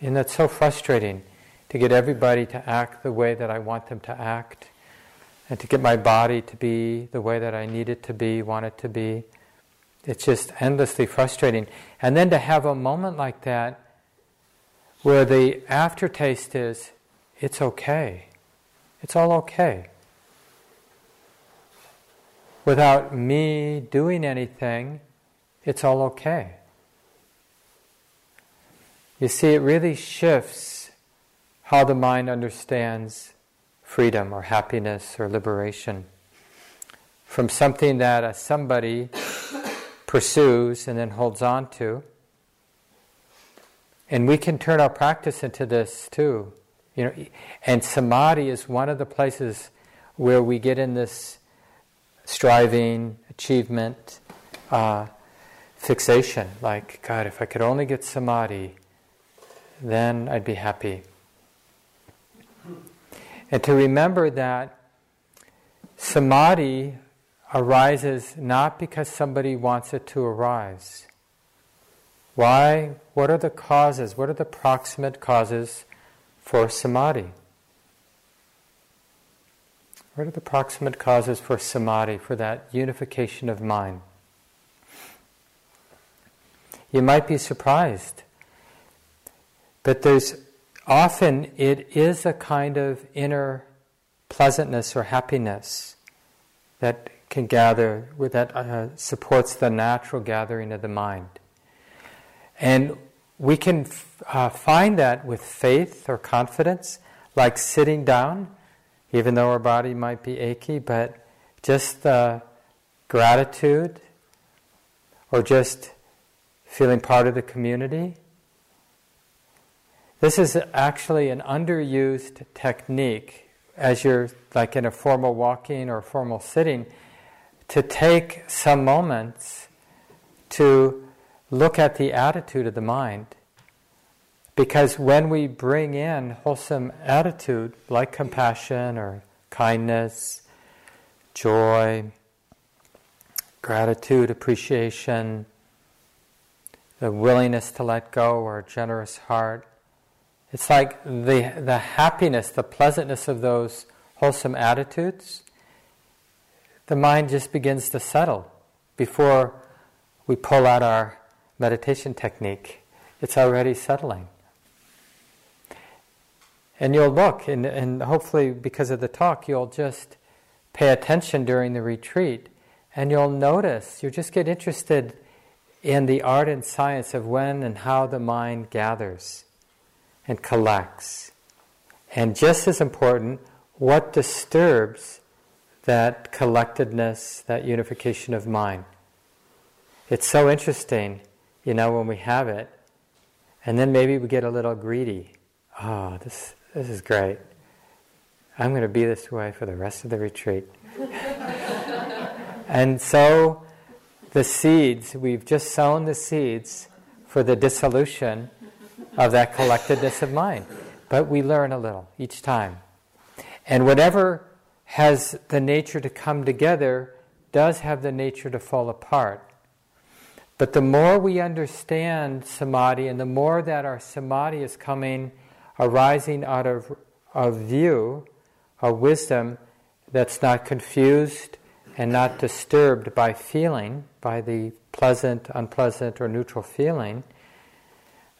And 0.00 0.16
that's 0.16 0.34
so 0.34 0.48
frustrating 0.48 1.22
to 1.68 1.78
get 1.78 1.92
everybody 1.92 2.44
to 2.46 2.68
act 2.68 3.02
the 3.02 3.12
way 3.12 3.34
that 3.34 3.50
I 3.50 3.58
want 3.58 3.86
them 3.86 4.00
to 4.00 4.20
act, 4.20 4.68
and 5.48 5.58
to 5.60 5.66
get 5.66 5.80
my 5.80 5.96
body 5.96 6.40
to 6.42 6.56
be 6.56 7.08
the 7.12 7.20
way 7.20 7.38
that 7.38 7.54
I 7.54 7.66
need 7.66 7.88
it 7.88 8.02
to 8.04 8.14
be, 8.14 8.42
want 8.42 8.66
it 8.66 8.78
to 8.78 8.88
be. 8.88 9.24
It's 10.04 10.24
just 10.24 10.52
endlessly 10.60 11.06
frustrating. 11.06 11.66
And 12.00 12.16
then 12.16 12.30
to 12.30 12.38
have 12.38 12.64
a 12.64 12.74
moment 12.74 13.16
like 13.16 13.42
that 13.42 13.80
where 15.02 15.24
the 15.24 15.62
aftertaste 15.68 16.54
is, 16.54 16.90
it's 17.40 17.62
okay. 17.62 18.26
It's 19.02 19.16
all 19.16 19.32
okay. 19.32 19.86
Without 22.64 23.14
me 23.14 23.80
doing 23.90 24.24
anything, 24.24 25.00
it's 25.64 25.82
all 25.82 26.02
okay. 26.02 26.54
You 29.18 29.28
see, 29.28 29.54
it 29.54 29.58
really 29.58 29.94
shifts 29.94 30.90
how 31.64 31.84
the 31.84 31.94
mind 31.94 32.28
understands 32.28 33.34
freedom 33.82 34.32
or 34.32 34.42
happiness 34.42 35.16
or 35.18 35.28
liberation 35.28 36.04
from 37.24 37.48
something 37.48 37.98
that 37.98 38.24
a 38.24 38.34
somebody 38.34 39.08
pursues 40.12 40.86
and 40.88 40.98
then 40.98 41.08
holds 41.08 41.40
on 41.40 41.66
to. 41.70 42.02
And 44.10 44.28
we 44.28 44.36
can 44.36 44.58
turn 44.58 44.78
our 44.78 44.90
practice 44.90 45.42
into 45.42 45.64
this 45.64 46.06
too. 46.10 46.52
You 46.94 47.04
know, 47.04 47.14
and 47.64 47.82
samadhi 47.82 48.50
is 48.50 48.68
one 48.68 48.90
of 48.90 48.98
the 48.98 49.06
places 49.06 49.70
where 50.16 50.42
we 50.42 50.58
get 50.58 50.78
in 50.78 50.92
this 50.92 51.38
striving, 52.26 53.16
achievement, 53.30 54.20
uh, 54.70 55.06
fixation. 55.76 56.46
Like, 56.60 57.00
God, 57.00 57.26
if 57.26 57.40
I 57.40 57.46
could 57.46 57.62
only 57.62 57.86
get 57.86 58.04
samadhi, 58.04 58.74
then 59.80 60.28
I'd 60.28 60.44
be 60.44 60.56
happy. 60.56 61.04
And 63.50 63.64
to 63.64 63.72
remember 63.72 64.28
that 64.28 64.78
samadhi 65.96 66.98
arises 67.54 68.34
not 68.36 68.78
because 68.78 69.08
somebody 69.08 69.56
wants 69.56 69.92
it 69.92 70.06
to 70.08 70.24
arise. 70.24 71.06
Why? 72.34 72.92
What 73.14 73.30
are 73.30 73.38
the 73.38 73.50
causes? 73.50 74.16
What 74.16 74.28
are 74.30 74.34
the 74.34 74.44
proximate 74.44 75.20
causes 75.20 75.84
for 76.42 76.68
samadhi? 76.68 77.32
What 80.14 80.26
are 80.26 80.30
the 80.30 80.40
proximate 80.40 80.98
causes 80.98 81.40
for 81.40 81.58
samadhi, 81.58 82.18
for 82.18 82.36
that 82.36 82.68
unification 82.72 83.48
of 83.48 83.60
mind? 83.60 84.00
You 86.90 87.00
might 87.00 87.26
be 87.26 87.38
surprised, 87.38 88.22
but 89.82 90.02
there's 90.02 90.36
often 90.86 91.50
it 91.56 91.88
is 91.96 92.26
a 92.26 92.34
kind 92.34 92.76
of 92.76 93.06
inner 93.14 93.64
pleasantness 94.28 94.94
or 94.94 95.04
happiness 95.04 95.96
that 96.80 97.08
can 97.32 97.46
gather, 97.46 98.08
that 98.18 98.54
uh, 98.54 98.94
supports 98.94 99.54
the 99.54 99.70
natural 99.70 100.20
gathering 100.20 100.70
of 100.70 100.82
the 100.82 100.88
mind. 100.88 101.30
And 102.60 102.98
we 103.38 103.56
can 103.56 103.86
uh, 104.28 104.50
find 104.50 104.98
that 104.98 105.24
with 105.24 105.40
faith 105.40 106.10
or 106.10 106.18
confidence, 106.18 106.98
like 107.34 107.56
sitting 107.56 108.04
down, 108.04 108.54
even 109.12 109.34
though 109.34 109.48
our 109.48 109.58
body 109.58 109.94
might 109.94 110.22
be 110.22 110.38
achy, 110.38 110.78
but 110.78 111.26
just 111.62 112.04
uh, 112.04 112.40
gratitude 113.08 113.98
or 115.30 115.42
just 115.42 115.92
feeling 116.66 117.00
part 117.00 117.26
of 117.26 117.34
the 117.34 117.42
community. 117.42 118.14
This 120.20 120.38
is 120.38 120.54
actually 120.74 121.30
an 121.30 121.40
underused 121.40 122.44
technique 122.52 123.48
as 123.74 124.04
you're 124.04 124.28
like 124.54 124.76
in 124.76 124.84
a 124.84 124.90
formal 124.90 125.34
walking 125.34 125.88
or 125.88 126.02
formal 126.02 126.38
sitting 126.38 126.84
to 127.72 127.80
take 127.82 128.44
some 128.48 128.84
moments 128.84 129.66
to 130.50 131.08
look 131.50 131.78
at 131.78 131.96
the 131.96 132.12
attitude 132.12 132.66
of 132.66 132.74
the 132.74 132.82
mind. 132.82 133.24
Because 134.54 134.98
when 134.98 135.30
we 135.30 135.46
bring 135.46 135.94
in 135.94 136.32
wholesome 136.32 136.92
attitude 137.02 137.72
like 137.88 138.12
compassion 138.12 138.98
or 138.98 139.22
kindness, 139.48 140.42
joy, 141.32 142.12
gratitude, 143.62 144.30
appreciation, 144.30 145.46
the 147.00 147.10
willingness 147.10 147.72
to 147.72 147.82
let 147.82 148.12
go 148.12 148.34
or 148.34 148.58
a 148.58 148.62
generous 148.62 149.16
heart, 149.16 149.66
it's 150.52 150.68
like 150.68 151.02
the, 151.04 151.54
the 151.56 151.78
happiness, 151.78 152.50
the 152.50 152.62
pleasantness 152.62 153.28
of 153.28 153.40
those 153.40 153.86
wholesome 154.16 154.54
attitudes, 154.54 155.42
the 156.86 156.96
mind 156.96 157.28
just 157.28 157.52
begins 157.52 157.88
to 157.90 158.00
settle 158.00 158.50
before 158.96 159.54
we 160.26 160.36
pull 160.36 160.66
out 160.66 160.82
our 160.82 161.18
meditation 161.58 162.14
technique, 162.14 162.82
it's 163.20 163.36
already 163.38 163.74
settling. 163.74 164.28
And 166.80 166.94
you'll 166.94 167.10
look, 167.10 167.46
and, 167.46 167.64
and 167.64 168.02
hopefully, 168.02 168.50
because 168.50 168.90
of 168.90 169.00
the 169.00 169.08
talk, 169.08 169.46
you'll 169.46 169.66
just 169.66 170.16
pay 170.72 170.88
attention 170.88 171.44
during 171.44 171.72
the 171.72 171.82
retreat, 171.82 172.48
and 172.96 173.10
you'll 173.10 173.30
notice, 173.30 174.02
you 174.02 174.10
just 174.10 174.32
get 174.32 174.48
interested 174.48 175.16
in 175.82 176.06
the 176.06 176.22
art 176.22 176.48
and 176.48 176.64
science 176.64 177.14
of 177.14 177.26
when 177.26 177.62
and 177.62 177.78
how 177.78 178.06
the 178.06 178.18
mind 178.18 178.70
gathers 178.70 179.44
and 180.26 180.42
collects. 180.42 181.32
And 182.14 182.36
just 182.36 182.68
as 182.68 182.80
important, 182.80 183.40
what 183.74 184.12
disturbs 184.12 185.20
that 185.84 186.32
collectedness, 186.32 187.44
that 187.46 187.64
unification 187.64 188.34
of 188.34 188.46
mind. 188.46 188.84
It's 190.08 190.26
so 190.26 190.50
interesting 190.50 191.20
you 191.64 191.74
know, 191.74 191.92
when 191.92 192.06
we 192.06 192.16
have 192.16 192.48
it. 192.48 192.68
And 193.64 193.78
then 193.78 193.92
maybe 193.92 194.18
we 194.18 194.28
get 194.28 194.44
a 194.44 194.50
little 194.50 194.74
greedy. 194.74 195.32
Oh, 195.80 196.18
this, 196.22 196.54
this 196.74 196.88
is 196.88 197.00
great. 197.00 197.38
I'm 198.58 198.70
going 198.70 198.82
to 198.82 198.88
be 198.88 199.04
this 199.04 199.30
way 199.30 199.52
for 199.52 199.66
the 199.66 199.76
rest 199.76 200.04
of 200.04 200.10
the 200.10 200.18
retreat. 200.18 200.68
and 202.68 203.00
so 203.00 203.62
the 204.32 204.44
seeds, 204.44 205.14
we've 205.14 205.44
just 205.44 205.70
sown 205.70 206.04
the 206.04 206.14
seeds 206.14 206.88
for 207.26 207.42
the 207.42 207.56
dissolution 207.56 208.50
of 209.16 209.32
that 209.32 209.54
collectedness 209.54 210.22
of 210.22 210.32
mind. 210.32 210.66
But 211.08 211.28
we 211.28 211.42
learn 211.42 211.72
a 211.72 211.78
little 211.78 212.08
each 212.18 212.42
time. 212.42 212.78
And 213.66 213.86
whatever 213.86 214.44
has 214.92 215.38
the 215.48 215.58
nature 215.58 216.00
to 216.00 216.10
come 216.10 216.44
together 216.44 217.14
does 217.50 217.80
have 217.80 218.02
the 218.02 218.12
nature 218.12 218.50
to 218.50 218.58
fall 218.58 218.90
apart. 218.90 219.50
But 220.58 220.74
the 220.74 220.82
more 220.82 221.18
we 221.18 221.40
understand 221.40 222.44
samadhi 222.44 223.08
and 223.08 223.18
the 223.18 223.24
more 223.24 223.62
that 223.62 223.86
our 223.86 223.98
samadhi 223.98 224.62
is 224.62 224.76
coming, 224.76 225.32
arising 225.78 226.44
out 226.44 226.66
of, 226.66 226.94
of 227.32 227.56
view, 227.56 228.26
a 228.82 228.92
wisdom 228.92 229.56
that's 230.12 230.42
not 230.42 230.66
confused 230.66 231.56
and 231.96 232.12
not 232.12 232.38
disturbed 232.38 233.14
by 233.14 233.32
feeling, 233.32 234.04
by 234.20 234.42
the 234.42 234.72
pleasant, 234.92 235.48
unpleasant, 235.54 236.20
or 236.20 236.28
neutral 236.28 236.62
feeling, 236.62 237.24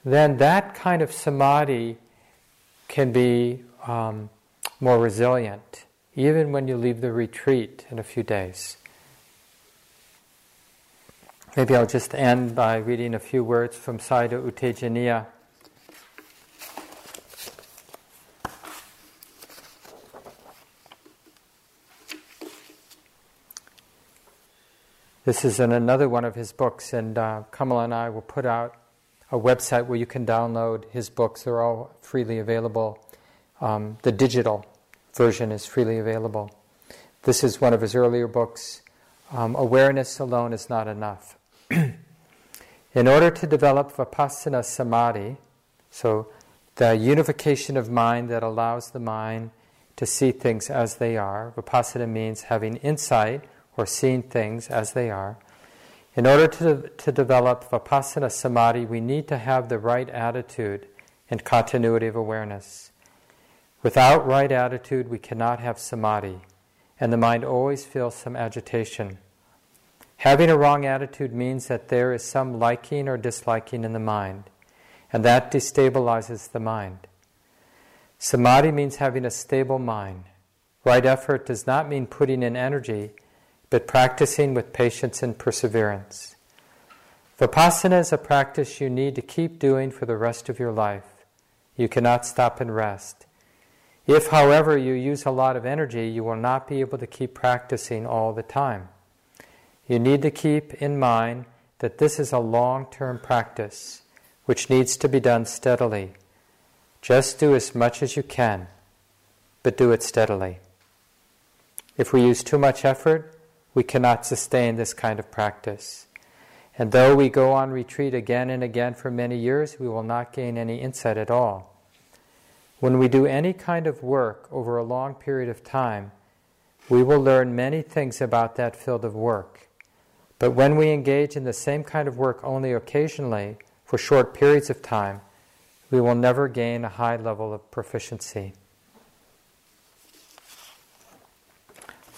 then 0.05 0.37
that 0.37 0.75
kind 0.75 1.01
of 1.01 1.13
samadhi 1.13 1.97
can 2.89 3.11
be 3.11 3.63
um, 3.87 4.29
more 4.81 4.99
resilient, 4.99 5.87
even 6.15 6.53
when 6.53 6.69
you 6.69 6.77
leave 6.77 7.01
the 7.01 7.13
retreat 7.13 7.87
in 7.91 7.99
a 7.99 8.03
few 8.03 8.23
days. 8.23 8.77
Maybe 11.57 11.77
I'll 11.77 11.87
just 11.87 12.15
end 12.15 12.55
by 12.55 12.77
reading 12.77 13.15
a 13.15 13.19
few 13.19 13.45
words 13.45 13.77
from 13.77 13.99
Sayadaw 13.99 14.45
U 14.45 14.53
Tejaniya. 14.53 15.27
This 25.25 25.45
is 25.45 25.61
in 25.61 25.73
another 25.73 26.09
one 26.09 26.25
of 26.25 26.35
his 26.35 26.53
books, 26.53 26.93
and 26.93 27.17
uh, 27.17 27.45
Kamala 27.53 27.85
and 27.85 27.95
I 27.95 28.09
will 28.09 28.23
put 28.23 28.45
out 28.45 28.75
a 29.31 29.39
website 29.39 29.87
where 29.87 29.97
you 29.97 30.07
can 30.07 30.27
download 30.27 30.91
his 30.91 31.11
books. 31.11 31.45
They're 31.45 31.63
all 31.63 31.95
freely 32.01 32.39
available. 32.39 32.99
Um, 33.61 33.99
the 34.03 34.11
digital 34.11 34.67
version 35.15 35.53
is 35.53 35.67
freely 35.67 35.99
available. 35.99 36.51
This 37.23 37.45
is 37.45 37.61
one 37.61 37.73
of 37.73 37.81
his 37.81 37.95
earlier 37.95 38.27
books. 38.27 38.83
Um, 39.33 39.55
awareness 39.57 40.19
alone 40.19 40.53
is 40.53 40.69
not 40.69 40.89
enough. 40.89 41.39
in 41.71 43.09
order 43.09 43.31
to 43.31 43.47
develop 43.47 43.93
vipassana 43.93 44.65
samadhi, 44.65 45.37
so 45.91 46.29
the 46.77 46.95
unification 46.95 47.77
of 47.77 47.91
mind 47.91 48.29
that 48.31 48.43
allows 48.43 48.91
the 48.91 49.01
mind 49.01 49.51
to 49.97 50.07
see 50.07 50.33
things 50.33 50.71
as 50.71 50.97
they 50.97 51.17
are, 51.17 51.53
vipassana 51.57 52.09
means 52.09 52.43
having 52.43 52.77
insight 52.77 53.45
or 53.77 53.87
seeing 53.87 54.23
things 54.23 54.69
as 54.69 54.93
they 54.93 55.11
are. 55.11 55.39
In 56.15 56.27
order 56.27 56.47
to, 56.47 56.89
to 56.89 57.13
develop 57.13 57.71
vipassana 57.71 58.31
samadhi, 58.31 58.85
we 58.85 59.01
need 59.01 59.29
to 59.29 59.39
have 59.39 59.69
the 59.69 59.79
right 59.79 60.09
attitude 60.11 60.87
and 61.31 61.43
continuity 61.45 62.07
of 62.07 62.17
awareness. 62.17 62.92
Without 63.83 64.25
right 64.27 64.53
attitude, 64.53 65.09
we 65.09 65.19
cannot 65.19 65.59
have 65.59 65.79
samadhi, 65.79 66.41
and 67.01 67.13
the 67.13 67.17
mind 67.17 67.45
always 67.45 67.85
feels 67.85 68.15
some 68.15 68.37
agitation. 68.37 69.19
Having 70.19 70.51
a 70.51 70.57
wrong 70.57 70.87
attitude 70.87 71.33
means 71.35 71.67
that 71.67 71.89
there 71.89 72.13
is 72.13 72.23
some 72.23 72.61
liking 72.61 73.09
or 73.09 73.17
disliking 73.17 73.83
in 73.83 73.93
the 73.93 73.99
mind, 73.99 74.45
and 75.13 75.25
that 75.25 75.51
destabilizes 75.51 76.53
the 76.53 76.61
mind. 76.61 77.09
Samadhi 78.19 78.71
means 78.71 78.97
having 78.97 79.25
a 79.25 79.33
stable 79.33 79.81
mind. 79.81 80.25
Right 80.85 81.05
effort 81.05 81.47
does 81.47 81.67
not 81.67 81.89
mean 81.89 82.07
putting 82.07 82.45
in 82.45 82.57
energy, 82.57 83.11
but 83.69 83.89
practicing 83.89 84.55
with 84.55 84.73
patience 84.73 85.25
and 85.25 85.37
perseverance. 85.37 86.37
Vipassana 87.41 87.99
is 87.99 88.13
a 88.13 88.19
practice 88.19 88.81
you 88.81 88.89
need 88.89 89.17
to 89.17 89.23
keep 89.23 89.59
doing 89.59 89.91
for 89.91 90.07
the 90.07 90.17
rest 90.17 90.49
of 90.49 90.61
your 90.61 90.71
life. 90.71 91.25
You 91.77 91.89
cannot 91.89 92.25
stop 92.25 92.61
and 92.61 92.73
rest. 92.73 93.27
If, 94.07 94.29
however, 94.29 94.77
you 94.77 94.95
use 94.95 95.25
a 95.25 95.31
lot 95.31 95.57
of 95.57 95.65
energy, 95.65 96.09
you 96.09 96.25
will 96.25 96.37
not 96.37 96.67
be 96.67 96.81
able 96.81 96.99
to 96.99 97.07
keep 97.07 97.35
practicing 97.35 98.07
all 98.07 98.33
the 98.33 98.43
time. 98.43 98.89
You 99.87 99.99
need 99.99 100.23
to 100.23 100.31
keep 100.31 100.75
in 100.75 100.99
mind 100.99 101.45
that 101.79 101.99
this 101.99 102.19
is 102.19 102.33
a 102.33 102.39
long 102.39 102.87
term 102.91 103.19
practice 103.19 104.03
which 104.45 104.69
needs 104.69 104.97
to 104.97 105.09
be 105.09 105.21
done 105.21 105.45
steadily. 105.45 106.13
Just 107.01 107.39
do 107.39 107.55
as 107.55 107.75
much 107.75 108.03
as 108.03 108.17
you 108.17 108.23
can, 108.23 108.69
but 109.63 109.77
do 109.77 109.93
it 109.93 110.03
steadily. 110.03 110.59
If 111.97 112.13
we 112.13 112.23
use 112.23 112.43
too 112.43 112.59
much 112.59 112.85
effort, 112.85 113.39
we 113.75 113.83
cannot 113.83 114.27
sustain 114.27 114.77
this 114.77 114.95
kind 114.95 115.19
of 115.19 115.31
practice. 115.31 116.07
And 116.79 116.91
though 116.91 117.15
we 117.15 117.29
go 117.29 117.53
on 117.53 117.71
retreat 117.71 118.15
again 118.15 118.51
and 118.51 118.63
again 118.63 118.95
for 118.95 119.11
many 119.11 119.37
years, 119.37 119.79
we 119.79 119.89
will 119.89 120.03
not 120.03 120.33
gain 120.33 120.57
any 120.57 120.81
insight 120.81 121.17
at 121.17 121.31
all. 121.31 121.72
When 122.83 122.99
we 122.99 123.07
do 123.07 123.27
any 123.27 123.53
kind 123.53 123.87
of 123.87 124.03
work 124.03 124.49
over 124.51 124.77
a 124.77 124.83
long 124.83 125.15
period 125.15 125.49
of 125.49 125.63
time, 125.63 126.11
we 126.89 127.05
will 127.05 127.21
learn 127.21 127.55
many 127.55 127.81
things 127.81 128.21
about 128.21 128.57
that 128.57 128.75
field 128.75 129.05
of 129.05 129.15
work. 129.15 129.69
But 130.41 130.51
when 130.51 130.75
we 130.75 130.91
engage 130.91 131.37
in 131.37 131.45
the 131.45 131.53
same 131.53 131.85
kind 131.85 132.09
of 132.09 132.19
work 132.19 132.41
only 132.43 132.73
occasionally, 132.73 133.57
for 133.85 133.99
short 133.99 134.35
periods 134.35 134.69
of 134.69 134.83
time, 134.83 135.21
we 135.93 136.01
will 136.01 136.17
never 136.17 136.49
gain 136.49 136.85
a 136.85 136.89
high 136.89 137.15
level 137.15 137.55
of 137.55 137.71
proficiency. 137.71 138.53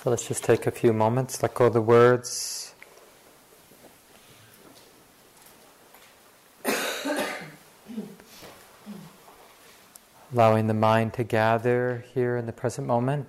So 0.02 0.08
let's 0.08 0.26
just 0.26 0.44
take 0.44 0.66
a 0.66 0.70
few 0.70 0.94
moments, 0.94 1.42
let 1.42 1.52
go 1.52 1.66
of 1.66 1.74
the 1.74 1.82
words. 1.82 2.63
Allowing 10.34 10.66
the 10.66 10.74
mind 10.74 11.14
to 11.14 11.22
gather 11.22 12.04
here 12.12 12.36
in 12.36 12.46
the 12.46 12.52
present 12.52 12.88
moment. 12.88 13.28